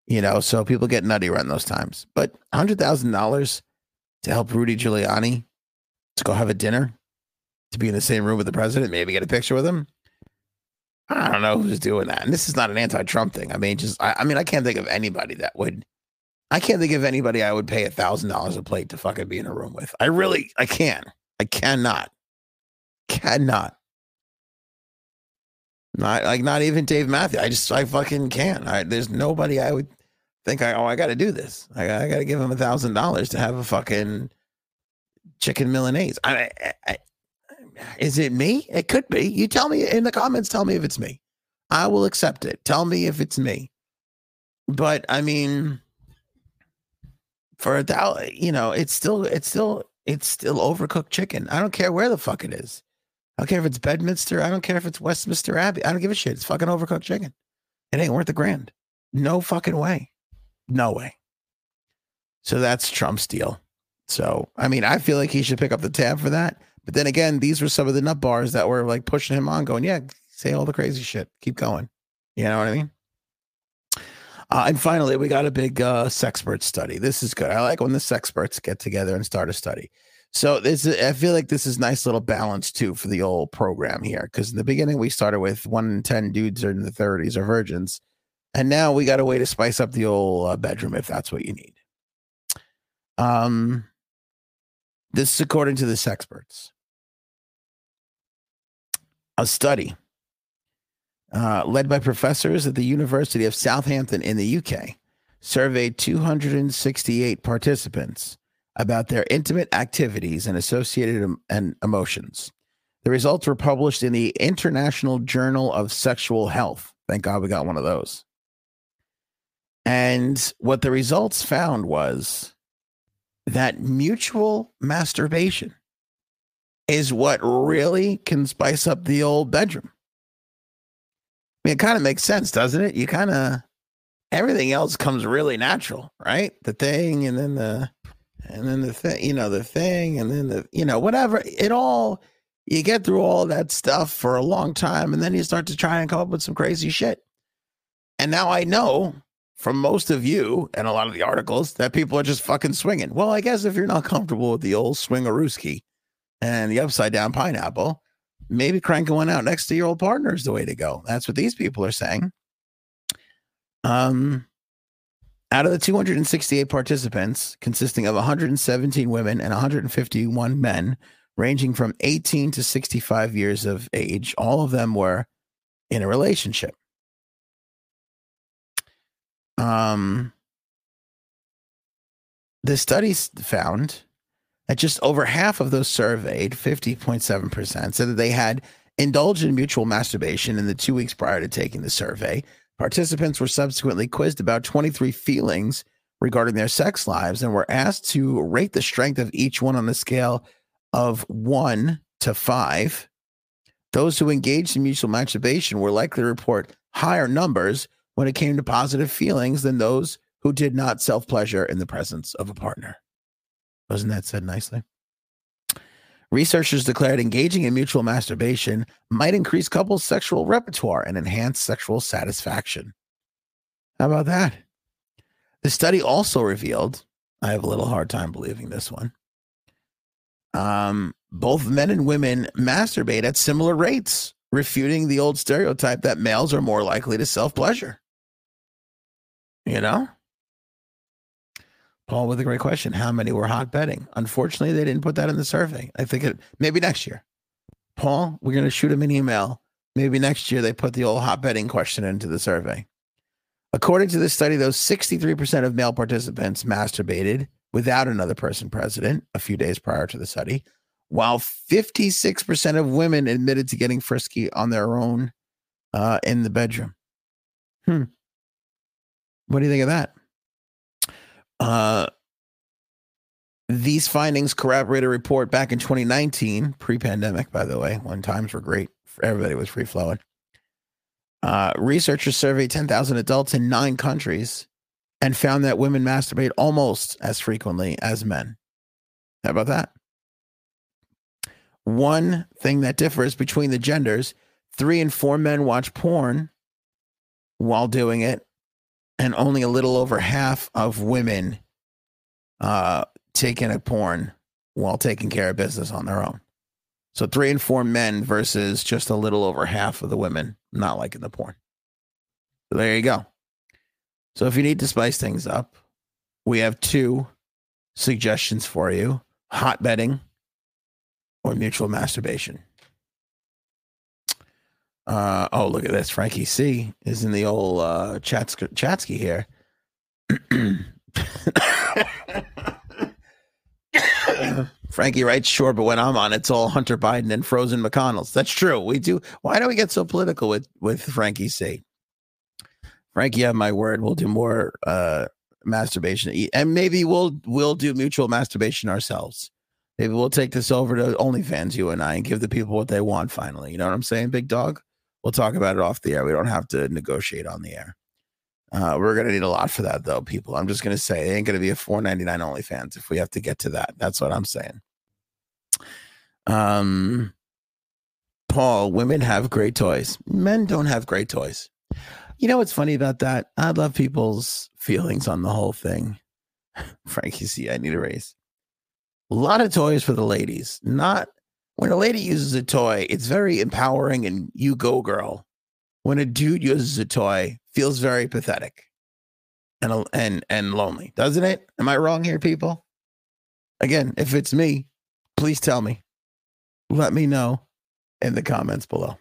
You 0.06 0.22
know, 0.22 0.38
so 0.38 0.64
people 0.64 0.86
get 0.86 1.04
nutty 1.04 1.28
around 1.28 1.48
those 1.48 1.64
times. 1.64 2.06
But 2.14 2.32
hundred 2.54 2.78
thousand 2.78 3.11
dollars 3.11 3.61
to 4.22 4.30
help 4.30 4.54
Rudy 4.54 4.76
Giuliani 4.76 5.44
to 6.16 6.24
go 6.24 6.32
have 6.32 6.48
a 6.48 6.54
dinner, 6.54 6.92
to 7.72 7.78
be 7.78 7.88
in 7.88 7.94
the 7.94 8.00
same 8.00 8.24
room 8.24 8.36
with 8.36 8.46
the 8.46 8.52
president, 8.52 8.92
maybe 8.92 9.12
get 9.12 9.22
a 9.22 9.26
picture 9.26 9.54
with 9.54 9.66
him. 9.66 9.88
I 11.08 11.32
don't 11.32 11.42
know 11.42 11.58
who's 11.58 11.80
doing 11.80 12.06
that. 12.06 12.22
And 12.22 12.32
this 12.32 12.48
is 12.48 12.54
not 12.54 12.70
an 12.70 12.78
anti-Trump 12.78 13.32
thing. 13.32 13.52
I 13.52 13.56
mean, 13.56 13.78
just 13.78 14.00
I, 14.00 14.14
I 14.18 14.24
mean, 14.24 14.36
I 14.36 14.44
can't 14.44 14.64
think 14.64 14.78
of 14.78 14.86
anybody 14.86 15.34
that 15.36 15.52
would. 15.56 15.84
I 16.52 16.61
can't 16.61 16.80
think 16.80 16.92
of 16.92 17.02
anybody 17.02 17.42
I 17.42 17.52
would 17.52 17.66
pay 17.66 17.84
a 17.84 17.90
thousand 17.90 18.30
dollars 18.30 18.56
a 18.56 18.62
plate 18.62 18.90
to 18.90 18.96
fucking 18.96 19.26
be 19.26 19.38
in 19.38 19.46
a 19.46 19.54
room 19.54 19.72
with. 19.72 19.92
I 19.98 20.04
really, 20.04 20.52
I 20.56 20.66
can. 20.66 21.02
I 21.40 21.46
cannot. 21.46 22.12
Cannot. 23.08 23.76
Not 25.97 26.24
like 26.24 26.43
not 26.43 26.62
even 26.62 26.84
Dave 26.84 27.09
Matthews. 27.09 27.41
I 27.41 27.49
just 27.49 27.72
I 27.72 27.84
fucking 27.84 28.30
can't. 28.30 28.66
I, 28.66 28.84
there's 28.84 29.11
nobody 29.11 29.59
I 29.59 29.72
would 29.72 29.88
think 30.45 30.62
I 30.62 30.72
oh 30.74 30.84
I 30.84 30.97
got 30.97 31.09
to 31.09 31.16
do 31.16 31.32
this. 31.32 31.68
I, 31.74 31.84
I 31.84 32.09
got 32.09 32.18
to 32.18 32.24
give 32.24 32.41
him 32.41 32.53
a 32.53 32.57
thousand 32.57 32.95
dollars 32.95 33.28
to 33.30 33.38
have 33.38 33.57
a 33.57 33.64
fucking 33.64 34.30
chicken 35.41 35.72
Milanese. 35.72 36.18
I, 36.22 36.51
I, 36.86 36.99
is 37.99 38.18
it 38.18 38.32
me? 38.32 38.66
It 38.70 38.88
could 38.88 39.09
be. 39.09 39.26
You 39.26 39.49
tell 39.49 39.68
me 39.68 39.88
in 39.88 40.05
the 40.05 40.12
comments. 40.12 40.49
Tell 40.49 40.64
me 40.64 40.74
if 40.74 40.84
it's 40.84 40.99
me. 40.99 41.20
I 41.70 41.86
will 41.86 42.05
accept 42.05 42.45
it. 42.45 42.64
Tell 42.64 42.84
me 42.84 43.07
if 43.07 43.20
it's 43.20 43.38
me. 43.38 43.70
But 44.68 45.05
I 45.09 45.20
mean, 45.20 45.80
for 47.59 47.76
a 47.76 47.82
dollar, 47.84 48.26
you 48.26 48.53
know, 48.53 48.72
it's 48.72 48.93
still, 48.93 49.24
it's 49.24 49.49
still, 49.49 49.84
it's 50.07 50.26
still 50.26 50.57
overcooked 50.57 51.11
chicken. 51.11 51.49
I 51.49 51.61
don't 51.61 51.72
care 51.72 51.93
where 51.93 52.09
the 52.09 52.18
fuck 52.18 52.45
it 52.45 52.53
is. 52.53 52.82
I 53.41 53.45
don't 53.45 53.49
care 53.49 53.61
if 53.61 53.64
it's 53.64 53.78
Bedminster. 53.78 54.43
I 54.43 54.51
don't 54.51 54.61
care 54.61 54.76
if 54.76 54.84
it's 54.84 55.01
Westminster 55.01 55.57
Abbey. 55.57 55.82
I 55.82 55.93
don't 55.93 56.03
give 56.03 56.11
a 56.11 56.14
shit. 56.14 56.34
It's 56.34 56.45
fucking 56.45 56.68
overcooked 56.68 57.01
chicken. 57.01 57.32
It 57.91 57.99
ain't 57.99 58.12
worth 58.12 58.28
a 58.28 58.34
grand. 58.34 58.70
No 59.14 59.41
fucking 59.41 59.78
way. 59.78 60.11
No 60.68 60.93
way. 60.93 61.14
So 62.43 62.61
that's 62.61 62.91
Trump's 62.91 63.26
deal. 63.26 63.59
So, 64.09 64.51
I 64.59 64.68
mean, 64.68 64.84
I 64.84 64.99
feel 64.99 65.16
like 65.16 65.30
he 65.30 65.41
should 65.41 65.59
pick 65.59 65.72
up 65.72 65.80
the 65.80 65.88
tab 65.88 66.20
for 66.20 66.28
that. 66.28 66.61
But 66.84 66.93
then 66.93 67.07
again, 67.07 67.38
these 67.38 67.62
were 67.62 67.70
some 67.70 67.88
of 67.88 67.95
the 67.95 68.03
nut 68.03 68.20
bars 68.20 68.53
that 68.53 68.68
were 68.68 68.84
like 68.84 69.07
pushing 69.07 69.38
him 69.38 69.49
on, 69.49 69.64
going, 69.64 69.84
yeah, 69.84 70.01
say 70.28 70.53
all 70.53 70.66
the 70.66 70.74
crazy 70.74 71.03
shit. 71.03 71.30
Keep 71.41 71.55
going. 71.55 71.88
You 72.36 72.45
know 72.45 72.59
what 72.59 72.68
I 72.68 72.74
mean? 72.74 72.91
Uh, 74.51 74.64
and 74.66 74.78
finally, 74.78 75.16
we 75.16 75.28
got 75.28 75.47
a 75.47 75.51
big 75.51 75.80
uh, 75.80 76.09
sexpert 76.09 76.62
study. 76.62 76.99
This 76.99 77.22
is 77.22 77.32
good. 77.32 77.51
I 77.51 77.62
like 77.62 77.80
when 77.80 77.95
the 77.95 78.01
sexperts 78.01 78.61
get 78.61 78.80
together 78.80 79.16
and 79.16 79.24
start 79.24 79.49
a 79.49 79.55
study. 79.55 79.91
So 80.32 80.60
this, 80.60 80.86
I 80.86 81.12
feel 81.12 81.32
like 81.32 81.48
this 81.48 81.66
is 81.66 81.78
nice 81.78 82.06
little 82.06 82.20
balance 82.20 82.70
too 82.70 82.94
for 82.94 83.08
the 83.08 83.22
old 83.22 83.50
program 83.50 84.02
here. 84.02 84.28
Because 84.30 84.50
in 84.50 84.56
the 84.56 84.64
beginning, 84.64 84.98
we 84.98 85.10
started 85.10 85.40
with 85.40 85.66
one 85.66 85.90
in 85.90 86.02
ten 86.02 86.32
dudes 86.32 86.64
are 86.64 86.70
in 86.70 86.82
the 86.82 86.92
thirties 86.92 87.36
or 87.36 87.44
virgins, 87.44 88.00
and 88.54 88.68
now 88.68 88.92
we 88.92 89.04
got 89.04 89.20
a 89.20 89.24
way 89.24 89.38
to 89.38 89.46
spice 89.46 89.80
up 89.80 89.92
the 89.92 90.06
old 90.06 90.48
uh, 90.48 90.56
bedroom 90.56 90.94
if 90.94 91.06
that's 91.06 91.32
what 91.32 91.44
you 91.44 91.52
need. 91.52 91.74
Um, 93.18 93.84
this 95.12 95.34
is 95.34 95.40
according 95.40 95.76
to 95.76 95.86
the 95.86 95.94
sexperts 95.94 96.70
a 99.40 99.46
study 99.46 99.96
uh, 101.32 101.64
led 101.66 101.88
by 101.88 101.98
professors 101.98 102.66
at 102.66 102.74
the 102.74 102.84
University 102.84 103.44
of 103.44 103.54
Southampton 103.54 104.20
in 104.22 104.36
the 104.36 104.58
UK 104.58 104.96
surveyed 105.40 105.96
268 105.96 107.42
participants 107.42 108.36
about 108.80 109.08
their 109.08 109.26
intimate 109.30 109.68
activities 109.74 110.46
and 110.46 110.56
associated 110.56 111.22
em- 111.22 111.40
and 111.50 111.76
emotions. 111.82 112.50
The 113.04 113.10
results 113.10 113.46
were 113.46 113.54
published 113.54 114.02
in 114.02 114.12
the 114.12 114.30
International 114.40 115.18
Journal 115.18 115.72
of 115.72 115.92
Sexual 115.92 116.48
Health. 116.48 116.92
Thank 117.08 117.22
God 117.22 117.42
we 117.42 117.48
got 117.48 117.66
one 117.66 117.76
of 117.76 117.84
those. 117.84 118.24
And 119.84 120.52
what 120.58 120.82
the 120.82 120.90
results 120.90 121.42
found 121.42 121.86
was 121.86 122.54
that 123.46 123.80
mutual 123.80 124.72
masturbation 124.80 125.74
is 126.88 127.12
what 127.12 127.40
really 127.42 128.18
can 128.18 128.46
spice 128.46 128.86
up 128.86 129.04
the 129.04 129.22
old 129.22 129.50
bedroom. 129.50 129.90
I 131.64 131.68
mean, 131.68 131.74
it 131.74 131.78
kind 131.78 131.96
of 131.96 132.02
makes 132.02 132.22
sense, 132.22 132.50
doesn't 132.50 132.82
it? 132.82 132.94
You 132.94 133.06
kind 133.06 133.30
of 133.30 133.60
everything 134.32 134.72
else 134.72 134.96
comes 134.96 135.26
really 135.26 135.56
natural, 135.56 136.12
right? 136.24 136.52
The 136.64 136.72
thing, 136.72 137.26
and 137.26 137.38
then 137.38 137.54
the, 137.56 137.90
and 138.53 138.66
then 138.66 138.80
the 138.80 138.92
thing, 138.92 139.24
you 139.24 139.32
know, 139.32 139.48
the 139.48 139.64
thing, 139.64 140.18
and 140.20 140.30
then 140.30 140.48
the, 140.48 140.68
you 140.72 140.84
know, 140.84 140.98
whatever. 140.98 141.42
It 141.44 141.72
all 141.72 142.22
you 142.66 142.82
get 142.82 143.05
through 143.05 143.22
all 143.22 143.46
that 143.46 143.72
stuff 143.72 144.12
for 144.12 144.36
a 144.36 144.42
long 144.42 144.74
time, 144.74 145.12
and 145.12 145.22
then 145.22 145.34
you 145.34 145.42
start 145.42 145.66
to 145.66 145.76
try 145.76 146.01
and 146.01 146.11
come 146.11 146.20
up 146.20 146.28
with 146.28 146.42
some 146.42 146.55
crazy 146.55 146.90
shit. 146.90 147.20
And 148.18 148.30
now 148.30 148.51
I 148.51 148.64
know 148.64 149.14
from 149.57 149.80
most 149.80 150.11
of 150.11 150.24
you 150.24 150.70
and 150.74 150.86
a 150.86 150.92
lot 150.92 151.07
of 151.07 151.14
the 151.14 151.22
articles 151.22 151.74
that 151.74 151.92
people 151.92 152.18
are 152.18 152.22
just 152.22 152.42
fucking 152.42 152.74
swinging. 152.74 153.14
Well, 153.14 153.30
I 153.30 153.40
guess 153.40 153.64
if 153.64 153.74
you're 153.74 153.86
not 153.86 154.05
comfortable 154.05 154.53
with 154.53 154.61
the 154.62 154.74
old 154.74 154.96
swingarooski, 154.96 155.80
and 156.40 156.70
the 156.70 156.80
upside 156.80 157.12
down 157.12 157.32
pineapple, 157.32 158.03
maybe 158.48 158.80
cranking 158.80 159.14
one 159.14 159.28
out 159.28 159.44
next 159.44 159.66
to 159.66 159.74
your 159.74 159.88
old 159.88 159.98
partner 159.98 160.34
is 160.34 160.44
the 160.44 160.53
way 160.53 160.64
to 160.64 160.74
go. 160.74 161.03
That's 161.07 161.28
what 161.28 161.36
these 161.36 161.55
people 161.55 161.84
are 161.84 161.92
saying. 161.92 162.32
Um, 163.84 164.46
out 165.53 165.66
of 165.66 165.72
the 165.72 165.78
268 165.78 166.68
participants, 166.68 167.57
consisting 167.61 168.07
of 168.07 168.14
117 168.14 169.11
women 169.11 169.40
and 169.40 169.51
151 169.51 170.61
men, 170.61 170.96
ranging 171.36 171.74
from 171.74 171.94
18 172.01 172.51
to 172.53 172.62
65 172.62 173.36
years 173.36 173.64
of 173.64 173.88
age, 173.92 174.34
all 174.38 174.62
of 174.62 174.70
them 174.70 174.94
were 174.94 175.26
in 175.90 176.03
a 176.03 176.09
relationship. 176.09 176.74
Um, 179.59 180.32
the 182.62 182.76
studies 182.76 183.30
found 183.38 184.03
that 184.68 184.78
just 184.78 185.01
over 185.03 185.24
half 185.24 185.61
of 185.61 185.70
those 185.70 185.88
surveyed, 185.88 186.53
50.7%, 186.53 187.94
said 187.94 188.09
that 188.09 188.16
they 188.16 188.30
had 188.30 188.62
indulged 188.98 189.42
in 189.42 189.55
mutual 189.55 189.84
masturbation 189.84 190.59
in 190.59 190.66
the 190.66 190.74
two 190.74 190.94
weeks 190.94 191.14
prior 191.14 191.40
to 191.40 191.48
taking 191.48 191.82
the 191.82 191.90
survey. 191.90 192.42
Participants 192.80 193.38
were 193.38 193.46
subsequently 193.46 194.08
quizzed 194.08 194.40
about 194.40 194.64
23 194.64 195.12
feelings 195.12 195.84
regarding 196.18 196.54
their 196.54 196.66
sex 196.66 197.06
lives 197.06 197.42
and 197.42 197.52
were 197.52 197.70
asked 197.70 198.08
to 198.08 198.40
rate 198.40 198.72
the 198.72 198.80
strength 198.80 199.18
of 199.18 199.28
each 199.34 199.60
one 199.60 199.76
on 199.76 199.84
the 199.84 199.92
scale 199.92 200.46
of 200.94 201.20
one 201.28 202.00
to 202.20 202.32
five. 202.32 203.06
Those 203.92 204.18
who 204.18 204.30
engaged 204.30 204.76
in 204.76 204.82
mutual 204.82 205.10
masturbation 205.10 205.78
were 205.78 205.90
likely 205.90 206.22
to 206.22 206.26
report 206.26 206.74
higher 206.94 207.28
numbers 207.28 207.86
when 208.14 208.26
it 208.26 208.34
came 208.34 208.56
to 208.56 208.62
positive 208.62 209.10
feelings 209.10 209.60
than 209.60 209.76
those 209.76 210.18
who 210.40 210.50
did 210.50 210.74
not 210.74 211.02
self 211.02 211.28
pleasure 211.28 211.66
in 211.66 211.80
the 211.80 211.86
presence 211.86 212.32
of 212.36 212.48
a 212.48 212.54
partner. 212.54 212.96
Wasn't 213.90 214.10
that 214.10 214.24
said 214.24 214.42
nicely? 214.42 214.84
Researchers 216.32 216.84
declared 216.84 217.18
engaging 217.18 217.64
in 217.64 217.74
mutual 217.74 218.04
masturbation 218.04 218.86
might 219.10 219.34
increase 219.34 219.68
couples' 219.68 220.04
sexual 220.04 220.46
repertoire 220.46 221.02
and 221.02 221.18
enhance 221.18 221.60
sexual 221.60 222.00
satisfaction. 222.00 222.94
How 223.98 224.06
about 224.06 224.26
that? 224.26 224.54
The 225.62 225.70
study 225.70 226.00
also 226.00 226.40
revealed, 226.40 227.04
I 227.42 227.50
have 227.50 227.64
a 227.64 227.68
little 227.68 227.86
hard 227.86 228.08
time 228.08 228.30
believing 228.30 228.70
this 228.70 228.92
one. 228.92 229.12
Um, 230.54 231.14
both 231.32 231.66
men 231.66 231.90
and 231.90 232.06
women 232.06 232.48
masturbate 232.56 233.24
at 233.24 233.36
similar 233.36 233.74
rates, 233.74 234.32
refuting 234.52 235.08
the 235.08 235.20
old 235.20 235.38
stereotype 235.38 236.02
that 236.02 236.18
males 236.18 236.54
are 236.54 236.62
more 236.62 236.82
likely 236.82 237.18
to 237.18 237.26
self 237.26 237.54
pleasure. 237.54 238.00
You 239.66 239.80
know? 239.80 240.08
Paul 242.11 242.26
with 242.26 242.40
a 242.40 242.44
great 242.44 242.58
question. 242.58 242.92
How 242.92 243.12
many 243.12 243.30
were 243.30 243.46
hot 243.46 243.70
bedding? 243.70 244.08
Unfortunately, 244.14 244.72
they 244.72 244.84
didn't 244.84 245.02
put 245.02 245.14
that 245.14 245.28
in 245.28 245.36
the 245.36 245.44
survey. 245.44 245.92
I 245.96 246.04
think 246.04 246.24
it 246.24 246.40
maybe 246.58 246.80
next 246.80 247.06
year. 247.06 247.24
Paul, 247.94 248.36
we're 248.42 248.52
going 248.52 248.64
to 248.64 248.70
shoot 248.70 248.90
him 248.90 249.02
an 249.02 249.12
email. 249.12 249.62
Maybe 249.94 250.18
next 250.18 250.50
year 250.50 250.61
they 250.61 250.72
put 250.72 250.94
the 250.94 251.04
old 251.04 251.22
hot 251.22 251.40
bedding 251.40 251.68
question 251.68 252.02
into 252.02 252.26
the 252.26 252.40
survey. 252.40 252.88
According 253.72 254.08
to 254.08 254.18
this 254.18 254.34
study, 254.34 254.56
those 254.56 254.76
63% 254.76 255.64
of 255.64 255.76
male 255.76 255.92
participants 255.92 256.64
masturbated 256.64 257.46
without 257.72 258.08
another 258.08 258.34
person 258.34 258.70
present 258.70 259.24
a 259.32 259.38
few 259.38 259.56
days 259.56 259.78
prior 259.78 260.08
to 260.08 260.18
the 260.18 260.26
study, 260.26 260.64
while 261.11 261.38
56% 261.38 262.76
of 262.76 262.88
women 262.88 263.28
admitted 263.28 263.68
to 263.68 263.76
getting 263.76 264.00
frisky 264.00 264.52
on 264.52 264.70
their 264.70 264.96
own 264.96 265.32
uh, 265.94 266.18
in 266.24 266.42
the 266.42 266.50
bedroom. 266.50 266.96
Hmm. 267.86 268.04
What 269.46 269.61
do 269.61 269.66
you 269.66 269.70
think 269.70 269.82
of 269.82 269.88
that? 269.88 270.14
Uh, 271.61 272.06
these 273.68 274.08
findings 274.08 274.54
corroborate 274.54 275.04
a 275.04 275.08
report 275.08 275.50
back 275.50 275.70
in 275.70 275.78
2019, 275.78 276.74
pre 276.78 276.98
pandemic, 276.98 277.52
by 277.52 277.64
the 277.64 277.78
way, 277.78 278.00
when 278.02 278.22
times 278.22 278.52
were 278.52 278.61
great. 278.61 278.88
Everybody 279.22 279.54
was 279.54 279.68
free 279.68 279.84
flowing. 279.84 280.18
Uh, 281.42 281.72
researchers 281.76 282.36
surveyed 282.36 282.70
10,000 282.70 283.16
adults 283.16 283.54
in 283.54 283.68
nine 283.68 283.96
countries 283.96 284.66
and 285.20 285.36
found 285.36 285.64
that 285.64 285.78
women 285.78 286.02
masturbate 286.02 286.50
almost 286.56 287.16
as 287.20 287.40
frequently 287.40 287.96
as 288.00 288.24
men. 288.24 288.56
How 289.44 289.50
about 289.50 289.66
that? 289.68 289.90
One 291.84 292.46
thing 292.58 292.80
that 292.80 292.96
differs 292.96 293.34
between 293.34 293.70
the 293.70 293.78
genders 293.78 294.34
three 294.76 295.00
and 295.00 295.12
four 295.12 295.38
men 295.38 295.64
watch 295.64 295.92
porn 295.94 296.50
while 297.58 297.88
doing 297.88 298.20
it, 298.22 298.46
and 299.20 299.34
only 299.34 299.60
a 299.60 299.68
little 299.68 299.98
over 299.98 300.18
half 300.18 300.70
of 300.74 301.02
women 301.02 301.58
uh, 302.58 303.04
taking 303.34 303.70
a 303.70 303.78
porn 303.78 304.32
while 304.72 304.96
taking 304.96 305.28
care 305.28 305.50
of 305.50 305.56
business 305.56 305.90
on 305.90 306.06
their 306.06 306.24
own. 306.24 306.40
So 307.14 307.26
three 307.26 307.50
and 307.50 307.60
four 307.60 307.84
men 307.84 308.24
versus 308.24 308.82
just 308.82 309.10
a 309.10 309.14
little 309.14 309.44
over 309.44 309.66
half 309.66 310.00
of 310.00 310.08
the 310.08 310.16
women 310.16 310.56
not 310.72 310.96
liking 310.96 311.20
the 311.20 311.28
porn. 311.28 311.54
So 312.72 312.78
there 312.78 312.96
you 312.96 313.02
go. 313.02 313.26
So 314.36 314.46
if 314.46 314.56
you 314.56 314.62
need 314.62 314.80
to 314.80 314.88
spice 314.88 315.18
things 315.18 315.46
up, 315.46 315.76
we 316.46 316.60
have 316.60 316.80
two 316.80 317.26
suggestions 317.96 318.64
for 318.64 318.90
you 318.90 319.20
hot 319.52 319.82
bedding 319.82 320.20
or 321.44 321.54
mutual 321.54 321.90
masturbation. 321.90 322.60
Uh, 325.11 325.48
oh, 325.52 325.66
look 325.66 325.84
at 325.84 325.90
this. 325.90 326.08
Frankie 326.08 326.44
C 326.44 326.94
is 327.04 327.24
in 327.24 327.32
the 327.32 327.44
old 327.44 327.80
uh, 327.80 328.20
Chats- 328.20 328.54
Chatsky 328.76 329.18
here. 329.18 329.44
Frankie 334.88 335.24
writes, 335.24 335.48
sure, 335.48 335.72
but 335.72 335.82
when 335.82 335.98
I'm 335.98 336.16
on, 336.16 336.32
it's 336.32 336.48
all 336.48 336.68
Hunter 336.68 336.96
Biden 336.96 337.32
and 337.32 337.44
frozen 337.44 337.80
McConnell's. 337.80 338.32
That's 338.32 338.52
true. 338.52 338.78
We 338.78 339.00
do. 339.00 339.20
Why 339.42 339.58
do 339.58 339.66
we 339.66 339.74
get 339.74 339.90
so 339.90 340.04
political 340.04 340.48
with 340.48 340.68
with 340.80 341.02
Frankie 341.02 341.48
C? 341.48 341.82
Frankie, 343.12 343.40
have 343.40 343.56
my 343.56 343.72
word. 343.72 344.02
We'll 344.02 344.14
do 344.14 344.28
more 344.28 344.74
uh, 344.86 345.26
masturbation, 345.64 346.46
and 346.54 346.72
maybe 346.72 347.02
we'll 347.02 347.32
we'll 347.46 347.74
do 347.74 347.94
mutual 347.94 348.28
masturbation 348.28 348.88
ourselves. 348.88 349.50
Maybe 349.98 350.14
we'll 350.14 350.30
take 350.30 350.52
this 350.52 350.70
over 350.70 350.94
to 350.94 351.16
OnlyFans, 351.18 351.74
you 351.74 351.90
and 351.90 352.00
I, 352.00 352.14
and 352.14 352.24
give 352.24 352.38
the 352.38 352.48
people 352.48 352.76
what 352.76 352.86
they 352.86 353.00
want. 353.00 353.32
Finally, 353.32 353.72
you 353.72 353.78
know 353.78 353.86
what 353.86 353.94
I'm 353.94 354.04
saying, 354.04 354.30
Big 354.30 354.46
Dog? 354.46 354.80
We'll 355.22 355.32
talk 355.32 355.54
about 355.54 355.76
it 355.76 355.82
off 355.82 356.00
the 356.00 356.14
air. 356.14 356.24
We 356.24 356.32
don't 356.32 356.46
have 356.46 356.68
to 356.68 356.88
negotiate 356.88 357.46
on 357.46 357.62
the 357.62 357.74
air. 357.74 357.96
Uh, 358.72 358.96
we're 358.98 359.16
gonna 359.16 359.32
need 359.32 359.42
a 359.42 359.48
lot 359.48 359.70
for 359.70 359.82
that, 359.82 360.04
though, 360.04 360.22
people. 360.22 360.56
I'm 360.56 360.68
just 360.68 360.82
gonna 360.82 360.98
say 360.98 361.28
it 361.28 361.32
ain't 361.32 361.46
gonna 361.46 361.58
be 361.58 361.70
a 361.70 361.74
4.99 361.74 362.24
OnlyFans 362.38 362.96
if 362.96 363.10
we 363.10 363.18
have 363.18 363.30
to 363.30 363.40
get 363.40 363.58
to 363.60 363.68
that. 363.70 363.94
That's 363.98 364.20
what 364.20 364.32
I'm 364.32 364.44
saying. 364.44 364.80
Um, 366.46 367.34
Paul, 368.48 368.92
women 368.92 369.20
have 369.20 369.50
great 369.50 369.74
toys. 369.74 370.18
Men 370.26 370.66
don't 370.66 370.86
have 370.86 371.06
great 371.06 371.28
toys. 371.28 371.68
You 372.38 372.48
know 372.48 372.58
what's 372.58 372.72
funny 372.72 372.94
about 372.94 373.18
that? 373.18 373.48
I 373.56 373.70
love 373.70 373.94
people's 373.94 374.70
feelings 374.78 375.28
on 375.28 375.42
the 375.42 375.50
whole 375.50 375.72
thing. 375.72 376.18
Frankie, 377.06 377.44
see, 377.44 377.70
I 377.70 377.76
need 377.76 377.94
a 377.94 378.00
raise. 378.00 378.34
A 379.30 379.34
lot 379.34 379.60
of 379.60 379.72
toys 379.72 380.02
for 380.02 380.14
the 380.14 380.24
ladies. 380.24 380.80
Not 380.82 381.28
when 381.80 381.90
a 381.90 381.96
lady 381.96 382.20
uses 382.20 382.52
a 382.52 382.62
toy, 382.62 383.06
it's 383.08 383.26
very 383.26 383.58
empowering 383.58 384.26
and 384.26 384.52
you 384.52 384.76
go, 384.76 385.00
girl. 385.00 385.46
When 386.02 386.18
a 386.18 386.26
dude 386.26 386.62
uses 386.62 386.98
a 386.98 387.06
toy, 387.06 387.58
feels 387.72 388.00
very 388.00 388.28
pathetic 388.28 388.84
and 389.80 390.06
and 390.12 390.44
and 390.50 390.74
lonely, 390.74 391.14
doesn't 391.16 391.42
it? 391.42 391.66
Am 391.78 391.88
I 391.88 391.96
wrong 391.96 392.22
here, 392.22 392.38
people? 392.38 392.84
Again, 393.80 394.12
if 394.18 394.34
it's 394.34 394.52
me, 394.52 394.88
please 395.38 395.58
tell 395.58 395.80
me. 395.80 396.04
Let 396.90 397.14
me 397.14 397.26
know 397.26 397.62
in 398.20 398.34
the 398.34 398.42
comments 398.42 398.84
below. 398.84 399.16
All 399.16 399.18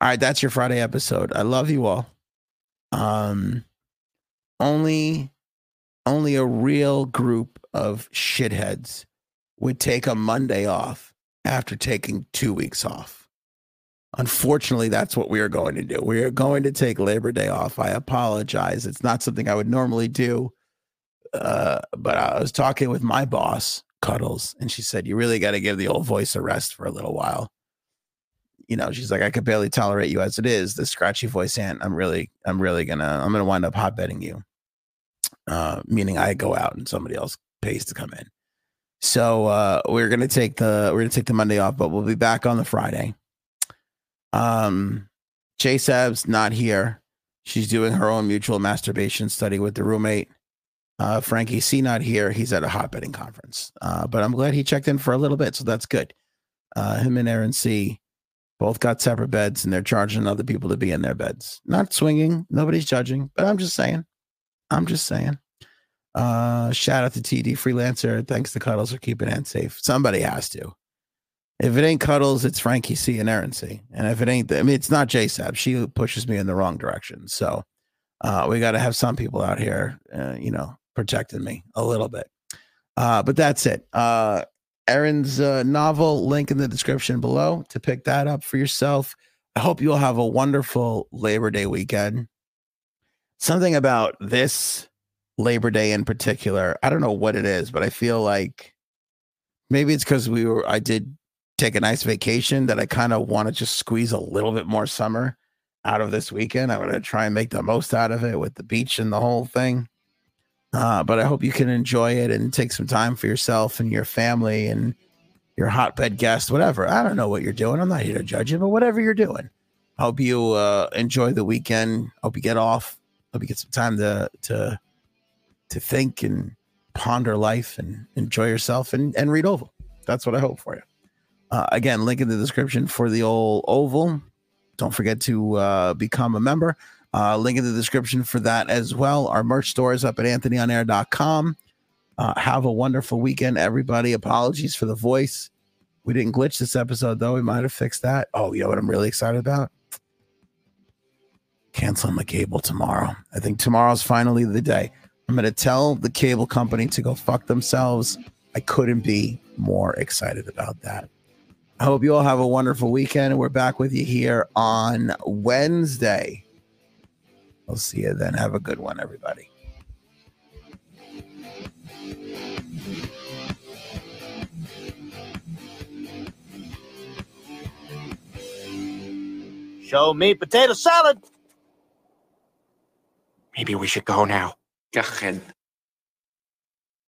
right, 0.00 0.18
that's 0.18 0.42
your 0.42 0.50
Friday 0.50 0.80
episode. 0.80 1.32
I 1.32 1.42
love 1.42 1.70
you 1.70 1.86
all. 1.86 2.08
Um 2.90 3.64
only 4.58 5.30
only 6.06 6.34
a 6.34 6.44
real 6.44 7.04
group 7.04 7.60
of 7.72 8.10
shitheads 8.10 9.04
would 9.60 9.78
take 9.78 10.08
a 10.08 10.16
Monday 10.16 10.66
off 10.66 11.12
after 11.46 11.76
taking 11.76 12.26
two 12.32 12.52
weeks 12.52 12.84
off. 12.84 13.28
Unfortunately, 14.18 14.88
that's 14.88 15.16
what 15.16 15.28
we 15.28 15.40
are 15.40 15.48
going 15.48 15.74
to 15.74 15.82
do. 15.82 16.00
We 16.02 16.22
are 16.22 16.30
going 16.30 16.62
to 16.62 16.72
take 16.72 16.98
Labor 16.98 17.32
Day 17.32 17.48
off. 17.48 17.78
I 17.78 17.88
apologize. 17.88 18.86
It's 18.86 19.02
not 19.02 19.22
something 19.22 19.48
I 19.48 19.54
would 19.54 19.68
normally 19.68 20.08
do. 20.08 20.52
Uh, 21.34 21.80
but 21.96 22.16
I 22.16 22.40
was 22.40 22.52
talking 22.52 22.88
with 22.88 23.02
my 23.02 23.24
boss, 23.26 23.82
Cuddles, 24.00 24.54
and 24.58 24.70
she 24.70 24.80
said, 24.80 25.06
You 25.06 25.16
really 25.16 25.38
got 25.38 25.50
to 25.50 25.60
give 25.60 25.76
the 25.76 25.88
old 25.88 26.06
voice 26.06 26.34
a 26.34 26.40
rest 26.40 26.74
for 26.74 26.86
a 26.86 26.90
little 26.90 27.12
while. 27.12 27.48
You 28.68 28.76
know, 28.76 28.90
she's 28.90 29.10
like, 29.10 29.22
I 29.22 29.30
could 29.30 29.44
barely 29.44 29.68
tolerate 29.68 30.10
you 30.10 30.20
as 30.20 30.38
it 30.38 30.46
is. 30.46 30.74
The 30.74 30.86
scratchy 30.86 31.26
voice 31.26 31.58
aunt, 31.58 31.80
I'm 31.82 31.94
really, 31.94 32.30
I'm 32.46 32.60
really 32.60 32.84
gonna, 32.84 33.22
I'm 33.22 33.32
gonna 33.32 33.44
wind 33.44 33.64
up 33.64 33.74
hot 33.74 33.92
hotbedding 33.92 34.22
you. 34.22 34.42
Uh, 35.46 35.82
meaning 35.86 36.18
I 36.18 36.34
go 36.34 36.56
out 36.56 36.74
and 36.74 36.88
somebody 36.88 37.14
else 37.14 37.36
pays 37.62 37.84
to 37.86 37.94
come 37.94 38.10
in. 38.18 38.26
So 39.00 39.46
uh, 39.46 39.82
we're 39.88 40.08
gonna 40.08 40.28
take 40.28 40.56
the 40.56 40.90
we're 40.92 41.00
gonna 41.00 41.10
take 41.10 41.26
the 41.26 41.32
Monday 41.32 41.58
off, 41.58 41.76
but 41.76 41.88
we'll 41.88 42.02
be 42.02 42.14
back 42.14 42.46
on 42.46 42.56
the 42.56 42.64
Friday. 42.64 43.14
Um, 44.32 45.08
Jay 45.58 45.78
Sab's 45.78 46.26
not 46.26 46.52
here. 46.52 47.00
She's 47.44 47.68
doing 47.68 47.92
her 47.92 48.08
own 48.08 48.26
mutual 48.26 48.58
masturbation 48.58 49.28
study 49.28 49.58
with 49.58 49.74
the 49.74 49.84
roommate. 49.84 50.28
Uh, 50.98 51.20
Frankie 51.20 51.60
C 51.60 51.82
not 51.82 52.00
here. 52.00 52.30
He's 52.30 52.52
at 52.52 52.64
a 52.64 52.68
hot 52.68 52.90
hotbedding 52.90 53.12
conference. 53.12 53.70
Uh, 53.82 54.06
but 54.06 54.22
I'm 54.22 54.32
glad 54.32 54.54
he 54.54 54.64
checked 54.64 54.88
in 54.88 54.98
for 54.98 55.12
a 55.12 55.18
little 55.18 55.36
bit, 55.36 55.54
so 55.54 55.64
that's 55.64 55.86
good. 55.86 56.12
Uh, 56.74 56.98
him 56.98 57.16
and 57.16 57.28
Erin 57.28 57.52
C 57.52 58.00
Both 58.58 58.80
got 58.80 59.00
separate 59.00 59.30
beds 59.30 59.64
and 59.64 59.72
they're 59.72 59.82
charging 59.82 60.26
other 60.26 60.44
people 60.44 60.70
to 60.70 60.76
be 60.76 60.90
in 60.90 61.02
their 61.02 61.14
beds. 61.14 61.60
Not 61.66 61.92
swinging. 61.92 62.46
Nobody's 62.50 62.86
judging, 62.86 63.30
but 63.36 63.44
I'm 63.44 63.58
just 63.58 63.74
saying. 63.74 64.04
I'm 64.70 64.86
just 64.86 65.06
saying. 65.06 65.38
Uh, 66.16 66.72
shout 66.72 67.04
out 67.04 67.12
to 67.12 67.20
TD 67.20 67.52
Freelancer. 67.52 68.26
Thanks 68.26 68.52
to 68.54 68.58
Cuddles 68.58 68.90
for 68.90 68.98
keeping 68.98 69.28
it 69.28 69.46
safe. 69.46 69.78
Somebody 69.82 70.20
has 70.20 70.48
to. 70.50 70.72
If 71.60 71.76
it 71.76 71.84
ain't 71.84 72.00
Cuddles, 72.00 72.44
it's 72.44 72.58
Frankie 72.58 72.94
C 72.94 73.18
and 73.18 73.28
Erin 73.28 73.52
C. 73.52 73.82
And 73.92 74.06
if 74.06 74.22
it 74.22 74.28
ain't, 74.28 74.50
I 74.50 74.62
mean, 74.62 74.74
it's 74.74 74.90
not 74.90 75.08
JSAB. 75.08 75.56
She 75.56 75.86
pushes 75.86 76.26
me 76.26 76.38
in 76.38 76.46
the 76.46 76.54
wrong 76.54 76.78
direction. 76.78 77.28
So 77.28 77.62
uh, 78.22 78.46
we 78.48 78.60
got 78.60 78.72
to 78.72 78.78
have 78.78 78.96
some 78.96 79.14
people 79.14 79.42
out 79.42 79.58
here, 79.58 80.00
uh, 80.12 80.36
you 80.38 80.50
know, 80.50 80.76
protecting 80.94 81.44
me 81.44 81.64
a 81.74 81.84
little 81.84 82.08
bit. 82.08 82.30
Uh, 82.96 83.22
but 83.22 83.36
that's 83.36 83.66
it. 83.66 83.86
Uh, 83.92 84.42
Erin's 84.88 85.38
uh, 85.38 85.64
novel 85.64 86.26
link 86.26 86.50
in 86.50 86.56
the 86.56 86.68
description 86.68 87.20
below 87.20 87.62
to 87.68 87.78
pick 87.80 88.04
that 88.04 88.26
up 88.26 88.42
for 88.42 88.56
yourself. 88.56 89.14
I 89.54 89.60
hope 89.60 89.82
you'll 89.82 89.96
have 89.96 90.16
a 90.16 90.26
wonderful 90.26 91.08
Labor 91.12 91.50
Day 91.50 91.66
weekend. 91.66 92.28
Something 93.38 93.74
about 93.74 94.16
this 94.20 94.88
Labor 95.38 95.70
Day 95.70 95.92
in 95.92 96.04
particular, 96.04 96.78
I 96.82 96.90
don't 96.90 97.00
know 97.00 97.12
what 97.12 97.36
it 97.36 97.44
is, 97.44 97.70
but 97.70 97.82
I 97.82 97.90
feel 97.90 98.22
like 98.22 98.74
maybe 99.70 99.92
it's 99.92 100.04
because 100.04 100.30
we 100.30 100.44
were, 100.44 100.66
I 100.68 100.78
did 100.78 101.16
take 101.58 101.74
a 101.74 101.80
nice 101.80 102.02
vacation 102.02 102.66
that 102.66 102.78
I 102.78 102.86
kind 102.86 103.12
of 103.12 103.28
want 103.28 103.48
to 103.48 103.52
just 103.52 103.76
squeeze 103.76 104.12
a 104.12 104.18
little 104.18 104.52
bit 104.52 104.66
more 104.66 104.86
summer 104.86 105.36
out 105.84 106.00
of 106.00 106.10
this 106.10 106.32
weekend. 106.32 106.72
I'm 106.72 106.90
to 106.90 107.00
try 107.00 107.26
and 107.26 107.34
make 107.34 107.50
the 107.50 107.62
most 107.62 107.94
out 107.94 108.10
of 108.10 108.24
it 108.24 108.38
with 108.38 108.54
the 108.54 108.62
beach 108.62 108.98
and 108.98 109.12
the 109.12 109.20
whole 109.20 109.46
thing. 109.46 109.88
Uh, 110.72 111.02
but 111.02 111.18
I 111.18 111.24
hope 111.24 111.42
you 111.42 111.52
can 111.52 111.68
enjoy 111.68 112.14
it 112.14 112.30
and 112.30 112.52
take 112.52 112.72
some 112.72 112.86
time 112.86 113.16
for 113.16 113.26
yourself 113.26 113.80
and 113.80 113.90
your 113.90 114.04
family 114.04 114.66
and 114.66 114.94
your 115.56 115.68
hotbed 115.68 116.18
guest, 116.18 116.50
whatever. 116.50 116.86
I 116.88 117.02
don't 117.02 117.16
know 117.16 117.28
what 117.28 117.42
you're 117.42 117.52
doing. 117.52 117.80
I'm 117.80 117.88
not 117.88 118.02
here 118.02 118.18
to 118.18 118.24
judge 118.24 118.52
you, 118.52 118.58
but 118.58 118.68
whatever 118.68 119.00
you're 119.00 119.14
doing, 119.14 119.48
hope 119.98 120.20
you 120.20 120.52
uh, 120.52 120.88
enjoy 120.94 121.32
the 121.32 121.44
weekend. 121.44 122.10
Hope 122.22 122.36
you 122.36 122.42
get 122.42 122.58
off. 122.58 122.98
Hope 123.32 123.42
you 123.42 123.48
get 123.48 123.58
some 123.58 123.70
time 123.70 123.96
to 123.96 124.28
to 124.42 124.78
to 125.70 125.80
think 125.80 126.22
and 126.22 126.52
ponder 126.94 127.36
life 127.36 127.78
and 127.78 128.06
enjoy 128.16 128.46
yourself 128.48 128.92
and 128.92 129.14
and 129.16 129.30
read 129.30 129.46
Oval. 129.46 129.72
That's 130.06 130.24
what 130.24 130.34
I 130.34 130.40
hope 130.40 130.60
for 130.60 130.74
you. 130.74 130.82
Uh, 131.50 131.66
again, 131.72 132.04
link 132.04 132.20
in 132.20 132.28
the 132.28 132.36
description 132.36 132.86
for 132.86 133.10
the 133.10 133.22
old 133.22 133.64
Oval. 133.68 134.20
Don't 134.76 134.94
forget 134.94 135.20
to 135.22 135.54
uh, 135.56 135.94
become 135.94 136.34
a 136.34 136.40
member. 136.40 136.76
Uh, 137.14 137.36
link 137.36 137.58
in 137.58 137.64
the 137.64 137.72
description 137.72 138.24
for 138.24 138.40
that 138.40 138.68
as 138.68 138.94
well. 138.94 139.28
Our 139.28 139.42
merch 139.42 139.70
store 139.70 139.92
is 139.92 140.04
up 140.04 140.18
at 140.18 140.26
anthonyonair.com. 140.26 141.56
Uh, 142.18 142.40
have 142.40 142.64
a 142.64 142.72
wonderful 142.72 143.20
weekend, 143.20 143.58
everybody. 143.58 144.12
Apologies 144.12 144.74
for 144.74 144.86
the 144.86 144.94
voice. 144.94 145.50
We 146.04 146.14
didn't 146.14 146.34
glitch 146.34 146.58
this 146.58 146.76
episode, 146.76 147.18
though. 147.18 147.34
We 147.34 147.42
might 147.42 147.62
have 147.62 147.72
fixed 147.72 148.02
that. 148.02 148.28
Oh, 148.32 148.52
you 148.52 148.62
know 148.62 148.68
what 148.68 148.78
I'm 148.78 148.88
really 148.88 149.08
excited 149.08 149.38
about? 149.38 149.70
Canceling 151.72 152.14
my 152.14 152.24
cable 152.24 152.60
tomorrow. 152.60 153.14
I 153.34 153.38
think 153.38 153.58
tomorrow's 153.58 154.02
finally 154.02 154.44
the 154.44 154.62
day. 154.62 154.92
I'm 155.28 155.34
going 155.34 155.44
to 155.44 155.50
tell 155.50 155.96
the 155.96 156.10
cable 156.10 156.46
company 156.46 156.86
to 156.86 157.02
go 157.02 157.16
fuck 157.16 157.46
themselves. 157.46 158.16
I 158.54 158.60
couldn't 158.60 159.00
be 159.00 159.40
more 159.56 159.92
excited 159.94 160.48
about 160.48 160.82
that. 160.82 161.08
I 161.80 161.84
hope 161.84 162.04
you 162.04 162.14
all 162.14 162.22
have 162.22 162.38
a 162.38 162.46
wonderful 162.46 162.92
weekend. 162.92 163.32
And 163.32 163.38
we're 163.40 163.48
back 163.48 163.80
with 163.80 163.92
you 163.92 164.04
here 164.04 164.48
on 164.54 165.12
Wednesday. 165.26 166.44
We'll 167.66 167.76
see 167.76 168.02
you 168.02 168.14
then. 168.14 168.34
Have 168.34 168.54
a 168.54 168.60
good 168.60 168.78
one, 168.78 169.00
everybody. 169.00 169.50
Show 179.88 180.14
me 180.14 180.34
potato 180.34 180.72
salad. 180.72 181.18
Maybe 183.56 183.74
we 183.74 183.88
should 183.88 184.04
go 184.04 184.24
now. 184.24 184.54
Go 184.96 185.02
ahead. 185.02 185.55